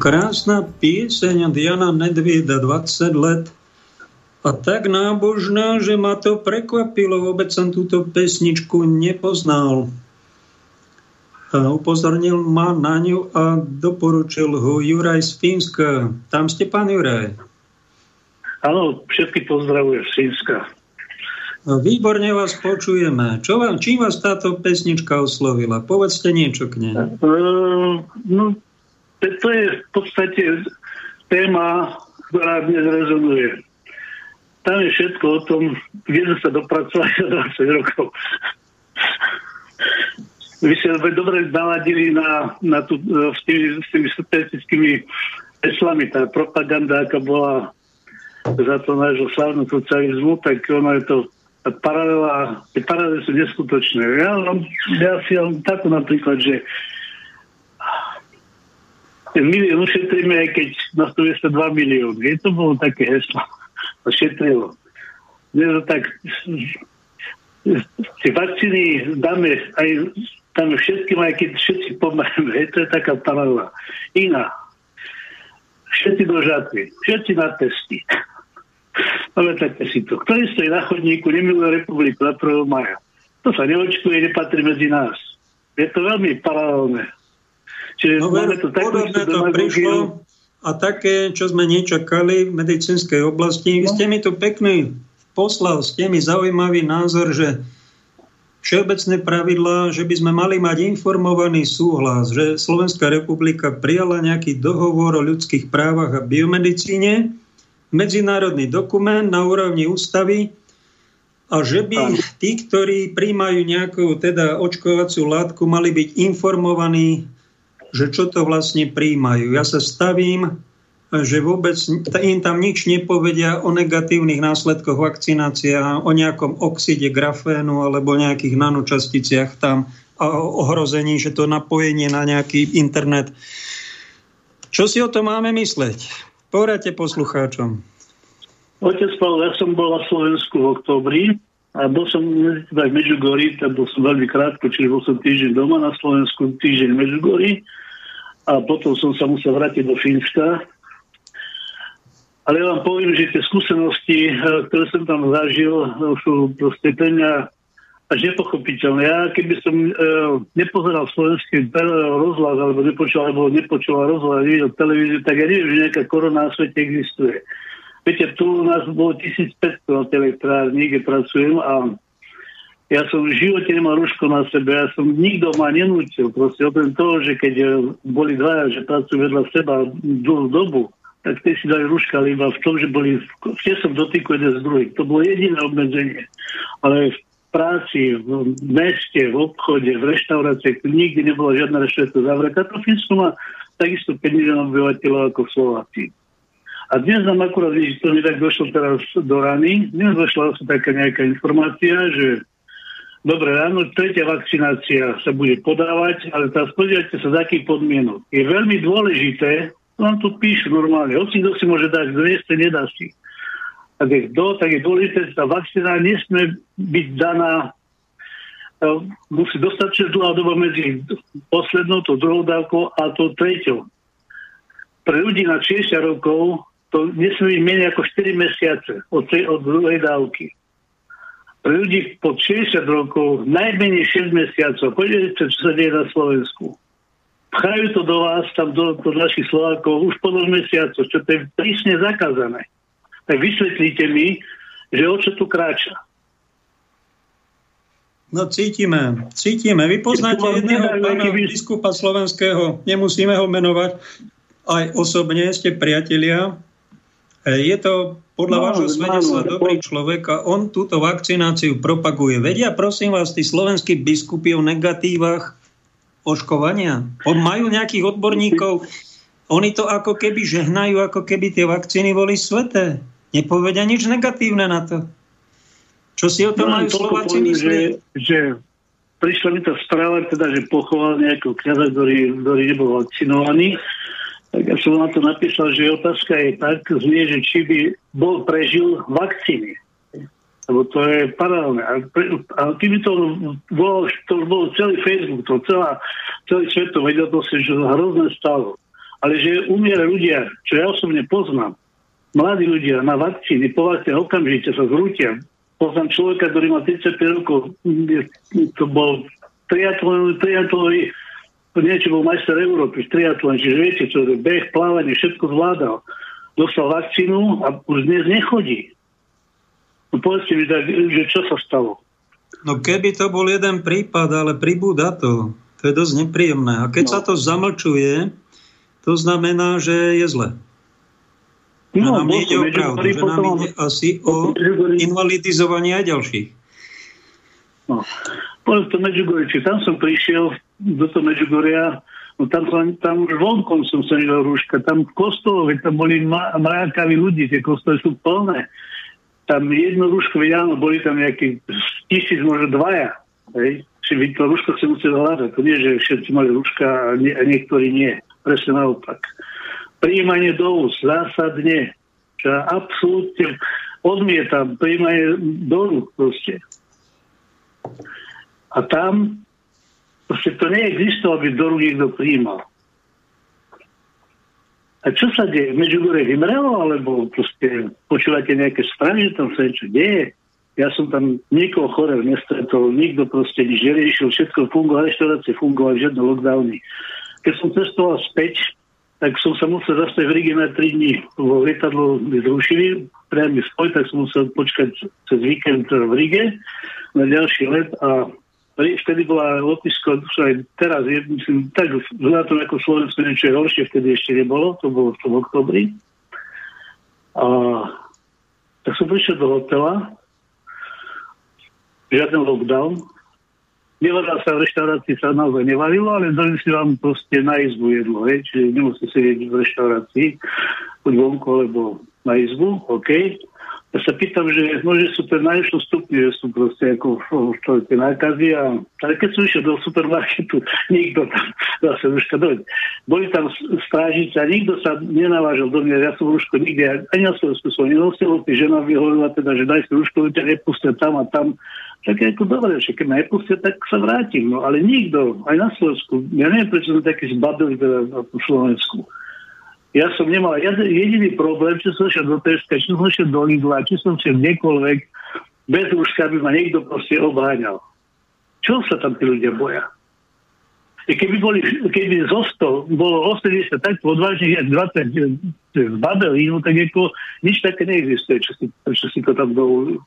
[0.00, 3.44] Krásna pieseň od Jana Nedvieda 20 let
[4.40, 7.28] a tak nábožná, že ma to prekvapilo.
[7.28, 9.92] Vôbec som túto pesničku nepoznal.
[11.52, 15.88] A upozornil ma na ňu a doporučil ho Juraj z Fínska.
[16.32, 17.36] Tam ste, pán Juraj.
[18.64, 20.56] Áno, všetky pozdravujem z Fínska.
[21.68, 23.44] Výborne vás počujeme.
[23.44, 25.84] Čo vám, čím vás táto pesnička oslovila?
[25.84, 26.96] Povedzte niečo k nej.
[27.20, 28.56] Uh, no,
[29.20, 30.42] to, je v podstate
[31.28, 31.96] téma,
[32.32, 33.48] ktorá dnes rezonuje.
[34.64, 35.62] Tam je všetko o tom,
[36.04, 38.06] kde sme sa dopracovali za 20 rokov.
[40.60, 44.92] Vy ste dobre naladili na, na tú, e, s, tými, s tými satiristickými
[45.64, 46.12] heslami.
[46.12, 47.72] Tá propaganda, aká bola
[48.44, 51.16] za to nášho slavnú socializmu, tak ono je to
[51.84, 54.04] paralela, tie paralely sú neskutočné.
[54.20, 54.32] Ja,
[55.00, 56.64] ja si mám takú napríklad, že
[59.38, 62.18] milión ušetríme, aj keď nás tu je 2 milióny.
[62.18, 63.42] Je to bolo také heslo.
[64.04, 64.76] To šetrilo.
[65.56, 66.08] To tak...
[68.20, 69.88] Tie vakcíny dáme aj
[70.56, 72.50] dáme všetkým, aj keď všetci pomerne.
[72.52, 73.70] Hej, to je taká paralela.
[74.16, 74.50] Iná.
[75.90, 76.90] Všetci do žatvy.
[77.06, 77.98] Všetci na testy.
[79.36, 80.18] Pamätáte si to.
[80.20, 82.66] Ktorý stojí na chodníku, nemiluje republiku na 1.
[82.66, 82.96] maja.
[83.46, 85.16] To sa neočkuje, nepatrí medzi nás.
[85.78, 87.08] Je to veľmi paralelné.
[88.00, 89.94] Čiže tu takú podobné to prišlo
[90.60, 93.84] a také, čo sme nečakali v medicínskej oblasti.
[93.84, 94.96] Vy ste mi tu pekný
[95.36, 97.60] poslal, ste mi zaujímavý názor, že
[98.60, 105.16] všeobecné pravidlá, že by sme mali mať informovaný súhlas, že Slovenská republika prijala nejaký dohovor
[105.16, 107.32] o ľudských právach a biomedicíne,
[107.88, 110.52] medzinárodný dokument na úrovni ústavy
[111.50, 117.26] a že by tí, ktorí príjmajú nejakú teda očkovaciu látku, mali byť informovaní,
[117.90, 119.54] že čo to vlastne príjmajú.
[119.54, 120.62] Ja sa stavím,
[121.10, 121.74] že vôbec
[122.22, 128.54] im tam nič nepovedia o negatívnych následkoch vakcinácie a o nejakom oxide grafénu alebo nejakých
[128.54, 129.90] nanočasticiach tam
[130.22, 133.34] a o ohrození, že to napojenie na nejaký internet.
[134.70, 136.06] Čo si o to máme mysleť?
[136.54, 137.82] Poradte poslucháčom.
[138.80, 141.24] Otec Pavel, ja som bol na Slovensku v oktobri
[141.74, 145.82] a bol som v Medžugorí, tam bol som veľmi krátko, čiže bol som týždeň doma
[145.82, 147.50] na Slovensku, týždeň v Medžugorí
[148.50, 150.66] a potom som sa musel vrátiť do Fínska.
[152.50, 154.34] Ale ja vám poviem, že tie skúsenosti, eh,
[154.66, 155.90] ktoré som tam zažil, eh,
[156.26, 157.46] sú proste pre mňa
[158.10, 159.02] až nepochopiteľné.
[159.06, 159.90] Ja keby som e,
[160.58, 166.02] nepozeral slovenský rozhlas, alebo nepočul, alebo nepočul rozhlas, nevidel televíziu, tak ja neviem, že nejaká
[166.10, 167.38] korona na svete existuje.
[168.02, 171.94] Viete, tu u nás bolo 1500 na elektrárni, kde pracujem a
[172.90, 176.90] ja som v živote nemal rúško na sebe, ja som nikto ma nenútil, proste okrem
[176.98, 177.66] toho, že keď e,
[178.02, 180.82] boli dvaja, že pracujú vedľa seba dlhú dobu,
[181.22, 184.60] tak tie si dali rúška, iba v tom, že boli v tesnom dotyku jeden z
[184.66, 184.90] druhých.
[184.98, 186.26] To bolo jediné obmedzenie.
[186.82, 187.18] Ale v
[187.54, 192.60] práci, v meste, v obchode, v reštaurácii, nikdy nebola žiadna reštaurácia zavretá.
[192.66, 193.28] To Fínsko má
[193.76, 196.10] takisto 5 miliónov obyvateľov ako Slováci.
[196.90, 200.66] A dnes nám akurát, vidíte, to mi tak došlo teraz do rany, dnes došla asi
[200.66, 202.42] taká nejaká informácia, že
[203.24, 208.24] dobre ráno, tretia vakcinácia sa bude podávať, ale teraz pozrite sa, z akých podmienok.
[208.32, 212.88] Je veľmi dôležité, to nám tu píšu normálne, hoci kto si môže dať, kto nedá
[212.96, 213.12] si.
[214.00, 217.68] Tak je kto, tak je dôležité, že tá vakcína nesmie byť daná
[218.80, 218.88] e,
[219.28, 221.04] musí dostatočne dlhá doba medzi
[221.52, 223.84] poslednou, tou druhou dávkou a tou treťou.
[225.04, 229.60] pre ľudí na 60 rokov to nesmie byť menej ako 4 mesiace od, tej, od
[229.62, 230.50] druhej dávky.
[231.60, 234.96] Ľudí pod 60 rokov najmenej 6 mesiacov.
[234.96, 236.72] Poďte, čo sa deje na Slovensku.
[237.50, 241.28] Pchajú to do vás, tam do, do našich Slovákov už po 2 mesiacov, čo to
[241.28, 242.64] je prísne zakázané.
[243.28, 244.40] Tak vysvetlíte mi,
[244.94, 245.98] že o čo tu kráča.
[248.30, 249.90] No cítime, cítime.
[249.90, 253.98] Vy poznáte jedného pána biskupa slovenského, nemusíme ho menovať,
[254.70, 256.54] aj osobne ste priatelia.
[257.42, 262.40] E, Je to podľa No, vášho svedectva áno, dobrý človek a on túto vakcináciu propaguje.
[262.40, 265.60] Vedia, prosím vás, tí slovenskí biskupy o negatívach
[266.24, 267.04] oškovania?
[267.28, 268.88] On majú nejakých odborníkov,
[269.50, 273.02] oni to ako keby žehnajú, ako keby tie vakcíny boli sveté.
[273.36, 275.10] Nepovedia nič negatívne na to.
[276.14, 277.60] Čo si o tom No, majú Slováci myslieť?
[277.60, 277.76] že,
[278.14, 278.38] že
[279.20, 283.76] prišla mi tá správa, teda, že pochoval nejakého kniaza, ktorý, ktorý nebol vakcinovaný.
[284.50, 287.78] Tak ja som na to napísal, že otázka je tak, znie, že či by
[288.18, 289.78] bol prežil vakcíny.
[290.66, 291.82] Lebo to je paralelné.
[291.82, 291.94] A,
[292.58, 293.10] a keby to
[293.74, 295.98] bolo, to bol celý Facebook, to celá,
[296.50, 298.78] celý svet to vedel, to sa že hrozné stalo.
[299.22, 301.78] Ale že umiera ľudia, čo ja osobne poznám,
[302.34, 305.38] mladí ľudia na vakcíny, povedzte, okamžite sa zrútia.
[305.78, 307.58] Poznám človeka, ktorý má 35 rokov,
[308.78, 309.24] to bol
[309.70, 311.10] triatlonový,
[311.78, 316.02] niečo bol majster Európy, triatlon, čiže viete, čo je beh, plávanie, všetko zvládal.
[316.58, 318.90] Dostal vakcínu a už dnes nechodí.
[320.10, 322.02] No povedzte mi tak, že čo sa stalo?
[322.66, 325.54] No keby to bol jeden prípad, ale pribúda to.
[325.80, 326.82] To je dosť nepríjemné.
[326.82, 327.12] A keď No.
[327.14, 328.34] sa to zamlčuje,
[329.06, 330.48] to znamená, že je zle.
[331.94, 334.54] No, a nám ide o pravdu, že nám ide asi o
[334.98, 336.48] invalidizovanie aj ďalších.
[337.90, 338.06] No.
[338.62, 342.00] Poviem to Medjugorje, či tam som prišiel do toho Medjugorja,
[342.40, 342.64] no tam,
[343.04, 348.00] tam už vonkom som sa nedal rúška, tam veď tam boli mrákaví ľudí, tie kostoly
[348.00, 348.66] sú plné.
[349.44, 351.58] Tam jedno rúško, áno, boli tam nejaký
[352.08, 353.12] tisíc, možno dvaja.
[353.58, 353.82] Hej.
[354.06, 355.48] Či vy to rúško si museli hľadať.
[355.58, 358.14] To nie, že všetci mali rúška a, nie, a niektorí nie.
[358.46, 359.20] Presne naopak.
[360.00, 361.92] Príjmanie do úst, zásadne.
[362.40, 363.60] Ja absolútne
[364.00, 365.36] odmietam príjmanie
[365.68, 366.62] do rúk proste.
[368.70, 369.44] A tam
[370.30, 372.62] proste to neexistovalo, aby do rúk niekto prijímal.
[375.02, 375.74] A čo sa deje?
[375.74, 380.38] Medžugorje vymrelo, alebo proste počúvate nejaké správy, že tam sa niečo deje?
[380.78, 386.20] Ja som tam nikoho chorého nestretol, nikto proste nič neriešil, všetko fungovalo, reštaurácie fungovali, žiadne
[386.22, 386.78] lockdowny.
[387.42, 388.60] Keď som cestoval späť,
[389.18, 393.60] tak som sa musel zastaviť v Rige na 3 dní, lebo lietadlo mi zrušili, priamy
[393.74, 394.96] spoj, tak som musel počkať
[395.28, 396.56] cez víkend v Rige
[397.12, 398.30] na ďalší let a
[398.80, 403.82] vtedy bola lotisko, čo aj teraz je, myslím, tak vzhľadom ako Slovensko niečo je horšie,
[403.90, 405.82] vtedy ešte nebolo, to bolo v tom oktobri.
[407.36, 407.46] A
[408.86, 410.14] tak som prišiel do hotela,
[412.08, 413.04] žiaden lockdown,
[414.00, 418.40] Nevadá sa v reštaurácii, sa naozaj nevarilo, ale donesli vám proste na izbu jedlo, hej?
[418.48, 420.28] čiže nemusíte sedieť v reštaurácii,
[421.04, 421.80] buď vonku, alebo
[422.24, 423.40] na izbu, OK.
[423.90, 427.98] Ja sa pýtam, že môže sú to najvyššom stupni, že sú proste ako v- tie
[427.98, 430.62] nákazy a ale keď som išiel do supermarketu,
[430.94, 431.46] nikto tam
[431.82, 432.62] zase rúška doň.
[433.10, 433.50] Boli tam
[433.90, 437.90] strážici a nikto sa nenavážil do mňa, ja som rúško nikde, ani na Slovensku som
[437.90, 441.58] nenosil, tí žena mi hovorila teda, že daj si rúško, ťa nepustia tam a tam.
[442.06, 444.54] Tak je dobre, že keď ma nepustia, tak sa vrátim.
[444.54, 449.02] No ale nikto, aj na Slovensku, ja neviem, prečo som taký zbabili teda na Slovensku.
[449.90, 453.42] Ja som nemal jed- jediný problém, či som šiel do Teska, či som šiel do
[453.42, 454.98] Lidla, či som šiel kdekoľvek,
[455.66, 457.82] bez rúška by ma niekto proste obháňal.
[458.62, 459.90] Čo sa tam tí ľudia boja?
[461.10, 461.58] I keby, boli,
[461.90, 462.46] keby zo
[462.86, 467.10] 100 bolo 80 takto odvážnych, jak 20 zbabelí, no tak ako
[467.42, 469.98] nič také neexistuje, čo si, čo si to tam dovolujú.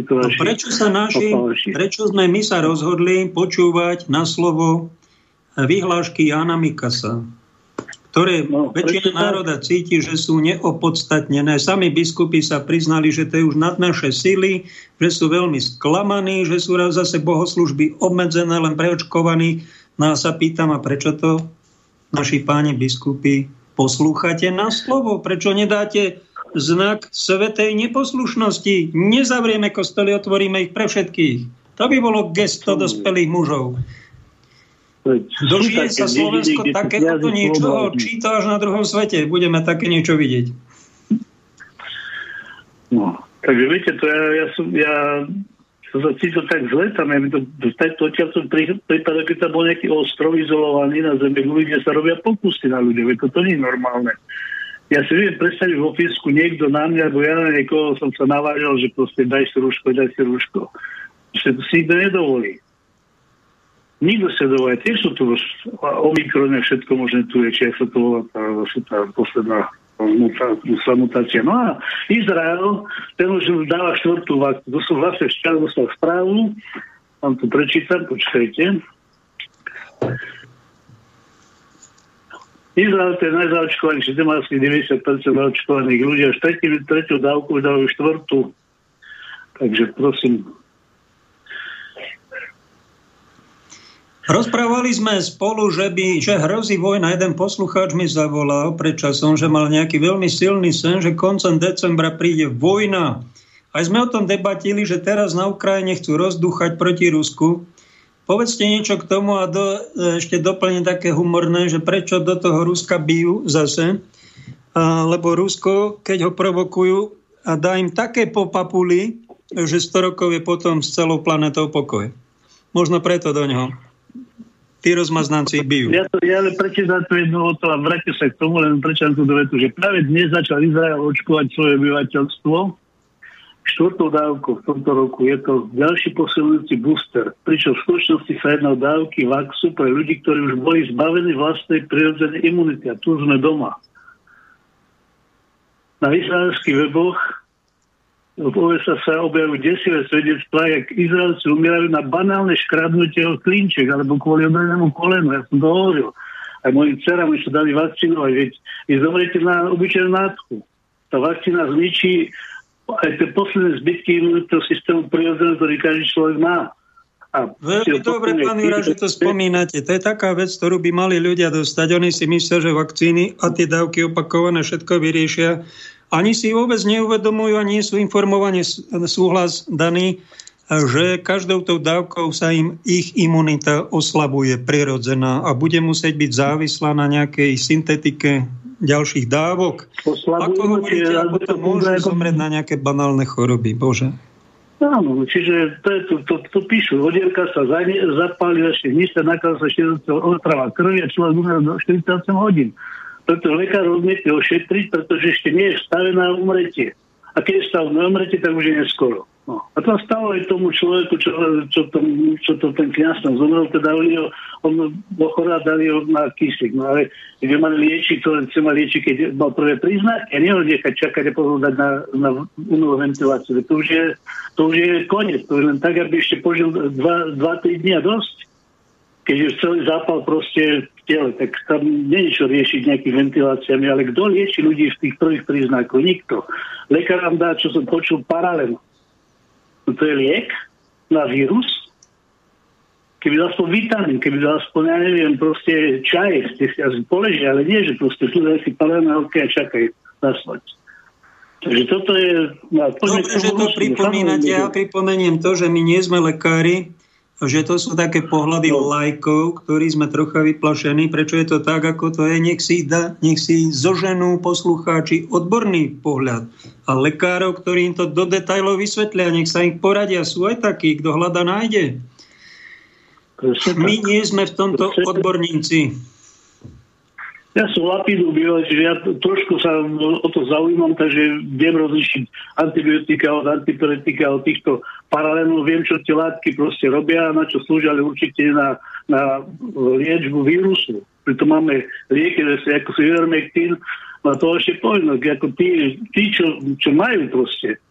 [0.00, 1.34] No prečo sa naši,
[1.74, 4.88] prečo sme my sa rozhodli počúvať na slovo
[5.58, 7.20] vyhlášky Jana Mikasa,
[8.10, 11.62] ktoré No, väčšina národa cíti, že sú neopodstatnené.
[11.62, 14.66] Sami biskupy sa priznali, že to je už nad naše sily,
[14.98, 19.62] že sú veľmi sklamaní, že sú raz zase bohoslužby obmedzené, len preočkovaní.
[19.94, 21.46] No a sa pýtam, a prečo to
[22.10, 23.46] naši páni biskupy
[23.78, 25.22] poslúchate na slovo?
[25.22, 26.18] Prečo nedáte
[26.58, 28.90] znak svetej neposlušnosti?
[28.90, 31.38] Nezavrieme kostoly, otvoríme ich pre všetkých.
[31.78, 33.78] To by bolo gesto dospelých mužov.
[35.48, 39.24] Dožije také sa Slovensko takéhoto kňazi niečoho, to až na druhom svete.
[39.24, 40.52] Budeme také niečo vidieť.
[42.92, 44.94] No, takže viete, to ja, ja som, ja
[45.90, 47.38] to sa cítil tak zle tam, ja by to,
[47.70, 52.18] to odtiaľ som prípade, keď tam bol nejaký ostrov izolovaný na zemi, kde sa robia
[52.22, 54.14] pokusy na ľudia, veď to, to nie je normálne.
[54.90, 58.26] Ja si viem predstaviť v Ofisku niekto na mňa, alebo ja na niekoho som sa
[58.26, 60.66] navážal, že proste daj si rúško, daj si rúško.
[61.38, 62.58] Že to si nikto nedovolí.
[64.00, 65.36] Tiež sú tu
[65.84, 69.68] omikrone, všetko možné tu je, či sa to volá tá, posledná
[70.96, 71.44] mutácia.
[71.44, 71.76] No a
[72.08, 72.88] Izrael,
[73.20, 74.72] ten už dáva štvrtú vakcínu.
[74.72, 76.56] To som vlastne včera dostal správu,
[77.20, 78.80] vám to prečítam, počkajte.
[82.80, 88.40] Izrael to je má asi 90% zaočkovaných ľudí, až tretiu, tretiu dávku dávajú štvrtú.
[89.60, 90.48] Takže prosím,
[94.30, 97.18] Rozprávali sme spolu, že, by, že hrozí vojna.
[97.18, 102.14] Jeden poslucháč mi zavolal pred časom, že mal nejaký veľmi silný sen, že koncom decembra
[102.14, 103.26] príde vojna.
[103.74, 107.66] Aj sme o tom debatili, že teraz na Ukrajine chcú rozdúchať proti Rusku.
[108.30, 113.02] Povedzte niečo k tomu a do, ešte doplním také humorné, že prečo do toho Ruska
[113.02, 113.98] bijú zase.
[114.78, 116.98] A, lebo Rusko, keď ho provokujú
[117.50, 122.14] a dá im také popapuli, že 100 rokov je potom s celou planetou pokoj.
[122.70, 123.89] Možno preto do ňoho
[124.80, 125.92] tí rozmaznanci bijú.
[125.92, 129.12] Ja, to, ja len prečítam to jedno to a vrátim sa k tomu, len prečítam
[129.12, 132.56] tú vetu, že práve dnes začal Izrael očkovať svoje obyvateľstvo
[133.60, 135.28] štvrtou dávkou v tomto roku.
[135.28, 140.18] Je to ďalší posilujúci booster, pričom v skutočnosti sa jedná o dávky vaxu pre ľudí,
[140.24, 143.76] ktorí už boli zbavení vlastnej prirodzenej imunity a tu sme doma.
[146.00, 147.20] Na izraelských weboch
[148.38, 154.16] v USA sa objavujú desivé svedectvá, jak Izraelci umierajú na banálne škradnutie o klinček alebo
[154.16, 155.34] kvôli obranému kolenu.
[155.34, 156.08] Ja som to hovoril.
[156.60, 158.50] Aj mojim dcerám už dali vakcinovať, veď
[158.88, 160.54] vy zomriete na obyčajnú nádchu.
[161.08, 162.30] Tá vakcína zničí
[162.90, 166.58] aj tie posledné zbytky imunitného systému prirodzeného, ktorý každý človek má.
[167.30, 169.78] A Veľmi dobre, pán Jura, že to spomínate.
[169.86, 171.94] To je taká vec, ktorú by mali ľudia dostať.
[171.94, 175.62] Oni si myslia, že vakcíny a tie dávky opakované všetko vyriešia
[176.10, 178.66] ani si vôbec neuvedomujú a nie sú informovaní
[179.06, 180.18] súhlas daný,
[180.70, 186.94] že každou tou dávkou sa im ich imunita oslabuje prirodzená a bude musieť byť závislá
[186.94, 188.46] na nejakej syntetike
[188.78, 189.90] ďalších dávok.
[190.06, 193.74] Oslabujú, Ako hovoríte, a potom môžu zomrieť na nejaké banálne choroby.
[193.74, 194.14] Bože.
[194.80, 197.04] Áno, čiže to, je, to, to, to píšu.
[197.04, 201.76] Odierka sa zapáli, ešte nič sa nakaz sa 40 otrava krvi a človek umrie do
[201.76, 202.72] 48 hodín
[203.30, 206.98] preto lekár odmietne ošetriť, pretože ešte nie je stave na umretie.
[207.30, 209.30] A keď je stav na umretie, tak už je neskoro.
[209.46, 209.62] No.
[209.74, 211.30] A to stalo aj tomu človeku, čo,
[211.70, 211.98] čo, to,
[212.42, 214.18] čo to ten kniaz tam zomrel, teda oni
[214.66, 216.74] on bol chorá, dali ho na kyslík.
[216.74, 220.60] No ale keď mali liečiť, to len chcem liečiť, keď mal prvé príznaky a neho
[220.66, 223.62] nechať čakať a potom dať na, na umelú ventiláciu.
[223.62, 224.04] To už je,
[224.58, 225.46] to už je koniec.
[225.46, 227.38] To je len tak, aby ešte požil 2-3
[227.78, 228.50] dní a dosť
[229.30, 234.06] keď je celý zápal proste tele, tak tam nie je čo riešiť nejakými ventiláciami, ale
[234.14, 235.98] kto lieči ľudí v tých prvých príznakoch?
[235.98, 236.46] Nikto.
[236.86, 238.78] Lekár vám dá, čo som počul, paralel.
[239.86, 240.54] No to je liek
[241.10, 241.66] na vírus.
[243.20, 247.52] Keby dal aspoň vitamín, keby dal aspoň, ja neviem, proste čaj, ste si asi poležia,
[247.52, 249.92] ale nie, že proste tu daj si paralelné a čakaj
[250.22, 250.64] na smrť.
[251.60, 252.56] Takže toto je...
[252.72, 254.48] No, Dobre, že to pripomínate.
[254.48, 256.96] Ja pripomeniem to, že my nie sme lekári,
[257.48, 258.84] že to sú také pohľady no.
[258.92, 261.08] lajkov, ktorí sme trocha vyplašení.
[261.08, 262.36] Prečo je to tak, ako to je?
[262.36, 266.44] Nech si, da, nech si zoženú poslucháči odborný pohľad.
[266.84, 270.20] A lekárov, ktorí im to do detajlov vysvetlia, nech sa ich poradia.
[270.28, 272.04] Sú aj takí, kto hľada, nájde.
[273.72, 275.96] My nie sme v tomto odborníci.
[277.58, 279.82] Ja som lapidu býval, čiže ja trošku sa
[280.22, 282.22] o to zaujímam, takže viem rozlišiť
[282.62, 287.90] antibiotika od antipiretika, od týchto paralelnú, viem, čo tie látky proste robia, na čo slúžia,
[287.90, 288.78] ale určite na,
[289.10, 289.42] na
[289.74, 291.02] liečbu vírusu.
[291.26, 293.74] Preto máme lieky, ako sú ivermectin,
[294.22, 297.82] a to ešte poviem, ako tí, tí čo, čo majú proste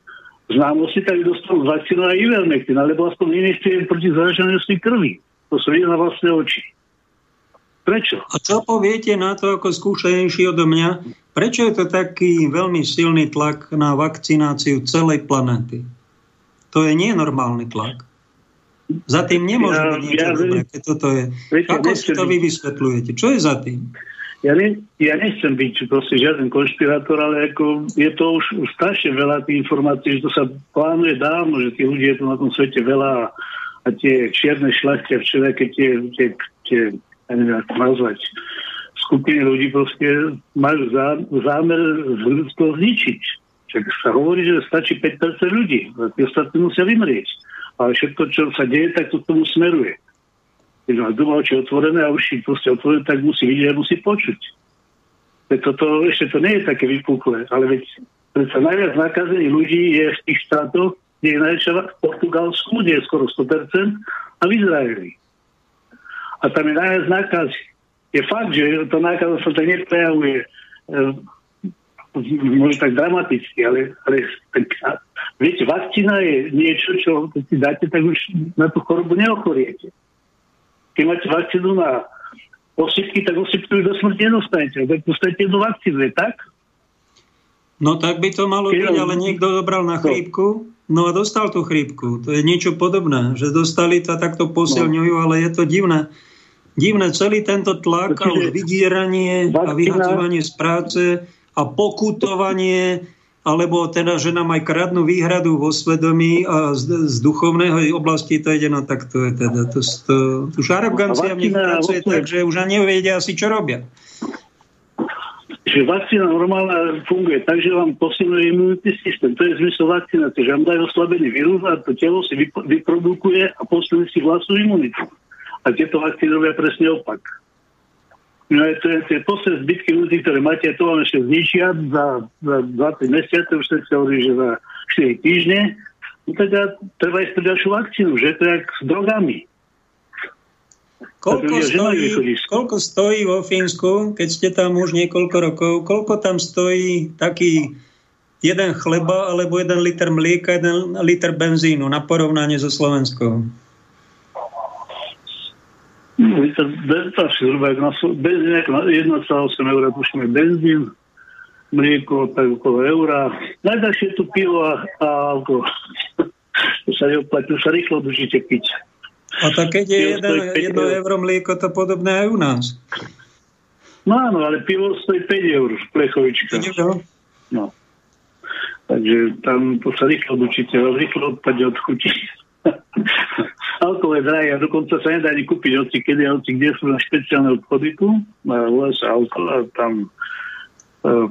[0.47, 5.19] známosti, tak dostanú vakcínu a ivermectin, alebo aspoň injekcie proti zaraženosti krvi.
[5.51, 6.63] To sú vidieť na vlastné oči.
[7.89, 8.21] Prečo?
[8.21, 11.01] A čo poviete na to, ako skúšenejší odo mňa?
[11.33, 15.81] Prečo je to taký veľmi silný tlak na vakcináciu celej planety?
[16.69, 18.05] To je nenormálny tlak.
[19.09, 21.23] Za tým nemôže ja, byť niečo ja, dobré, keď toto je.
[21.49, 23.11] Viete, Ako si to vy vysvetľujete?
[23.17, 23.89] Čo je za tým?
[24.45, 29.17] Ja, ne, ja nechcem byť proste žiaden konšpirátor, ale ako je to už, už strašne
[29.17, 30.45] veľa tých informácií, že to sa
[30.77, 33.25] plánuje dávno, že tých ľudí je tu na tom svete veľa a,
[33.83, 36.27] a tie čierne šlachtia, všelijaké tie, tie,
[36.69, 36.81] tie
[37.29, 38.17] ja neviem, ako nazvať,
[39.09, 40.07] skupiny ľudí proste
[40.57, 41.81] majú zá, zámer
[42.25, 43.21] ľudstvo zničiť.
[43.69, 47.29] Však sa hovorí, že stačí 5% ľudí, tí ostatní musia vymrieť.
[47.77, 49.93] Ale všetko, čo sa deje, tak to k tomu smeruje.
[50.89, 54.39] Keď má doma oči otvorené a uši proste otvorené, tak musí vidieť a musí počuť.
[55.53, 57.83] Veď toto, ešte to nie je také vypuklé, ale veď
[58.33, 63.05] predsa najviac nakazených ľudí je v tých štátoch, kde je najväčšia v Portugalsku, kde je
[63.05, 64.01] skoro 100%,
[64.39, 65.09] a v Izraeli.
[66.39, 67.49] A tam je najviac nákaz.
[68.09, 70.47] Je fakt, že to nákaza sa tak neprejavuje e,
[72.57, 74.97] možno tak dramaticky, ale, ale tak, a,
[75.37, 78.17] viete, vakcína je niečo, čo keď si dáte, tak už
[78.57, 79.93] na tú chorobu neochoriete.
[80.97, 82.03] Keď máte vakcínu na
[82.75, 84.87] osypky, tak osypky do smrti nedostanete.
[84.89, 86.35] Tak dostanete jednu vakcínu, je tak?
[87.79, 90.03] No tak by to malo Keď- byť, ale niekto zobral na No.
[90.03, 92.19] chrípku, no a dostal tú chrípku.
[92.25, 96.09] To je niečo podobné, že dostali to takto posilňujú, ale je to divné.
[96.77, 101.03] Divné, celý tento tlak a už vydieranie a vyhadzovanie z práce
[101.57, 103.03] a pokutovanie,
[103.43, 108.53] alebo teda, že nám aj kradnú výhradu vo svedomí a z, z duchovného oblasti to
[108.53, 110.15] ide, no tak to je teda, to, to,
[110.55, 113.83] už arogancia v nich pracuje vlastne- tak, že už ani nevedia asi, čo robia.
[115.69, 119.37] Že vakcína normálna funguje tak, že vám posilňuje imunitný systém.
[119.37, 123.61] To je zmysel vakcinácie, že vám dajú oslabený vírus a to telo si vyprodukuje a
[123.69, 125.05] posilní si vlastnú imunitu.
[125.63, 127.19] A tieto vakcíny robia presne opak.
[128.49, 132.25] No je to je tie posledné zbytky ľudí, ktoré máte, to vám ešte zničia za,
[132.41, 134.49] za 20 mesiacov, už sa hovorí, že za
[134.97, 135.59] 4 týždne.
[136.25, 136.61] No teda
[136.97, 139.37] treba ísť pre ďalšiu vakcínu, že to je jak s drogami.
[141.19, 142.05] Koľko stojí,
[142.47, 147.75] koľko stojí vo Fínsku, keď ste tam už niekoľko rokov, koľko tam stojí taký
[148.39, 153.45] jeden chleba alebo jeden liter mlieka, jeden liter benzínu na porovnanie so Slovenskou?
[156.39, 157.91] Asi zhruba ako na,
[158.63, 160.91] ako na 1,8 eur, tušíme benzín,
[161.71, 163.29] mlieko tak okolo eura.
[163.61, 165.67] Najdražšie je tu pivo a, a alkohol.
[166.85, 168.65] to sa neoplatí, to sa rýchlo držíte piť.
[169.39, 170.95] A tak keď je Pivo jeden, stojí päť jedno eur.
[170.99, 172.63] euro mlieko, to podobné aj u nás.
[174.09, 176.57] No áno, ale pivo stojí 5 eur, plechovička.
[177.53, 177.69] No.
[178.89, 182.09] Takže tam to sa rýchlo učíte, rýchlo odpadne od chuti.
[183.87, 186.99] Alkohol je drahý a dokonca sa nedá ani kúpiť hoci kedy, hoci kde sú na
[186.99, 188.11] špeciálne obchody tu,
[188.43, 190.07] na USA alkohol a tam e,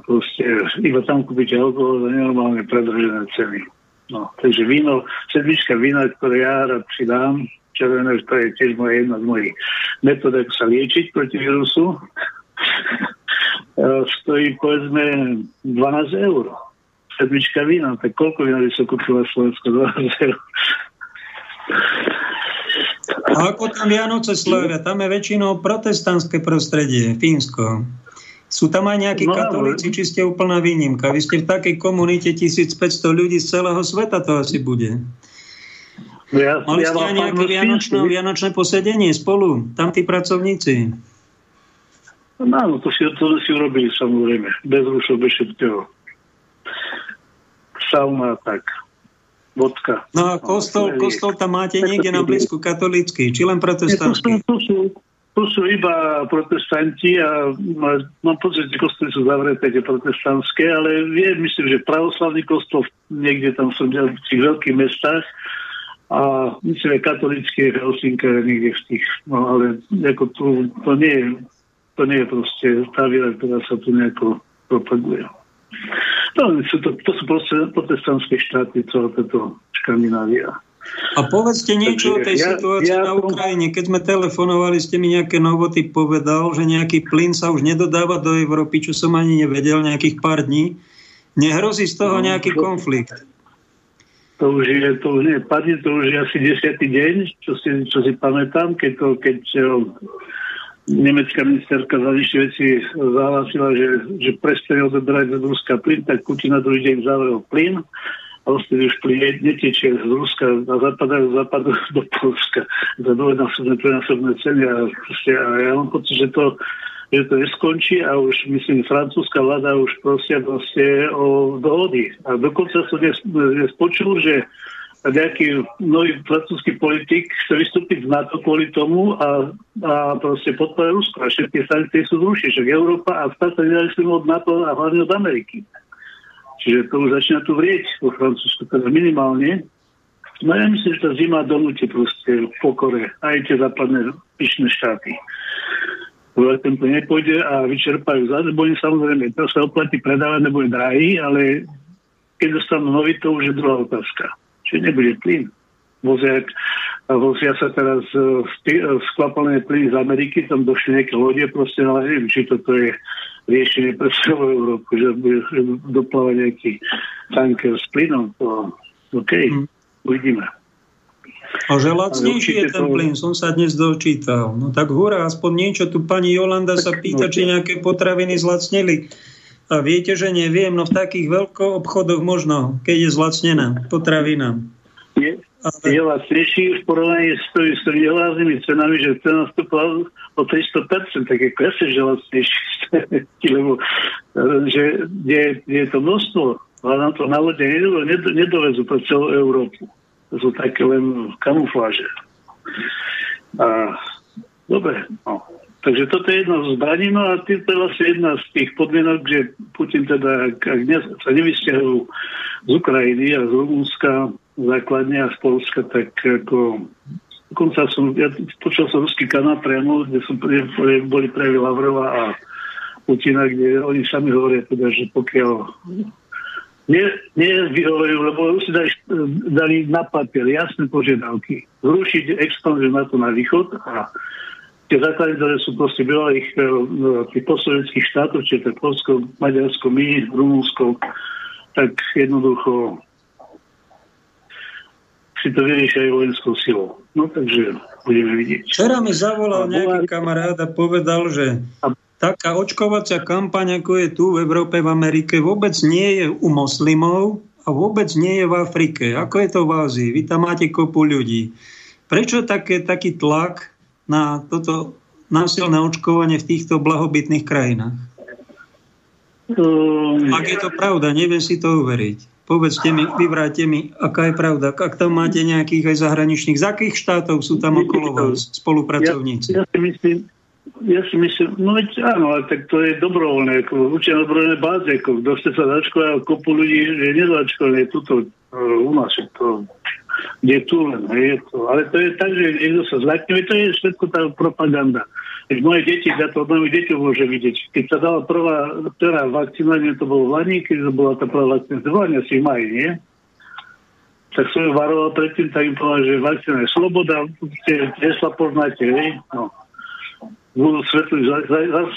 [0.01, 0.43] proste
[0.81, 3.61] iba tam kúpite alkohol za nenormálne predržené ceny.
[4.09, 7.45] No, takže víno, sedmička vína, ktoré ja rád si dám,
[7.77, 9.53] červené, to je tiež moja jedna z mojich
[10.01, 13.85] metód, ako sa liečiť proti vírusu, e,
[14.25, 15.03] stojí povedzme
[15.63, 16.49] 12 eur.
[17.21, 19.69] Sedmička vína, tak koľko vína by sa kúpila Slovensko?
[19.69, 20.37] 12 eur.
[23.29, 24.81] A ako tam Vianoce slavia?
[24.81, 27.85] Tam je väčšinou protestantské prostredie, Fínsko.
[28.49, 31.13] Sú tam aj nejakí No, katolíci, či ste úplná výnimka?
[31.13, 32.73] Vy ste v takej komunite 1500
[33.13, 34.97] ľudí z celého sveta, to asi bude.
[36.33, 39.69] No ja, Mali ja ste aj nejaké vianočné, vianočné posedenie spolu?
[39.77, 40.93] Tam tí pracovníci.
[42.41, 44.49] No áno, to si, to si urobili samozrejme.
[44.65, 45.85] Bez rušov, bez všetkého.
[47.93, 48.65] Sauna, tak.
[49.57, 50.05] Vodka.
[50.13, 53.65] No a kostol, kostol tam máte niekde na blízku katolícky, či len Nie, tu, sú,
[53.65, 54.31] protestantský?
[54.45, 54.77] tu, sú,
[55.35, 61.09] tu sú iba protestanti a má- mám pocit, že kostoly sú zavreté, tie protestantské, ale
[61.11, 65.25] vie, myslím, že pravoslavný kostol niekde tam sú v tých veľkých mestách
[66.09, 70.45] a myslím, že katolícky je v Helsinkách niekde v tých, no ale ako tu,
[70.81, 71.25] to nie je,
[71.99, 72.67] to nie je proste
[72.97, 75.25] tá viera, ktorá sa tu nejako propaguje.
[76.37, 77.23] No, sú to, to sú
[77.73, 80.55] protestantské štáty, celá táto Škandinávia.
[81.15, 83.69] A povedzte niečo o tej Ja- situácii ja na Ukrajine.
[83.69, 88.33] Keď sme telefonovali, ste mi nejaké novoty povedal, že nejaký plyn sa už nedodáva do
[88.33, 90.79] Európy, čo som ani nevedel, nejakých pár dní.
[91.37, 93.13] Nehrozí z toho No, nejaký to- konflikt?
[94.39, 97.69] To už je, to už nie padne, to už je asi desiatý deň, čo si,
[97.91, 99.83] čo si pamätám, keď, to, keď eh,
[100.89, 102.67] nemecká ministerka zahraničných vecí
[102.97, 103.87] zahlásila, že,
[104.17, 107.85] že prestane odebrať z Ruska plyn, tak Putin na druhý deň zavrel plyn
[108.43, 112.61] a vlastne už plyn ne- netečie z Ruska a zapadajú, zapadajú do Polska
[112.97, 116.57] za dvojnásobné, trojnásobné ceny a, proste, a ja mám pocit, že to,
[117.13, 122.09] že to neskončí a už myslím, francúzska vláda už prosia proste o dohody.
[122.25, 124.41] A dokonca som dnes, dnes počul, že
[125.07, 129.47] nejaký nový francúzsky politik chce vystúpiť z NATO kvôli tomu a,
[129.87, 132.49] a proste podporuje Rusko a všetky sankcie sú zrušiť.
[132.51, 135.63] Však Európa a stať sa nezávislým od NATO a hlavne od Ameriky.
[136.59, 139.63] Čiže to už začína tu vrieť vo Francúzsku, teda minimálne.
[140.43, 145.15] No ja myslím, že tá zima donúti proste v pokore aj tie západné pyšné štáty.
[146.35, 150.63] Lebo ten plyn nepôjde a vyčerpajú zase, bo im samozrejme to sa oplatí predávať, nebo
[150.63, 151.63] je drahý, ale
[152.39, 154.31] keď dostanú nový, to už je druhá otázka.
[154.69, 155.49] Čiže nebude plyn.
[155.99, 156.39] vozia,
[157.11, 158.23] vozia sa teraz e,
[158.71, 158.79] e,
[159.11, 162.95] skvapalné plyny z Ameriky, tam došli nejaké lode, proste, ale neviem, či toto je
[163.51, 165.59] riešenie pre celú Európu, že bude že
[165.91, 166.79] dopláva nejaký
[167.35, 168.31] tanker s plynom.
[168.39, 168.71] To,
[169.11, 169.65] OK, Mm.
[170.05, 170.45] uvidíme.
[171.65, 174.53] A že lacnejší je ten to- plyn, som sa dnes dočítal.
[174.53, 175.83] No tak hurá, aspoň niečo.
[175.89, 179.09] Tu pani Jolanda sa pýta, no, či nejaké potraviny zlacneli.
[179.69, 184.57] A viete, že neviem, no v takých veľko obchodoch možno, keď je zlacnená potravina.
[185.13, 190.41] Je, Ale je lacnejší v porovnaní s, tými- s tými cenami, že cena stúpla o
[190.41, 192.61] 300%, tak je jasne, že lacnejší,
[193.53, 193.79] lebo e,
[194.73, 194.83] že
[195.27, 196.45] je, je to množstvo,
[196.81, 199.85] ale nám to na lode nedo- nedo- nedovezú pre celú Európu.
[200.31, 202.07] To sú také len kamufláže.
[203.59, 203.93] A,
[204.65, 205.45] dobre, no.
[205.79, 209.19] Takže toto je jedna z zbraní, no a to je vlastne jedna z tých podmienok,
[209.23, 209.39] že
[209.71, 211.95] Putin teda, ak, ak ne, sa nevysťahujú
[212.67, 214.11] z Ukrajiny a z Rumunska
[214.59, 216.83] základne a z Polska, tak ako
[217.55, 218.27] dokonca som, ja
[218.59, 220.35] počul som ruský kanál priamo, kde som
[221.07, 222.23] boli prejavy Lavrova a
[223.07, 225.63] Putina, kde oni sami hovoria teda, že pokiaľ
[226.89, 227.05] nie,
[227.37, 227.53] nie
[227.85, 228.89] lebo si dali,
[229.53, 231.69] dali na papier jasné požiadavky.
[231.85, 234.09] Zrušiť expanziu na to na východ a
[234.89, 236.61] tie základy, ktoré sú proste bývalých e,
[237.37, 240.97] tých postsovietských štátov, čiže to Polsko, Maďarsko, my, Rumunsko,
[241.77, 242.97] tak jednoducho
[245.39, 246.99] si to vyriešia aj vojenskou silou.
[247.15, 248.67] No takže budeme vidieť.
[248.67, 251.63] Včera mi zavolal nejaký kamarát a povedal, že
[252.19, 257.39] taká očkovacia kampaň, ako je tu v Európe, v Amerike, vôbec nie je u moslimov
[257.63, 259.05] a vôbec nie je v Afrike.
[259.15, 260.09] Ako je to v Ázii?
[260.11, 261.55] Vy tam máte kopu ľudí.
[262.11, 263.78] Prečo také, taký tlak
[264.09, 264.97] na toto
[265.29, 267.95] násilné očkovanie v týchto blahobytných krajinách?
[269.49, 272.45] Um, Ak je to pravda, neviem si to uveriť.
[272.49, 274.73] Povedzte mi, vyvráte mi, aká je pravda.
[274.73, 279.53] Ak tam máte nejakých aj zahraničných, z akých štátov sú tam okolo vás spolupracovníci?
[279.53, 280.17] Ja, ja si myslím,
[280.89, 284.57] ja si myslím, no veď áno, ale tak to je dobrovoľné, ako určite na dobrovoľné
[284.57, 289.13] báze, ako kto chce sa začkovať, a kopu ľudí je nezačkované tuto uh, u nás,
[289.13, 289.69] je to,
[290.41, 291.57] kde tu len, je to.
[291.67, 295.03] Ale to je tak, že niekto sa zlakne, to je všetko tá propaganda.
[295.49, 297.73] Veď moje deti, ja to od mojich detí môže vidieť.
[297.73, 301.25] Keď sa dala prvá, prvá vakcína, neviem, to bolo v Lani, keď to bola tá
[301.25, 302.91] prvá vakcína, to bola asi v maji, nie?
[304.39, 307.15] tak som ju varoval predtým, tak im povedal, že vakcína je sloboda,
[307.65, 309.17] tie hesla poznáte, hej?
[309.33, 309.51] No.
[310.55, 311.23] Budú svetliť,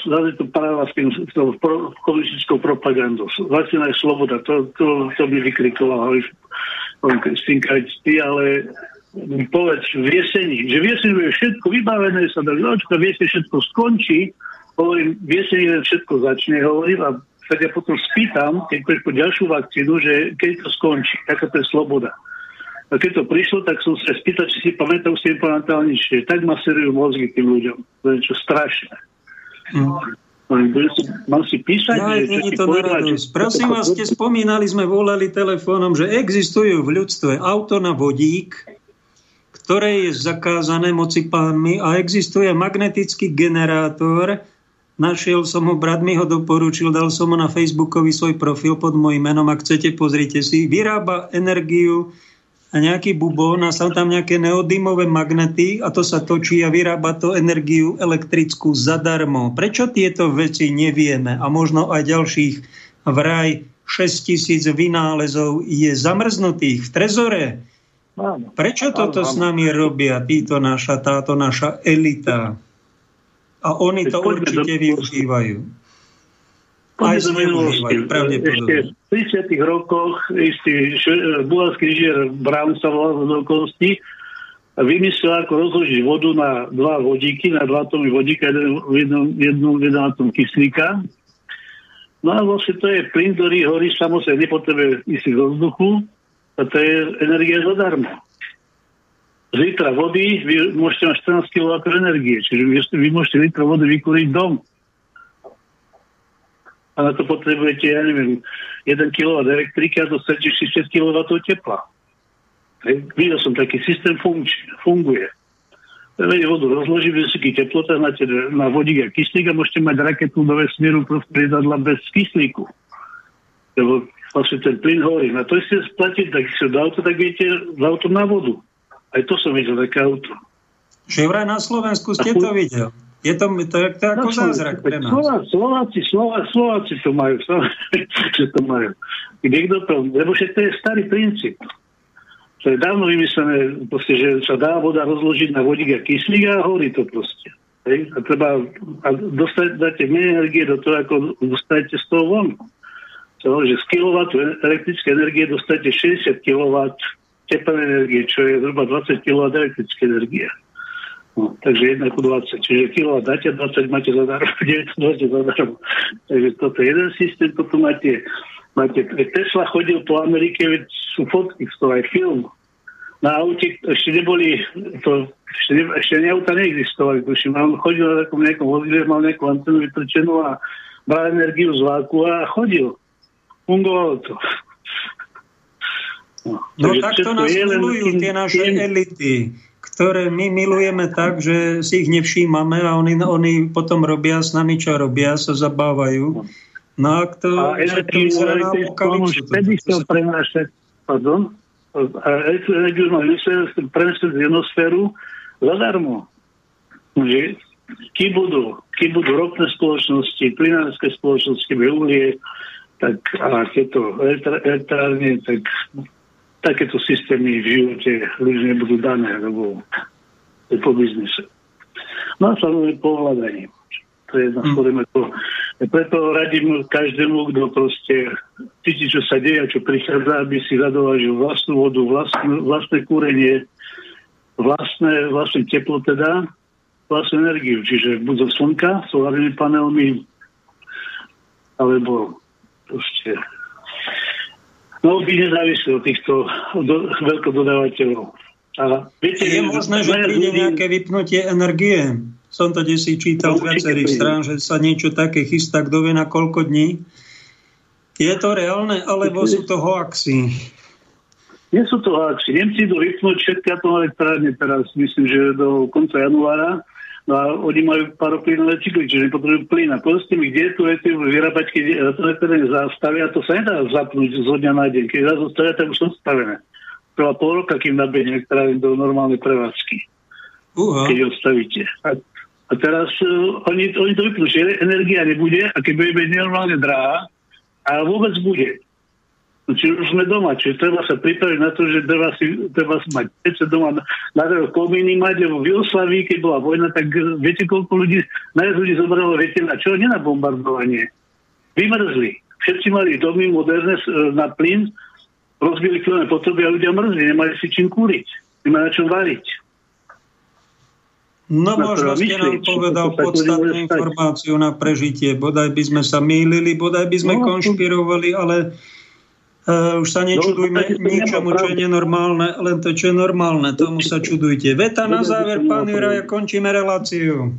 [0.07, 1.15] zase to paráva s tým
[1.63, 1.95] pro-
[2.59, 3.31] propagandou.
[3.47, 6.19] Vakcína je sloboda, to, to, to by vykrikoval,
[8.07, 8.71] ty, ale
[9.13, 13.29] mi povedz v jeseni, že v jeseni bude všetko vybavené, sa dá očka, v jeseni
[13.29, 14.21] všetko skončí,
[14.81, 17.11] hovorím, v jeseni všetko začne, hovorím, a
[17.51, 21.61] tak ja potom spýtam, keď pôjdeš po ďalšiu vakcínu, že keď to skončí, taká to
[21.61, 22.15] je sloboda.
[22.93, 26.13] A keď to prišlo, tak som sa spýtal, či si pamätal, si nepamätal nič.
[26.29, 27.79] Tak maserujú mozgy tým ľuďom.
[27.81, 28.97] To je niečo strašné.
[29.73, 29.89] Mm.
[31.29, 33.33] Mám si písať, Ja, že čo ti to povedať, že-.
[33.33, 38.55] Prosím vás, ste spomínali, sme volali telefónom, že existujú v ľudstve auto na vodík,
[39.63, 44.43] ktoré je zakázané moci pánmi a existuje magnetický generátor.
[45.01, 48.93] Našiel som ho, brat mi ho doporučil, dal som ho na Facebookový svoj profil pod
[48.93, 50.69] mojím menom, ak chcete, pozrite si.
[50.69, 52.13] Vyrába energiu
[52.73, 57.13] a nejaký bubón a sú tam nejaké neodymové magnety a to sa točí a vyrába
[57.21, 59.53] to energiu elektrickú zadarmo.
[59.53, 62.55] Prečo tieto veci nevieme a možno aj ďalších
[63.05, 67.45] vraj 6 tisíc vynálezov je zamrznutých v trezore?
[68.57, 72.57] Prečo toto s nami robia títo naša, táto naša elita?
[73.63, 75.61] A oni to určite využívajú.
[77.05, 78.97] Aj zneužívajú, pravdepodobne.
[79.13, 80.97] Ešte v 30 rokoch istý
[81.45, 82.33] bulharský inžinier
[82.81, 84.01] sa z okolností,
[84.81, 90.33] vymyslel, ako rozložiť vodu na dva vodíky, na dva atomy vodíka, jednu, jednu, jeden atom
[90.33, 91.05] kyslíka.
[92.25, 95.89] No a vlastne to je plyn, ktorý horí samozrejme, nepotrebuje ísť zo vzduchu,
[96.57, 98.09] a to je energia zadarmo.
[99.53, 103.85] Z litra vody vy môžete mať 14 kW energie, čiže vy, vy môžete litra vody
[103.93, 104.65] vykúriť dom
[107.07, 108.43] na to potrebujete, ja neviem,
[108.87, 111.83] 1 kW elektriky a dostanete si 6 kW tepla.
[113.15, 114.51] Videl som, taký systém funkč,
[114.83, 115.31] funguje.
[116.19, 120.45] Vedie vodu rozloží v vysokých teplotách, máte na vodík a kyslík a môžete mať raketu
[120.45, 122.69] do vesmíru lietadla bez kyslíku.
[123.79, 124.07] Lebo
[124.37, 125.33] vlastne ten plyn horí.
[125.33, 128.61] Na to ste splatiť, tak si do auto, tak viete z auto na vodu.
[129.17, 130.33] Aj to som videl, také auto.
[131.09, 132.93] Že vraj na Slovensku ste to videl.
[133.23, 135.07] Je to, to, je to ako No, zázrak pre nás.
[135.07, 137.99] Slová- Slováci, Slová, Slováci to majú, Slováci,
[138.55, 138.91] to majú.
[139.43, 141.57] Kde kto to, lebo však to je starý princíp.
[142.63, 146.63] To je dávno vymyslené, proste, že sa dá voda rozložiť na vodík a kyslík a
[146.63, 147.51] horí to proste.
[147.87, 148.11] Hej?
[148.15, 148.63] A treba
[149.03, 152.49] a dostať, dáte menej energie do toho, ako dostanete z toho von.
[153.43, 154.15] To, že z kW
[154.63, 156.95] elektrické energie dostanete 60 kW
[157.51, 160.47] teplnej energie, čo je zhruba 20 kW elektrické energie.
[161.33, 162.61] No, takže 1 ku 20.
[162.61, 165.77] Čiže kW dáte, 20 máte zadarmo, 9 máte zadarmo.
[166.29, 168.21] Takže toto je jeden systém, potom máte,
[168.77, 169.01] máte
[169.33, 170.85] Tesla chodil po Amerike, veď
[171.17, 172.41] sú fotky z toho aj film.
[173.25, 174.61] Na aute ešte neboli,
[175.01, 177.57] to, ešte, ne, ešte auta neexistovali, tuším.
[177.57, 180.61] On chodil na takom nejakom vozidle, mal nejakú antenu vytrčenú a
[181.09, 182.99] bral energiu z vláku a chodil.
[183.65, 184.35] Fungovalo to.
[186.43, 192.09] No, no takto nás milujú tie naše elity, ktoré my milujeme tak, že si ich
[192.09, 196.47] nevšímame a oni, oni potom robia s nami, čo robia, sa zabávajú.
[196.97, 198.07] No a to, a to
[200.07, 200.71] prenášať,
[201.03, 201.51] pardon,
[203.91, 205.13] prenášať z jednosféru
[205.59, 206.31] zadarmo.
[207.19, 207.59] Že
[208.17, 212.39] kým budú, kým budú ropné spoločnosti, plinárske spoločnosti, uhlie,
[213.03, 214.15] tak a tieto
[214.63, 215.67] elektrárne, tak
[216.63, 219.83] takéto systémy v živote ľudí nebudú dané, lebo
[220.71, 221.45] je po biznise.
[222.39, 223.69] No a samozrejme po hľadaní.
[224.33, 225.07] To je jedna mm.
[225.13, 225.23] to.
[225.93, 228.33] Preto radím každému, kto proste
[228.87, 233.67] cíti, čo sa deje a čo prichádza, aby si zadovážil vlastnú vodu, vlastnú, vlastné kúrenie,
[234.57, 236.49] vlastné, vlastné teplo teda,
[237.13, 237.85] vlastnú energiu.
[237.85, 240.09] Čiže buď zo slnka, solárnymi panelmi,
[241.77, 242.41] alebo
[242.89, 243.37] proste
[245.03, 246.47] No, by nezávisí od týchto
[246.87, 248.31] do, veľkododávateľov.
[248.81, 250.59] A viete, je možné, že príde ľudí...
[250.63, 252.23] nejaké vypnutie energie.
[252.53, 256.29] Som to desi čítal z viacerých strán, že sa niečo také chystá, kto vie na
[256.29, 257.01] koľko dní.
[258.21, 260.53] Je to reálne, alebo sú to hoaxy?
[261.73, 262.53] Nie sú to hoaxy.
[262.53, 266.85] Nemci idú vypnúť všetky atomové elektrárne teraz, myslím, že do konca januára
[267.23, 269.95] No a oni majú paroplynové cykly, čiže potrebujú plyn.
[269.95, 271.85] A povedzte mi, kde tu viete vyrábať, keď
[272.19, 275.05] elektrárne zastavia, to sa nedá zapnúť zo dňa na deň.
[275.07, 276.59] Keď raz zastavia, tak už sú stavené.
[277.15, 279.97] Trvá pol roka, kým nabehne elektrárne do normálnej prevádzky.
[280.75, 281.07] Uh-huh.
[281.07, 281.87] Keď odstavíte.
[282.03, 282.19] A,
[282.69, 287.31] a teraz uh, oni, oni to vypnú, že energia nebude a keď bude normálne drahá,
[287.87, 288.83] a vôbec bude.
[289.63, 293.09] Čiže už sme doma, čiže treba sa pripraviť na to, že treba, si, treba si
[293.15, 294.45] mať pece doma, na,
[294.75, 297.07] komíny mať, lebo v Jugoslaví, keď bola vojna, tak
[297.39, 298.27] viete, koľko ľudí,
[298.59, 299.95] najviac ľudí zobralo, viete, na čo?
[299.95, 301.07] Nie na bombardovanie.
[301.79, 302.43] Vymrzli.
[302.59, 303.95] Všetci mali domy moderné
[304.35, 304.91] na plyn,
[305.63, 308.27] rozbili plné potreby a ľudia mrzli, nemali si čím kúriť,
[308.67, 309.47] nemali na čom variť.
[311.53, 315.37] No na možno ste nám povedal podstatnú informáciu na prežitie.
[315.37, 318.73] Bodaj by sme sa mýlili, bodaj by sme no, konšpirovali, ale
[319.63, 324.03] Uh, už sa nečudujme no, ničomu, čo je nenormálne, len to, čo je normálne, tomu
[324.03, 324.75] sa čudujte.
[324.75, 327.55] Veta na záver, pán Juraj, končíme reláciu.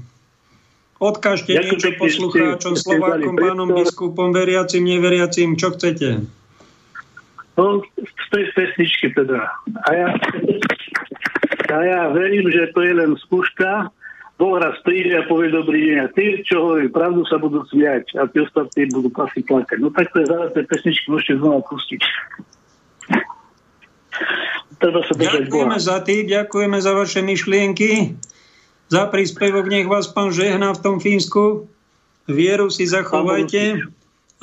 [0.99, 6.27] Odkážte niečo poslucháčom, Slovákom, pánom biskupom, veriacim, neveriacim, čo chcete.
[7.55, 9.47] No, z tej pesničky teda.
[9.87, 10.07] A ja,
[11.71, 13.95] a ja verím, že to je len skúška,
[14.43, 18.19] Boh raz príde a povie dobrý deň a tí, čo hovorí pravdu, sa budú smiať
[18.19, 19.79] a tí ostatní budú asi plakať.
[19.79, 22.01] No tak to je záver tej pesničky, môžete znova pustiť.
[25.15, 28.19] ďakujeme za tým, ďakujeme za vaše myšlienky.
[28.91, 31.71] Za príspevok nech vás pán žehná v tom Fínsku.
[32.27, 33.79] Vieru si zachovajte.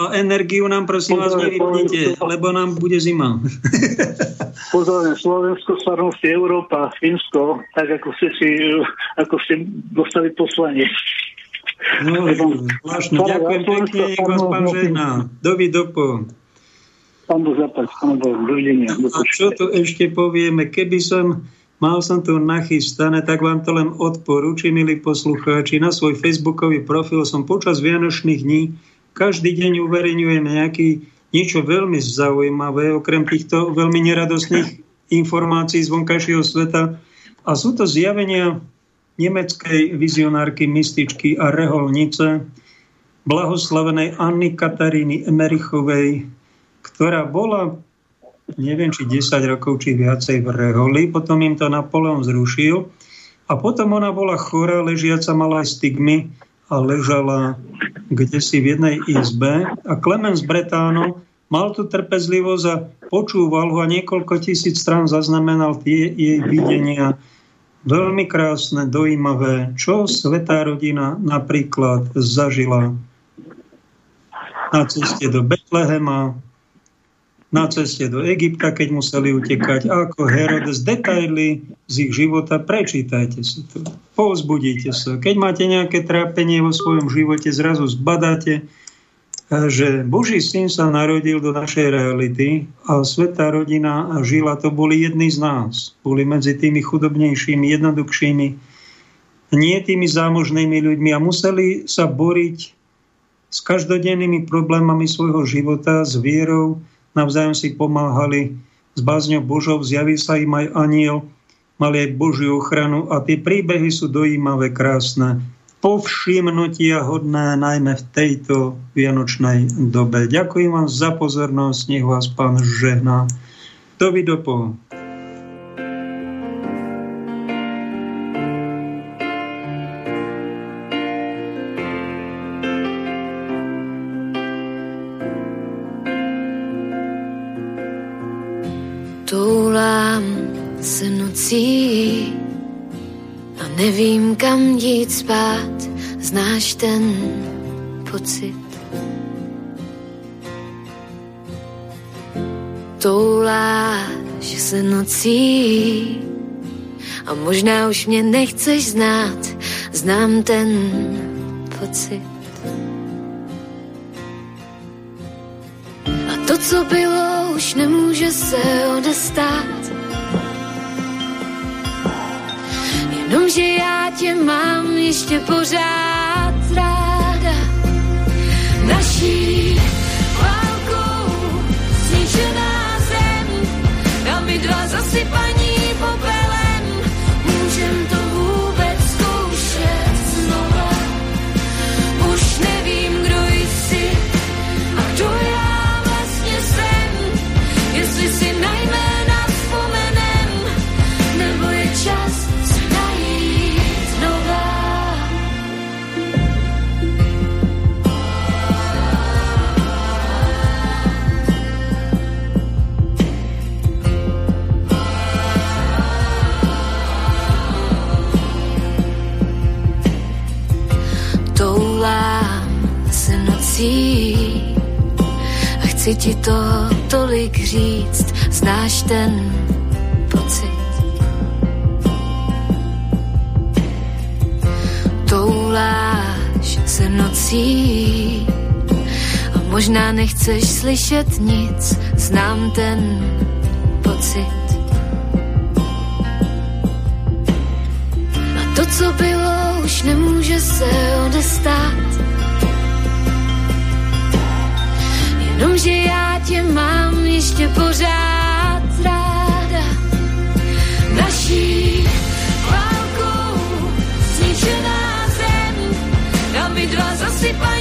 [0.01, 3.37] A energiu nám prosím vás nevypnite, lebo nám bude zima.
[4.73, 8.49] Pozorne, Slovensko, Svarnosti, Európa, Fínsko, tak ako ste si,
[9.21, 10.89] ako ste dostali poslanie.
[12.01, 12.33] No,
[12.81, 13.17] zvláštne.
[13.21, 15.09] Ďakujem pekne, nech vás pán žehná.
[15.45, 16.33] Dovidopo.
[17.29, 18.91] Pán Boh zapať, pán Boh, dovidenia.
[18.97, 20.73] A čo tu ešte povieme?
[20.73, 21.45] Keby som
[21.77, 25.77] mal som to nachystané, tak vám to len odporúčim, milí poslucháči.
[25.77, 28.63] Na svoj facebookový profil som počas Vianočných dní
[29.13, 36.99] každý deň uverejňujeme nejaký, niečo veľmi zaujímavé, okrem týchto veľmi neradostných informácií z vonkajšieho sveta.
[37.47, 38.63] A sú to zjavenia
[39.21, 42.47] nemeckej vizionárky, mystičky a reholnice,
[43.29, 46.25] blahoslavenej Anny Kataríny Emerichovej,
[46.81, 47.77] ktorá bola,
[48.57, 52.89] neviem, či 10 rokov, či viacej v reholi, potom im to Napoleon zrušil
[53.51, 56.33] a potom ona bola chorá, ležiaca, mala aj stigmy
[56.71, 57.59] a ležala
[58.11, 59.71] kde si v jednej izbe.
[59.87, 66.11] A Clemens Bretáno mal tu trpezlivosť a počúval ho a niekoľko tisíc strán zaznamenal tie
[66.11, 67.19] jej videnia.
[67.87, 72.93] Veľmi krásne, dojímavé, čo svetá rodina napríklad zažila
[74.71, 76.37] na ceste do Betlehema,
[77.51, 83.67] na ceste do Egypta, keď museli utekať, ako Herodes, detaily z ich života, prečítajte si
[83.75, 83.83] to,
[84.15, 85.19] povzbudíte sa.
[85.19, 88.71] Keď máte nejaké trápenie vo svojom živote, zrazu zbadáte,
[89.51, 95.27] že Boží syn sa narodil do našej reality a svetá rodina žila, to boli jedni
[95.27, 95.99] z nás.
[96.07, 98.47] Boli medzi tými chudobnejšími, jednoduchšími,
[99.51, 102.59] nie tými zámožnými ľuďmi a museli sa boriť
[103.51, 106.79] s každodennými problémami svojho života, s vierou,
[107.15, 108.55] navzájom si pomáhali
[108.95, 111.27] s bázňou Božou, zjaví sa im aj aniel,
[111.81, 115.41] mali aj Božiu ochranu a tie príbehy sú dojímavé, krásne
[115.81, 120.29] povšimnutia hodné najmä v tejto vianočnej dobe.
[120.29, 123.25] Ďakujem vám za pozornosť, nech vás pán žehná.
[123.97, 124.77] Dovidopo.
[143.91, 145.83] Nevím, kam jít spát,
[146.19, 147.15] znáš ten
[148.11, 148.55] pocit.
[152.99, 156.19] Touláš se nocí
[157.27, 159.39] a možná už mě nechceš znát,
[159.93, 160.69] znám ten
[161.79, 162.23] pocit.
[166.07, 169.80] A to, co bylo, už nemůže se odestát.
[173.51, 177.55] Jenomže já tě mám ještě pořád ráda.
[178.87, 179.81] Naší
[180.41, 181.35] válkou
[182.09, 183.49] zničená zem,
[184.35, 185.50] a my dva zasypaní
[226.21, 226.61] ti to
[227.09, 229.53] tolik říct, znáš ten
[230.31, 230.81] pocit.
[235.29, 238.47] Touláš se nocí
[239.55, 243.25] a možná nechceš slyšet nic, znám ten
[244.03, 244.61] pocit.
[248.61, 250.91] A to, co bylo, už nemůže se
[251.27, 252.10] odestát.
[255.61, 259.85] Jenomže já tě mám ještě pořád ráda.
[261.15, 262.05] Naší
[262.71, 263.61] válkou
[264.37, 265.75] zničená zem,
[266.53, 267.80] tam mi dva zasypají